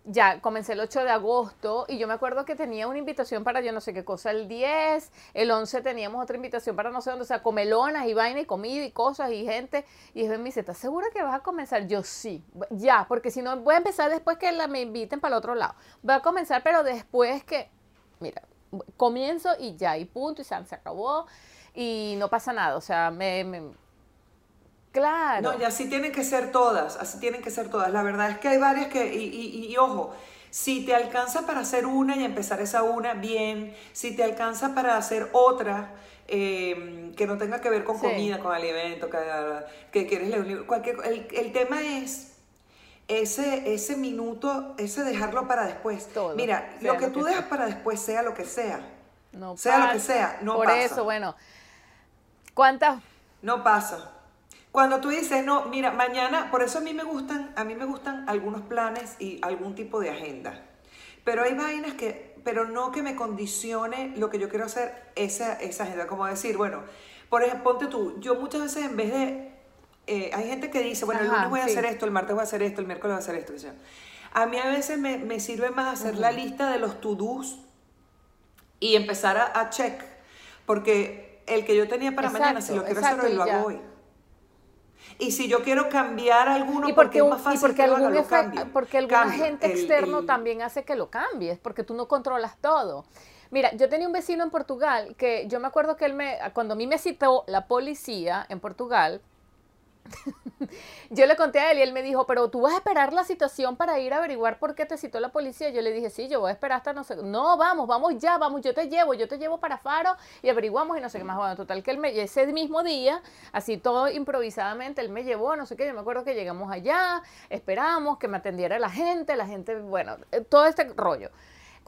ya 0.04 0.40
comencé 0.40 0.72
el 0.72 0.80
8 0.80 1.04
de 1.04 1.10
agosto 1.10 1.84
y 1.88 1.98
yo 1.98 2.08
me 2.08 2.14
acuerdo 2.14 2.44
que 2.44 2.56
tenía 2.56 2.88
una 2.88 2.98
invitación 2.98 3.44
para 3.44 3.60
yo 3.60 3.70
no 3.72 3.80
sé 3.80 3.92
qué 3.92 4.04
cosa 4.04 4.30
el 4.30 4.48
10, 4.48 5.12
el 5.34 5.50
11 5.50 5.82
teníamos 5.82 6.22
otra 6.22 6.36
invitación 6.36 6.74
para 6.74 6.90
no 6.90 7.00
sé 7.02 7.10
dónde, 7.10 7.24
o 7.24 7.26
sea, 7.26 7.42
comelonas 7.42 8.06
y 8.06 8.14
vaina 8.14 8.40
y 8.40 8.46
comida 8.46 8.84
y 8.84 8.90
cosas 8.92 9.30
y 9.30 9.44
gente. 9.44 9.84
Y 10.14 10.24
él 10.24 10.38
me 10.38 10.44
dice, 10.46 10.60
¿estás 10.60 10.78
segura 10.78 11.06
que 11.12 11.22
vas 11.22 11.34
a 11.34 11.40
comenzar? 11.40 11.86
Yo 11.86 12.02
sí, 12.02 12.42
ya, 12.70 13.04
porque 13.08 13.30
si 13.30 13.42
no 13.42 13.56
voy 13.58 13.74
a 13.74 13.78
empezar 13.78 14.10
después 14.10 14.38
que 14.38 14.50
me 14.68 14.80
inviten 14.80 15.20
para 15.20 15.34
el 15.34 15.38
otro 15.38 15.54
lado. 15.54 15.74
Voy 16.02 16.14
a 16.14 16.20
comenzar, 16.20 16.62
pero 16.62 16.82
después 16.82 17.44
que, 17.44 17.68
mira, 18.20 18.42
comienzo 18.96 19.50
y 19.58 19.76
ya, 19.76 19.96
y 19.98 20.04
punto, 20.04 20.42
y 20.42 20.44
se, 20.44 20.54
acabó 20.54 21.26
y 21.74 22.14
no 22.18 22.28
pasa 22.28 22.52
nada, 22.52 22.76
o 22.76 22.80
sea, 22.80 23.10
me- 23.10 23.44
claro. 24.92 25.52
No, 25.52 25.58
y 25.60 25.64
así 25.64 25.88
tienen 25.88 26.12
que 26.12 26.24
ser 26.24 26.52
todas, 26.52 26.96
así 26.96 27.18
tienen 27.20 27.42
que 27.42 27.50
ser 27.50 27.68
todas. 27.70 27.90
La 27.92 28.02
verdad 28.02 28.30
es 28.30 28.38
que 28.38 28.48
hay 28.48 28.58
varias 28.58 28.88
que, 28.88 29.14
y, 29.14 29.24
y- 29.24 29.66
y 29.72 29.76
ojo, 29.76 30.14
si 30.50 30.84
te 30.84 30.94
alcanza 30.94 31.46
para 31.46 31.60
hacer 31.60 31.86
una 31.86 32.16
y 32.16 32.24
empezar 32.24 32.60
esa 32.60 32.82
una, 32.82 33.14
bien. 33.14 33.74
Si 33.92 34.16
te 34.16 34.24
alcanza 34.24 34.74
para 34.74 34.96
hacer 34.96 35.28
otra, 35.32 35.94
eh, 36.28 37.12
que 37.16 37.26
no 37.26 37.38
tenga 37.38 37.60
que 37.60 37.70
ver 37.70 37.84
con 37.84 37.96
Sí. 37.96 38.02
comida, 38.02 38.38
con 38.40 38.52
alimento, 38.54 39.08
que, 39.10 39.18
que 39.92 40.06
quieres 40.06 40.28
leer 40.28 40.40
un 40.42 40.48
libro, 40.48 40.66
cualquier, 40.66 40.96
el, 41.04 41.26
el 41.32 41.52
tema 41.52 41.82
es 41.82 42.32
ese, 43.08 43.74
ese 43.74 43.96
minuto, 43.96 44.74
ese 44.78 45.02
dejarlo 45.04 45.46
para 45.48 45.66
después. 45.66 46.08
Todo, 46.12 46.34
Mira, 46.36 46.76
lo 46.80 46.96
que 46.96 47.06
lo 47.06 47.12
tú 47.12 47.20
que 47.20 47.26
dejas 47.26 47.40
sea. 47.42 47.48
para 47.50 47.66
después, 47.66 48.00
sea 48.00 48.22
lo 48.22 48.34
que 48.34 48.44
sea, 48.44 48.80
no 49.32 49.56
sea 49.56 49.78
lo 49.86 49.92
que 49.92 50.00
sea, 50.00 50.38
no 50.42 50.54
Por 50.56 50.66
pasa. 50.66 50.78
eso, 50.80 51.04
bueno, 51.04 51.34
¿cuántas 52.54 53.00
No 53.42 53.62
pasa. 53.64 54.10
Cuando 54.72 55.00
tú 55.00 55.08
dices, 55.08 55.44
no, 55.44 55.66
mira, 55.66 55.90
mañana, 55.90 56.50
por 56.50 56.62
eso 56.62 56.78
a 56.78 56.80
mí 56.80 56.94
me 56.94 57.02
gustan, 57.02 57.52
a 57.56 57.64
mí 57.64 57.74
me 57.74 57.84
gustan 57.84 58.28
algunos 58.28 58.62
planes 58.62 59.16
y 59.18 59.40
algún 59.42 59.74
tipo 59.74 59.98
de 60.00 60.10
agenda. 60.10 60.62
Pero 61.24 61.42
hay 61.42 61.54
vainas 61.54 61.94
que, 61.94 62.36
pero 62.44 62.66
no 62.66 62.92
que 62.92 63.02
me 63.02 63.16
condicione 63.16 64.14
lo 64.16 64.30
que 64.30 64.38
yo 64.38 64.48
quiero 64.48 64.66
hacer 64.66 65.10
esa, 65.16 65.54
esa 65.54 65.84
agenda. 65.84 66.06
Como 66.06 66.24
decir, 66.26 66.56
bueno, 66.56 66.82
por 67.28 67.42
ejemplo, 67.42 67.64
ponte 67.64 67.86
tú, 67.86 68.20
yo 68.20 68.36
muchas 68.36 68.62
veces 68.62 68.84
en 68.84 68.96
vez 68.96 69.12
de, 69.12 69.52
eh, 70.06 70.30
hay 70.32 70.48
gente 70.48 70.70
que 70.70 70.80
dice, 70.82 71.04
bueno, 71.04 71.22
el 71.22 71.28
lunes 71.28 71.50
voy 71.50 71.60
a 71.60 71.64
sí. 71.64 71.70
hacer 71.72 71.84
esto, 71.86 72.06
el 72.06 72.12
martes 72.12 72.34
voy 72.34 72.40
a 72.40 72.44
hacer 72.44 72.62
esto, 72.62 72.80
el 72.80 72.86
miércoles 72.86 73.14
voy 73.14 73.20
a 73.20 73.24
hacer 73.24 73.34
esto. 73.34 73.56
yo. 73.56 73.70
A 74.32 74.46
mí 74.46 74.56
a 74.58 74.68
veces 74.68 74.98
me, 74.98 75.18
me 75.18 75.40
sirve 75.40 75.70
más 75.70 76.00
hacer 76.00 76.16
la 76.16 76.30
lista 76.30 76.70
de 76.70 76.78
los 76.78 77.00
to-dos 77.00 77.58
y 78.78 78.94
empezar 78.94 79.36
a, 79.36 79.60
a 79.60 79.70
check. 79.70 80.00
Porque 80.64 81.42
el 81.46 81.64
que 81.64 81.76
yo 81.76 81.88
tenía 81.88 82.14
para 82.14 82.30
mañana, 82.30 82.60
si 82.60 82.72
Exacto, 82.72 82.76
lo 82.76 82.84
quiero 82.84 83.00
exacto, 83.00 83.22
hacer 83.22 83.30
hoy, 83.32 83.36
lo 83.36 83.42
hago 83.42 83.66
hoy. 83.66 83.80
Y 85.20 85.32
si 85.32 85.48
yo 85.48 85.62
quiero 85.62 85.88
cambiar 85.88 86.48
alguno, 86.48 86.88
y 86.88 86.92
porque, 86.92 87.18
porque, 87.18 87.18
es 87.18 87.24
más 87.26 87.40
y 87.40 87.44
fácil 87.44 87.60
porque 87.60 87.76
que 87.76 87.82
haga, 87.82 87.96
algún 87.96 88.14
lo 88.14 88.24
cambio. 88.26 88.66
porque 88.72 88.98
algún 88.98 89.14
agente 89.14 89.66
externo 89.66 90.20
el- 90.20 90.26
también 90.26 90.62
hace 90.62 90.82
que 90.84 90.96
lo 90.96 91.10
cambies, 91.10 91.58
porque 91.58 91.84
tú 91.84 91.94
no 91.94 92.08
controlas 92.08 92.56
todo. 92.58 93.04
Mira, 93.50 93.70
yo 93.76 93.88
tenía 93.88 94.06
un 94.06 94.12
vecino 94.12 94.44
en 94.44 94.50
Portugal 94.50 95.14
que 95.18 95.46
yo 95.48 95.60
me 95.60 95.66
acuerdo 95.66 95.96
que 95.96 96.04
él 96.06 96.14
me, 96.14 96.38
cuando 96.54 96.74
a 96.74 96.76
mí 96.76 96.86
me 96.86 96.98
citó 96.98 97.44
la 97.48 97.66
policía 97.66 98.46
en 98.48 98.60
Portugal, 98.60 99.20
yo 101.10 101.26
le 101.26 101.36
conté 101.36 101.60
a 101.60 101.72
él 101.72 101.78
y 101.78 101.82
él 101.82 101.92
me 101.92 102.02
dijo, 102.02 102.26
pero 102.26 102.50
tú 102.50 102.62
vas 102.62 102.74
a 102.74 102.76
esperar 102.78 103.12
la 103.12 103.24
citación 103.24 103.76
para 103.76 103.98
ir 103.98 104.12
a 104.12 104.18
averiguar 104.18 104.58
por 104.58 104.74
qué 104.74 104.86
te 104.86 104.96
citó 104.96 105.20
la 105.20 105.30
policía. 105.30 105.70
Yo 105.70 105.82
le 105.82 105.92
dije, 105.92 106.10
sí, 106.10 106.28
yo 106.28 106.40
voy 106.40 106.50
a 106.50 106.52
esperar 106.52 106.78
hasta 106.78 106.92
no 106.92 107.04
sé. 107.04 107.16
No, 107.16 107.56
vamos, 107.56 107.86
vamos 107.86 108.14
ya, 108.18 108.38
vamos, 108.38 108.62
yo 108.62 108.74
te 108.74 108.88
llevo, 108.88 109.14
yo 109.14 109.28
te 109.28 109.38
llevo 109.38 109.58
para 109.58 109.78
Faro 109.78 110.16
y 110.42 110.48
averiguamos 110.48 110.98
y 110.98 111.00
no 111.00 111.08
sé 111.08 111.18
qué 111.18 111.24
más. 111.24 111.36
Bueno, 111.36 111.56
total 111.56 111.82
que 111.82 111.90
él 111.90 111.98
me, 111.98 112.18
ese 112.20 112.46
mismo 112.48 112.82
día, 112.82 113.22
así 113.52 113.76
todo 113.76 114.08
improvisadamente, 114.08 115.00
él 115.00 115.10
me 115.10 115.24
llevó, 115.24 115.56
no 115.56 115.66
sé 115.66 115.76
qué, 115.76 115.86
yo 115.86 115.94
me 115.94 116.00
acuerdo 116.00 116.24
que 116.24 116.34
llegamos 116.34 116.70
allá, 116.70 117.22
esperamos 117.48 118.18
que 118.18 118.28
me 118.28 118.38
atendiera 118.38 118.78
la 118.78 118.90
gente, 118.90 119.36
la 119.36 119.46
gente, 119.46 119.78
bueno, 119.80 120.16
eh, 120.32 120.40
todo 120.40 120.66
este 120.66 120.84
rollo. 120.96 121.30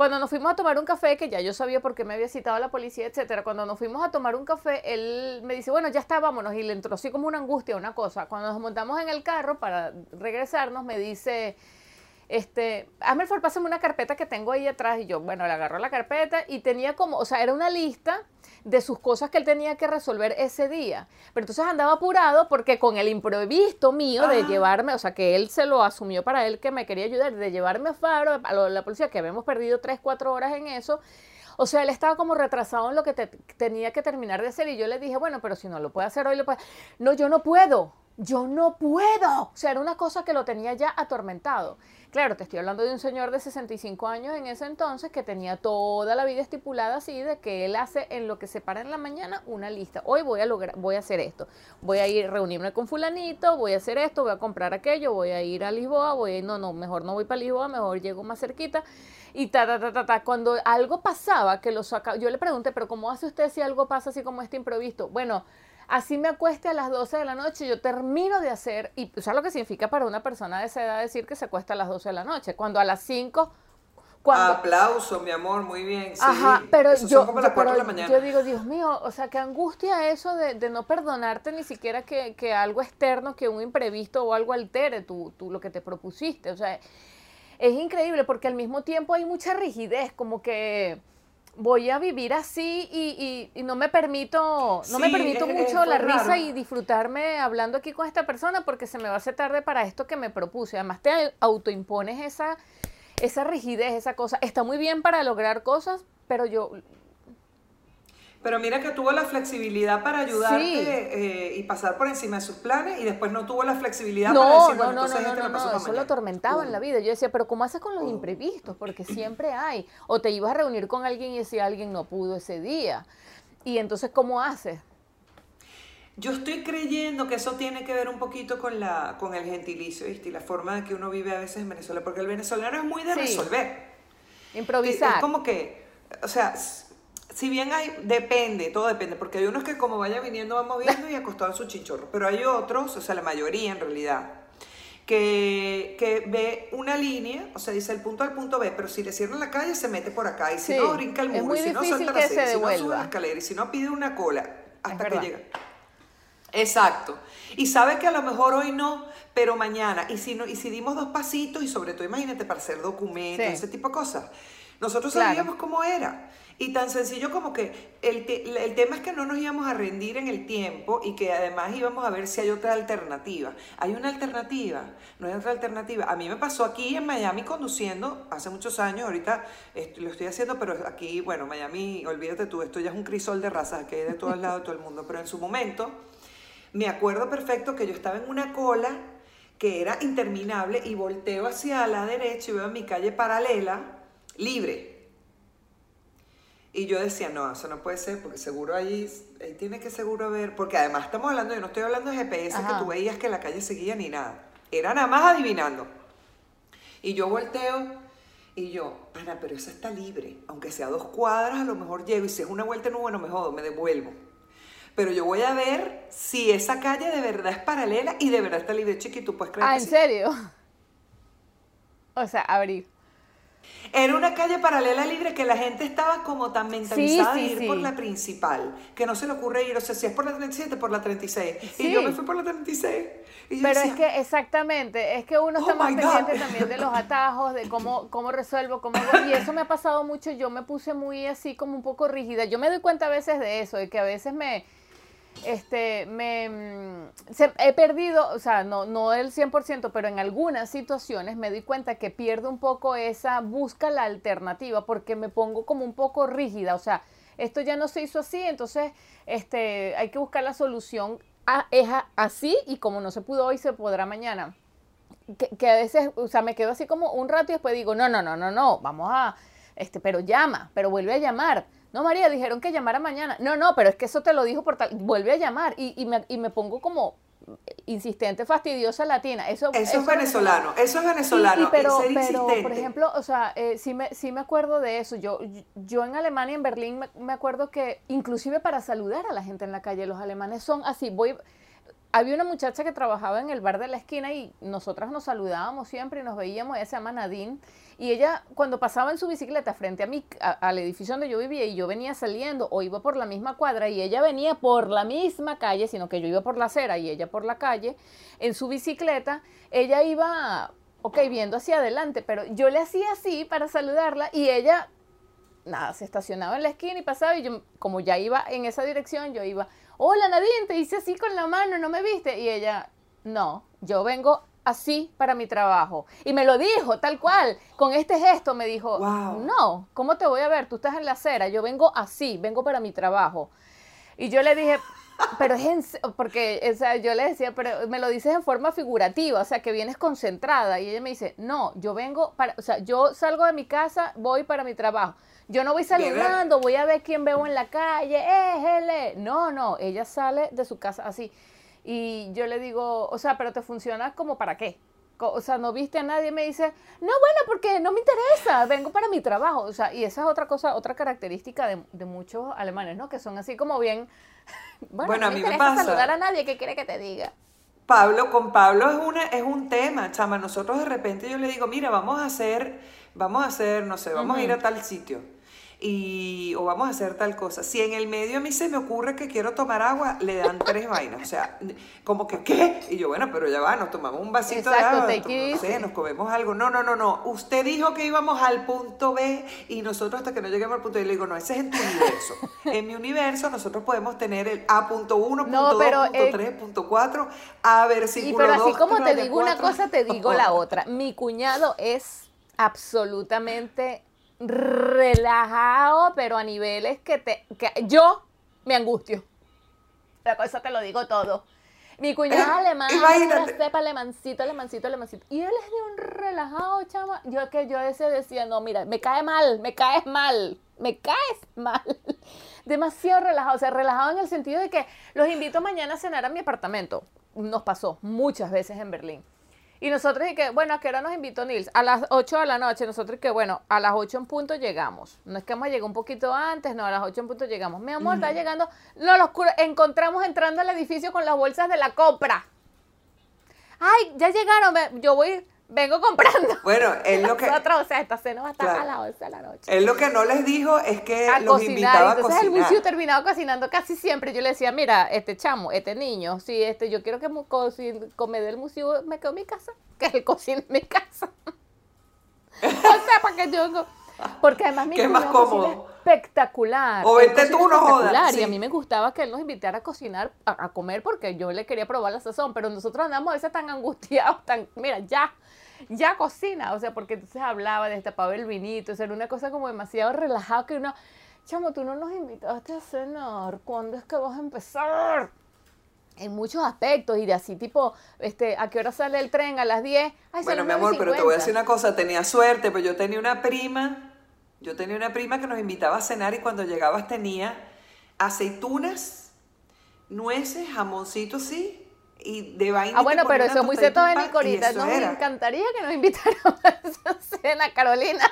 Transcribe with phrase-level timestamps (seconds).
[0.02, 2.26] Cuando nos fuimos a tomar un café, que ya yo sabía por qué me había
[2.26, 5.86] citado la policía, etcétera, cuando nos fuimos a tomar un café, él me dice, bueno,
[5.90, 8.26] ya está, vámonos, y le entró así como una angustia, una cosa.
[8.26, 11.54] Cuando nos montamos en el carro para regresarnos, me dice,
[12.36, 15.52] este, hazme el favor, pásame una carpeta que tengo ahí atrás, y yo, bueno, le
[15.52, 18.22] agarró la carpeta y tenía como, o sea, era una lista
[18.64, 21.08] de sus cosas que él tenía que resolver ese día.
[21.34, 24.46] Pero entonces andaba apurado porque con el imprevisto mío de Ah.
[24.48, 27.50] llevarme, o sea, que él se lo asumió para él que me quería ayudar, de
[27.50, 31.00] llevarme a Faro, a lo- la policía, que habíamos perdido 3, 4 horas en eso.
[31.58, 33.26] O sea, él estaba como retrasado en lo que te-
[33.58, 36.06] tenía que terminar de hacer y yo le dije, bueno, pero si no lo puede
[36.06, 36.58] hacer hoy, lo puede...
[36.98, 39.42] No, yo no puedo, yo no puedo.
[39.42, 41.78] O sea, era una cosa que lo tenía ya atormentado.
[42.12, 45.56] Claro, te estoy hablando de un señor de 65 años en ese entonces que tenía
[45.56, 48.90] toda la vida estipulada así de que él hace en lo que se para en
[48.90, 50.02] la mañana una lista.
[50.04, 51.48] Hoy voy a lograr, voy a hacer esto.
[51.80, 55.14] Voy a ir a reunirme con fulanito, voy a hacer esto, voy a comprar aquello,
[55.14, 57.68] voy a ir a Lisboa, voy a ir, no, no, mejor no voy para Lisboa,
[57.68, 58.84] mejor llego más cerquita.
[59.32, 60.22] Y ta, ta, ta, ta, ta.
[60.22, 63.88] Cuando algo pasaba, que lo saca, yo le pregunté, pero ¿cómo hace usted si algo
[63.88, 65.08] pasa así como este imprevisto?
[65.08, 65.46] Bueno,
[65.88, 69.36] así me acueste a las 12 de la noche, yo termino de hacer, y ¿sabes
[69.36, 71.88] lo que significa para una persona de esa edad decir que se acuesta a las
[71.88, 72.54] 12 de la noche?
[72.56, 73.52] Cuando a las 5,
[74.22, 74.52] cuando...
[74.54, 76.14] Aplauso, mi amor, muy bien.
[76.14, 76.22] sí.
[76.24, 78.08] Ajá, pero Eso yo, son como yo- las 4 de pero la mañana.
[78.14, 82.02] yo digo, Dios mío, o sea, qué angustia eso de, de no perdonarte ni siquiera
[82.02, 85.80] que, que algo externo, que un imprevisto o algo altere tu, tu- lo que te
[85.80, 86.50] propusiste.
[86.52, 86.78] O sea,
[87.58, 91.00] es increíble porque al mismo tiempo hay mucha rigidez, como que
[91.56, 95.84] voy a vivir así y, y- y no me permito, no me permito es- mucho
[95.84, 99.34] la risa y disfrutarme hablando aquí con esta persona porque se me va a hacer
[99.36, 100.78] tarde para esto que me propuse.
[100.78, 102.56] Además te autoimpones esa,
[103.20, 104.38] esa rigidez, esa cosa.
[104.40, 106.70] Está muy bien para lograr cosas, pero yo
[108.42, 110.84] Pero mira que tuvo la flexibilidad para ayudarte Sí.
[110.88, 114.40] eh, y pasar por encima de sus planes y después no tuvo la flexibilidad para
[114.48, 116.00] No, decir, no, bueno, no, no, entonces no, este no, paso no, para eso lo
[116.00, 116.98] atormentaba en la vida.
[116.98, 118.76] Yo decía, pero ¿cómo haces con los imprevistos?
[118.76, 119.86] Porque siempre hay.
[120.08, 123.06] O te ibas a reunir con alguien y ese alguien no pudo ese día.
[123.64, 124.80] Y entonces, ¿cómo haces?
[126.16, 130.06] Yo estoy creyendo que eso tiene que ver un poquito con, la, con el gentilicio
[130.06, 130.28] ¿viste?
[130.28, 132.84] y la forma en que uno vive a veces en Venezuela, porque el venezolano es
[132.84, 133.20] muy de Sí.
[133.20, 133.84] resolver.
[134.54, 135.14] Improvisar.
[135.14, 135.82] Es como que,
[136.22, 136.54] o sea,
[137.34, 141.08] si bien hay, depende, todo depende, porque hay unos que como vaya viniendo vamos viendo
[141.08, 144.30] y acostado en su chinchorro, pero hay otros, o sea, la mayoría en realidad,
[145.06, 149.02] que, que ve una línea, o sea, dice el punto al punto B, pero si
[149.02, 151.56] le cierran la calle se mete por acá, y si Sí, no brinca el muro,
[151.56, 153.42] y si no salta la que acera, se y si no sube la escalera, y
[153.42, 154.48] si no pide una cola,
[154.82, 155.40] hasta que llega.
[156.52, 157.18] Exacto.
[157.56, 160.06] Y sabe que a lo mejor hoy no, pero mañana.
[160.10, 163.46] Y si, no, y si dimos dos pasitos, y sobre todo imagínate para hacer documentos,
[163.46, 163.52] Sí.
[163.54, 164.24] ese tipo de cosas.
[164.80, 165.28] Nosotros Claro.
[165.30, 166.30] sabíamos cómo era.
[166.58, 167.72] Y tan sencillo como que
[168.02, 171.32] el, el tema es que no nos íbamos a rendir en el tiempo y que
[171.32, 173.54] además íbamos a ver si hay otra alternativa.
[173.78, 174.84] Hay una alternativa,
[175.18, 176.04] no hay otra alternativa.
[176.04, 179.44] A mí me pasó aquí en Miami conduciendo hace muchos años, ahorita
[179.96, 183.50] lo estoy haciendo, pero aquí, bueno, Miami, olvídate tú, esto ya es un crisol de
[183.50, 185.90] razas, que hay de todos lados de todo el mundo, pero en su momento
[186.72, 188.90] me acuerdo perfecto que yo estaba en una cola
[189.58, 193.98] que era interminable y volteo hacia la derecha y veo mi calle paralela,
[194.36, 194.91] libre.
[196.74, 199.10] Y yo decía, no, eso no puede ser, porque seguro ahí,
[199.42, 202.56] ahí tiene que seguro haber, porque además estamos hablando, yo no estoy hablando de GPS
[202.56, 202.68] Ajá.
[202.78, 204.42] que tú veías que la calle seguía ni nada.
[204.70, 205.86] Era nada más adivinando.
[207.02, 207.92] Y yo volteo
[208.54, 210.38] y yo, pana, pero esa está libre.
[210.46, 212.24] Aunque sea dos cuadras, a lo mejor llego.
[212.24, 214.12] Y si es una vuelta, no, bueno, me jodo, me devuelvo.
[214.94, 218.60] Pero yo voy a ver si esa calle de verdad es paralela y de verdad
[218.60, 219.20] está libre, chiqui.
[219.22, 219.90] ¿Tú puedes creer Ah, que ¿en sí?
[219.90, 220.30] serio?
[222.14, 222.86] O sea, abrir.
[223.92, 227.58] Era una calle paralela libre que la gente estaba como tan mentalizada Sí, de ir
[227.58, 227.66] sí.
[227.66, 230.32] por la principal, que no se le ocurre ir, o sea, si es por la
[230.32, 231.56] 37, por la 36.
[231.76, 231.88] Sí.
[231.88, 233.06] Y yo me fui por la 36.
[233.50, 236.10] Y yo Pero decía, es que exactamente, es que uno está Oh más my God.
[236.12, 239.26] pendiente también de los atajos, de cómo, cómo resuelvo, cómo hago.
[239.26, 242.44] Y eso me ha pasado mucho, yo me puse muy así como un poco rígida.
[242.46, 244.64] Yo me doy cuenta a veces de eso, de que a veces me,
[245.44, 247.10] este, me, mm,
[247.58, 251.96] he perdido, o sea, no, no el 100%, pero en algunas situaciones me doy cuenta
[251.96, 256.74] que pierdo un poco esa, busca la alternativa, porque me pongo como un poco rígida,
[256.74, 257.02] o sea,
[257.38, 258.92] esto ya no se hizo así, entonces
[259.26, 263.58] este, hay que buscar la solución a- es así y como no se pudo hoy,
[263.58, 264.54] se podrá mañana.
[265.38, 267.94] Que, que a veces, o sea, me quedo así como un rato y después digo,
[267.94, 269.36] no, no, no, no, no, vamos a,
[269.76, 271.66] este, pero llama, pero vuelve a llamar.
[271.92, 273.36] No, María, dijeron que llamara mañana.
[273.38, 275.94] No, no, pero es que eso te lo dijo por tal, vuelve a llamar y,
[276.00, 277.16] y me, y me pongo como
[277.86, 279.50] insistente, fastidiosa latina.
[279.50, 281.62] Eso, Eso es venezolano, eso es venezolano.
[281.62, 284.80] y, y pero, ser pero, por ejemplo, o sea, eh, sí, me, sí me acuerdo
[284.80, 285.16] de eso.
[285.16, 285.40] Yo,
[285.74, 289.64] yo en Alemania, en Berlín, me, me acuerdo que inclusive para saludar a la gente
[289.64, 291.10] en la calle, los alemanes son así.
[291.10, 291.36] Voy,
[292.12, 295.88] había una muchacha que trabajaba en el bar de la esquina y nosotras nos saludábamos
[295.88, 297.58] siempre y nos veíamos, ella se llama Nadine,
[297.98, 301.64] y ella cuando pasaba en su bicicleta frente a mí, al edificio donde yo vivía
[301.64, 305.04] y yo venía saliendo o iba por la misma cuadra y ella venía por la
[305.04, 307.96] misma calle, sino que yo iba por la acera y ella por la calle,
[308.38, 310.72] en su bicicleta, ella iba,
[311.02, 314.88] ok, viendo hacia adelante, pero yo le hacía así para saludarla y ella
[315.64, 318.82] nada, se estacionaba en la esquina y pasaba y yo, como ya iba en esa
[318.82, 322.40] dirección, yo iba, hola Nadine, te hice así con la mano, ¿no me viste?
[322.40, 322.90] Y ella,
[323.24, 326.06] no, yo vengo así para mi trabajo.
[326.24, 329.40] Y me lo dijo, tal cual, con este gesto me dijo, Wow.
[329.40, 330.68] no, ¿cómo te voy a ver?
[330.68, 333.50] Tú estás en la acera, yo vengo así, vengo para mi trabajo.
[334.16, 334.78] Y yo le dije,
[335.38, 338.72] pero es en porque o sea, yo le decía, pero me lo dices en forma
[338.72, 340.80] figurativa, o sea, que vienes concentrada.
[340.80, 344.12] Y ella me dice, no, yo vengo para, o sea, yo salgo de mi casa,
[344.16, 345.14] voy para mi trabajo.
[345.48, 349.14] Yo no voy saludando, voy a ver quién veo en la calle, eh, hele.
[349.16, 351.30] No, no, ella sale de su casa así.
[351.84, 354.78] Y yo le digo, o sea, pero te funciona como para qué?
[355.18, 358.90] O sea, no viste a nadie, me dice, no, bueno, porque no me interesa, vengo
[358.90, 359.60] para mi trabajo.
[359.62, 363.08] O sea, y esa es otra cosa, otra característica de, de muchos alemanes, ¿no?
[363.08, 364.08] Que son así como bien,
[364.90, 365.84] bueno, Bueno, no a mí me pasa.
[365.84, 367.32] saludar a nadie, ¿qué quiere que te diga?
[367.86, 370.38] Pablo, con Pablo es, una, es un tema, chama.
[370.38, 372.80] Nosotros de repente yo le digo, mira, vamos a hacer,
[373.14, 375.20] vamos a hacer, no sé, vamos a ir a tal sitio.
[375.84, 377.64] Y, o vamos a hacer tal cosa.
[377.64, 380.60] Si en el medio a mí se me ocurre que quiero tomar agua, le dan
[380.60, 381.20] tres vainas.
[381.20, 381.58] O sea,
[382.04, 382.80] como que, ¿qué?
[382.88, 385.80] Y yo, bueno, pero ya va, nos tomamos un vasito Exacto, de agua, no sé,
[385.80, 386.54] nos comemos algo.
[386.54, 387.22] No, no, no, no.
[387.24, 391.00] Usted dijo que íbamos al punto B y nosotros hasta que no lleguemos al punto
[391.00, 392.34] B, le digo, no, ese es en tu universo.
[392.64, 396.50] En mi universo nosotros podemos tener el A.1, punto No, dos, pero, punto eh, tres,
[396.52, 397.28] punto cuatro,
[397.64, 400.84] A Y versículo pero así como te digo una cosa, te digo la otra.
[400.84, 402.22] Mi cuñado es
[402.56, 404.02] absolutamente
[404.48, 408.22] relajado, pero a niveles que te que yo
[408.64, 409.24] me angustio.
[410.24, 411.44] La cosa te lo digo todo.
[411.98, 413.42] Mi alemán, imagínate.
[413.42, 415.26] una cepa alemancito, alemancito, alemancito.
[415.28, 417.20] Y él es de un relajado, chama.
[417.24, 421.38] Yo que yo ese decía, no, mira, me cae mal, me caes mal, me caes
[421.54, 421.82] mal.
[422.64, 426.24] demasiado relajado, o sea, relajado en el sentido de que los invito mañana a cenar
[426.24, 427.04] a mi apartamento.
[427.34, 429.24] Nos pasó muchas veces en Berlín.
[429.82, 431.68] Y nosotros, y que, bueno, ¿a qué hora nos invitó Nils?
[431.74, 432.86] A las 8 de la noche.
[432.86, 435.18] Nosotros, que bueno, a las 8 en punto llegamos.
[435.24, 437.80] No es que hemos llegado un poquito antes, no, a las 8 en punto llegamos.
[437.80, 438.68] Mi amor, está llegando.
[438.94, 442.46] No, los encontramos entrando al edificio con las bolsas de la compra.
[443.80, 445.00] Ay, ya llegaron.
[445.00, 446.56] Yo voy vengo comprando.
[446.62, 447.46] Bueno, él lo que.
[447.46, 449.76] Nosotros, o sea, esta cena va a estar a las 11 de la noche.
[449.76, 452.18] Él lo que no les dijo es que los invitaba a cocinar.
[452.18, 454.32] Entonces el museo terminaba cocinando casi siempre.
[454.32, 457.28] Yo le decía, mira, este chamo, este niño, si este, yo quiero que
[458.16, 459.72] come del museo, me quedo en mi casa.
[460.02, 461.30] Que él cocine en mi casa.
[461.46, 463.86] o sea, para que yo.
[464.40, 465.86] Porque además mi es más cómodo?
[466.04, 467.04] espectacular.
[467.06, 468.36] O vente tú, no jodas.
[468.36, 471.52] Y a mí me gustaba que él nos invitara a cocinar, a, comer, porque yo
[471.52, 472.52] le quería probar la sazón.
[472.52, 475.32] Pero nosotros andamos a veces tan angustiados, tan, mira, ya,
[475.88, 479.50] ya cocina, o sea, porque entonces hablaba, destapaba el vinito, o sea, era una cosa
[479.50, 480.94] como demasiado relajada que uno,
[481.46, 485.30] chamo, tú no nos invitaste a cenar, ¿cuándo es que vas a empezar?
[486.18, 489.58] En muchos aspectos, y de así tipo, este, ¿a qué hora sale el tren?
[489.58, 490.12] A las 10.
[490.44, 493.18] bueno, mi amor, pero te voy a decir una cosa, tenía suerte, pues yo tenía
[493.18, 494.12] una prima,
[494.60, 497.54] yo tenía una prima que nos invitaba a cenar y cuando llegabas tenía
[498.18, 499.32] aceitunas,
[500.10, 501.81] nueces, jamoncito sí,
[502.24, 502.98] y de vaina.
[502.98, 504.72] Ah, bueno, pero eso es muy cetogénico ahorita.
[504.72, 508.30] Nos encantaría que nos invitaran a esa cena, Carolina.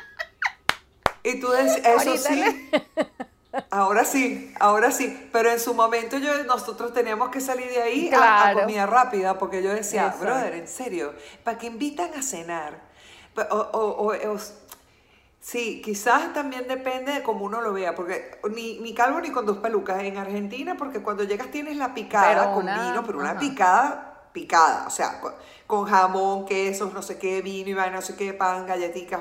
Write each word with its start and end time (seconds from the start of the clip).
Y 1.22 1.40
tú 1.40 1.50
decías, 1.50 1.86
eso 2.06 2.16
sí. 2.16 2.70
Ahora 3.70 4.04
sí, 4.04 4.54
ahora 4.60 4.92
sí. 4.92 5.28
Pero 5.32 5.50
en 5.50 5.58
su 5.58 5.74
momento 5.74 6.16
yo, 6.18 6.44
nosotros 6.44 6.92
teníamos 6.92 7.30
que 7.30 7.40
salir 7.40 7.68
de 7.68 7.82
ahí 7.82 8.10
a, 8.14 8.54
comida 8.54 8.86
rápida, 8.86 9.38
porque 9.40 9.60
yo 9.60 9.74
decía, 9.74 10.14
brother, 10.20 10.54
en 10.54 10.68
serio, 10.68 11.14
¿para 11.42 11.58
qué 11.58 11.66
invitan 11.66 12.14
a 12.14 12.22
cenar? 12.22 12.80
O, 13.50 13.56
o, 13.56 14.06
o, 14.06 14.38
Sí, 15.40 15.80
quizás 15.82 16.34
también 16.34 16.68
depende 16.68 17.12
de 17.12 17.22
cómo 17.22 17.46
uno 17.46 17.62
lo 17.62 17.72
vea, 17.72 17.94
porque 17.94 18.38
ni, 18.54 18.78
ni 18.80 18.92
calvo 18.92 19.20
ni 19.20 19.30
con 19.30 19.46
dos 19.46 19.58
pelucas. 19.58 20.02
En 20.02 20.18
Argentina, 20.18 20.76
porque 20.76 21.02
cuando 21.02 21.24
llegas 21.24 21.50
tienes 21.50 21.76
la 21.76 21.94
picada 21.94 22.52
con 22.52 22.66
vino, 22.66 23.02
pero 23.06 23.18
una 23.18 23.38
picada 23.38 24.10
picada, 24.32 24.86
o 24.86 24.90
sea, 24.90 25.20
con, 25.66 25.84
jamón, 25.86 26.46
quesos, 26.46 26.92
no 26.92 27.02
sé 27.02 27.18
qué, 27.18 27.42
vino 27.42 27.70
y 27.70 27.74
vaina, 27.74 27.96
no 27.96 28.02
sé 28.02 28.16
qué, 28.16 28.32
pan, 28.32 28.66
galletitas, 28.66 29.20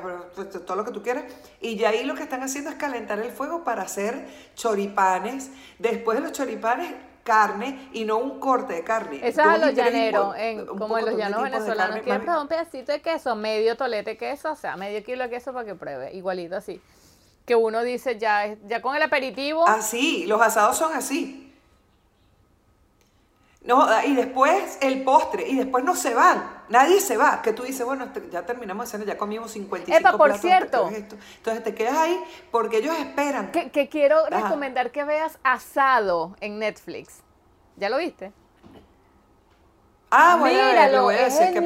todo 0.65 0.76
lo 0.76 0.86
que 0.86 0.91
tú 0.91 1.01
quieras. 1.01 1.24
Y 1.61 1.78
ya 1.78 1.89
ahí 1.89 2.03
lo 2.03 2.15
que 2.15 2.24
están 2.24 2.43
haciendo 2.43 2.70
es 2.70 2.76
calentar 2.76 3.20
el 3.20 3.32
fuego 3.32 3.63
para 3.63 3.84
hacer 3.84 4.28
choripanes. 4.55 5.49
Después 5.80 6.17
de 6.17 6.24
los 6.24 6.34
choripanes, 6.34 6.93
carne 7.30 7.89
y 7.93 8.05
no 8.05 8.17
un 8.17 8.39
corte 8.39 8.73
de 8.73 8.84
carne. 8.84 9.17
Eso 9.17 9.41
es 9.41 9.47
a 9.47 9.57
los 9.59 9.75
llaneros, 9.75 10.36
como 10.67 10.97
en 10.97 11.05
los 11.05 11.15
llanos 11.15 11.43
venezolanos. 11.43 11.99
¿Quieren 11.99 12.23
probar 12.23 12.41
un 12.41 12.47
pedacito 12.47 12.91
de 12.91 13.01
queso? 13.01 13.36
Medio 13.36 13.77
tolete 13.77 14.11
de 14.11 14.17
queso, 14.17 14.51
o 14.51 14.55
sea, 14.55 14.75
medio 14.77 15.03
kilo 15.03 15.25
de 15.25 15.30
queso 15.30 15.53
para 15.53 15.65
que 15.65 15.75
pruebe, 15.75 16.11
igualito 16.13 16.55
así. 16.55 16.82
Que 17.45 17.55
uno 17.55 17.84
dice 17.84 18.17
ya, 18.17 18.55
ya 18.67 18.82
con 18.82 18.95
el 18.95 19.03
aperitivo. 19.03 19.67
Así, 19.67 20.25
los 20.25 20.41
asados 20.41 20.77
son 20.77 20.93
así. 20.93 21.49
No, 23.62 23.88
y 24.05 24.16
después 24.16 24.78
el 24.82 25.03
postre, 25.03 25.47
y 25.47 25.57
después 25.57 25.84
no 25.84 25.93
se 25.95 26.14
van. 26.14 26.64
Nadie 26.70 27.01
se 27.01 27.18
va. 27.18 27.41
Que 27.41 27.51
tú 27.51 27.64
dices, 27.64 27.86
bueno, 27.86 28.05
este, 28.05 28.30
ya 28.32 28.45
terminamos 28.45 28.86
de 28.86 28.91
cenar, 28.91 29.07
ya 29.07 29.18
comimos 29.18 29.51
55 29.51 29.99
Epa, 29.99 30.18
por 30.18 30.38
cierto. 30.38 30.89
Entonces 30.89 31.64
te 31.64 31.76
quedas 31.76 31.97
ahí 31.97 32.20
porque 32.51 32.78
ellos 32.78 32.95
esperan. 32.97 33.51
Que, 33.51 33.89
quiero 33.89 34.26
recomendar 34.28 34.91
que 34.91 35.03
veas 35.03 35.39
Asado 35.43 36.38
en 36.39 36.60
Netflix. 36.60 37.22
¿Ya 37.76 37.89
lo 37.89 37.97
viste? 37.97 38.32
Ah, 40.12 40.38
bueno, 40.39 40.70
Míralo, 40.70 41.03
voy 41.03 41.16
a 41.16 41.26
decir 41.26 41.53
que 41.53 41.60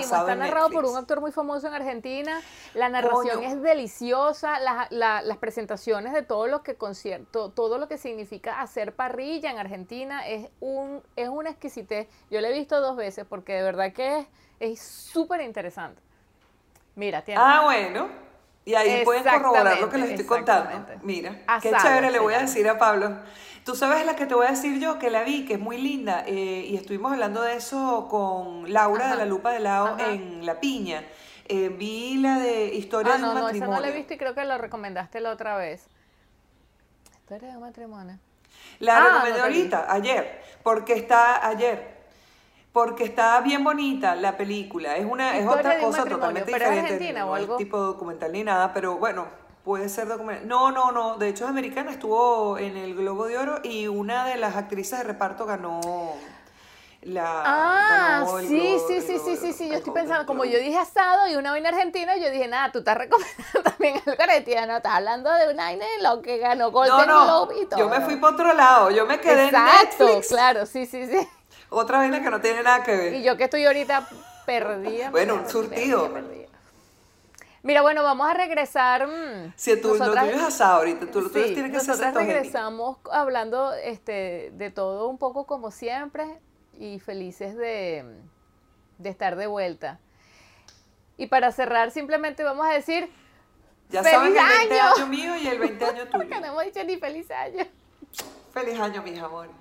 Está 0.00 0.34
narrado 0.34 0.70
por 0.70 0.84
un 0.84 0.96
actor 0.96 1.20
muy 1.20 1.30
famoso 1.30 1.68
en 1.68 1.74
Argentina. 1.74 2.40
La 2.74 2.88
narración 2.88 3.44
es 3.44 3.62
deliciosa. 3.62 4.58
las 4.90 5.38
presentaciones 5.38 6.12
de 6.12 6.22
todo 6.22 6.46
lo 6.46 6.62
que 6.62 6.74
concierto, 6.74 7.50
todo 7.50 7.78
lo 7.78 7.88
que 7.88 7.98
significa 7.98 8.60
hacer 8.60 8.94
parrilla 8.94 9.50
en 9.50 9.58
Argentina 9.58 10.26
es 10.26 10.48
un 10.60 11.02
es 11.16 11.28
una 11.28 11.50
exquisitez. 11.50 12.08
Yo 12.30 12.40
lo 12.40 12.46
he 12.48 12.52
visto 12.52 12.80
dos 12.80 12.96
veces 12.96 13.24
porque 13.28 13.54
de 13.54 13.62
verdad 13.62 13.92
que 13.92 14.26
es 14.60 14.80
súper 14.80 15.40
interesante. 15.40 16.00
Mira, 16.96 17.22
tiene. 17.22 17.40
Ah, 17.42 17.62
bueno. 17.64 18.08
Y 18.66 18.74
ahí 18.74 19.04
pueden 19.04 19.22
corroborar 19.22 19.78
lo 19.78 19.90
que 19.90 19.98
les 19.98 20.10
estoy 20.10 20.24
contando. 20.24 20.86
Mira, 21.02 21.38
qué 21.60 21.70
chévere 21.70 22.10
le 22.10 22.18
voy 22.18 22.34
a 22.34 22.40
decir 22.40 22.66
a 22.68 22.78
Pablo. 22.78 23.18
Tú 23.64 23.74
sabes 23.74 24.04
la 24.04 24.14
que 24.14 24.26
te 24.26 24.34
voy 24.34 24.46
a 24.46 24.50
decir 24.50 24.78
yo, 24.78 24.98
que 24.98 25.08
la 25.08 25.22
vi, 25.22 25.46
que 25.46 25.54
es 25.54 25.60
muy 25.60 25.78
linda, 25.78 26.22
eh, 26.26 26.66
y 26.68 26.76
estuvimos 26.76 27.12
hablando 27.12 27.40
de 27.40 27.54
eso 27.54 28.08
con 28.10 28.70
Laura 28.70 29.08
de 29.08 29.16
la 29.16 29.24
Lupa 29.24 29.52
de 29.52 29.60
Lao 29.60 29.98
en 29.98 30.44
La 30.44 30.60
Piña. 30.60 31.02
Eh, 31.46 31.70
vi 31.70 32.18
la 32.18 32.38
de 32.38 32.74
Historia 32.74 33.14
ah, 33.14 33.16
de 33.16 33.22
un 33.22 33.34
no, 33.34 33.42
matrimonio. 33.42 33.60
No, 33.60 33.72
esa 33.72 33.80
no 33.80 33.80
la 33.80 33.88
he 33.88 33.96
visto 33.96 34.12
y 34.12 34.18
creo 34.18 34.34
que 34.34 34.44
la 34.44 34.58
recomendaste 34.58 35.18
la 35.20 35.30
otra 35.30 35.56
vez. 35.56 35.86
Historia 37.20 37.50
de 37.52 37.56
un 37.56 37.62
matrimonio. 37.62 38.18
La 38.80 38.98
ah, 38.98 39.08
recomendé 39.08 39.40
ahorita, 39.40 39.90
ayer, 39.90 40.42
porque 40.62 40.92
está 40.92 41.46
ayer. 41.46 41.94
Porque 42.70 43.04
está 43.04 43.40
bien 43.40 43.64
bonita 43.64 44.14
la 44.14 44.36
película. 44.36 44.96
Es 44.96 45.06
una 45.06 45.38
es 45.38 45.46
otra 45.46 45.78
cosa 45.78 46.04
totalmente 46.04 46.52
diferente. 46.52 46.80
Argentina 46.80 47.20
no 47.20 47.30
o 47.30 47.34
algo? 47.34 47.54
Es 47.54 47.58
tipo 47.58 47.78
documental 47.78 48.32
ni 48.32 48.44
nada, 48.44 48.74
pero 48.74 48.98
bueno, 48.98 49.26
Puede 49.64 49.88
ser 49.88 50.08
documental. 50.08 50.46
No, 50.46 50.70
no, 50.70 50.92
no. 50.92 51.16
De 51.16 51.28
hecho 51.28 51.44
es 51.44 51.50
americana. 51.50 51.90
Estuvo 51.90 52.58
en 52.58 52.76
el 52.76 52.94
Globo 52.94 53.26
de 53.26 53.38
Oro 53.38 53.60
y 53.62 53.86
una 53.88 54.26
de 54.26 54.36
las 54.36 54.56
actrices 54.56 54.98
de 54.98 55.04
reparto 55.04 55.46
ganó 55.46 55.80
la. 57.00 57.42
Ah, 57.46 58.26
sí, 58.40 58.78
sí, 58.88 59.00
sí, 59.00 59.18
sí, 59.18 59.36
sí, 59.36 59.52
sí. 59.54 59.68
Yo 59.68 59.76
estoy 59.76 59.94
pensando, 59.94 60.26
como 60.26 60.44
yo 60.44 60.58
dije 60.58 60.76
asado 60.76 61.28
y 61.28 61.36
una 61.36 61.52
vaina 61.52 61.70
argentina, 61.70 62.16
yo 62.16 62.30
dije, 62.30 62.46
nada, 62.46 62.72
tú 62.72 62.80
estás 62.80 62.98
recomendando 62.98 63.62
también 63.64 64.02
algo 64.06 64.22
argentino. 64.22 64.66
No, 64.66 64.76
estás 64.76 64.92
hablando 64.92 65.32
de 65.32 65.52
una 65.52 65.64
vaina 65.64 65.84
en 65.96 66.02
lo 66.02 66.20
que 66.20 66.36
ganó 66.36 66.70
Golden 66.70 66.96
no, 66.96 67.06
no, 67.06 67.24
Globe 67.46 67.62
y 67.62 67.66
todo. 67.66 67.80
Yo 67.80 67.88
me 67.88 68.00
fui 68.02 68.16
para 68.16 68.34
otro 68.34 68.52
lado. 68.52 68.90
Yo 68.90 69.06
me 69.06 69.18
quedé 69.18 69.46
Exacto, 69.46 70.04
en 70.04 70.08
Netflix. 70.08 70.28
claro, 70.28 70.66
sí, 70.66 70.84
sí, 70.84 71.06
sí. 71.06 71.28
Otra 71.70 71.98
vaina 71.98 72.22
que 72.22 72.28
no 72.28 72.40
tiene 72.40 72.62
nada 72.62 72.82
que 72.82 72.94
ver. 72.94 73.14
Y 73.14 73.22
yo 73.22 73.36
que 73.38 73.44
estoy 73.44 73.64
ahorita 73.64 74.06
perdida. 74.44 75.10
Bueno, 75.10 75.36
un 75.36 75.48
surtido. 75.48 76.10
Mira, 77.64 77.80
bueno, 77.80 78.02
vamos 78.02 78.28
a 78.28 78.34
regresar. 78.34 79.08
Mm, 79.08 79.54
si 79.56 79.80
tú 79.80 79.94
no 79.94 80.12
tienes 80.12 80.42
asado 80.42 80.76
ahorita, 80.76 81.06
tú, 81.10 81.22
sí, 81.30 81.54
tienes 81.54 81.72
que 81.72 81.80
ser 81.80 81.96
Nosotros 81.96 82.14
regresamos 82.14 82.98
hablando 83.10 83.72
este, 83.72 84.50
de 84.52 84.70
todo 84.70 85.08
un 85.08 85.16
poco 85.16 85.46
como 85.46 85.70
siempre 85.70 86.38
y 86.78 87.00
felices 87.00 87.56
de, 87.56 88.04
estar 89.02 89.36
de 89.36 89.46
vuelta. 89.46 89.98
Y 91.16 91.28
para 91.28 91.52
cerrar, 91.52 91.90
simplemente 91.90 92.44
vamos 92.44 92.66
a 92.66 92.74
decir. 92.74 93.10
Ya 93.88 94.02
¡Feliz 94.02 94.14
saben 94.14 94.36
el 94.36 94.68
20 94.68 94.80
año! 94.80 95.06
mío 95.06 95.36
y 95.38 95.46
el 95.46 95.58
20 95.58 95.84
año 95.86 96.02
tuyo. 96.04 96.18
Porque 96.18 96.40
no 96.40 96.46
hemos 96.48 96.64
dicho 96.64 96.84
ni 96.84 96.98
feliz 96.98 97.30
año. 97.30 97.64
Feliz 98.52 98.78
año, 98.78 99.02
mis 99.02 99.18
amores. 99.18 99.52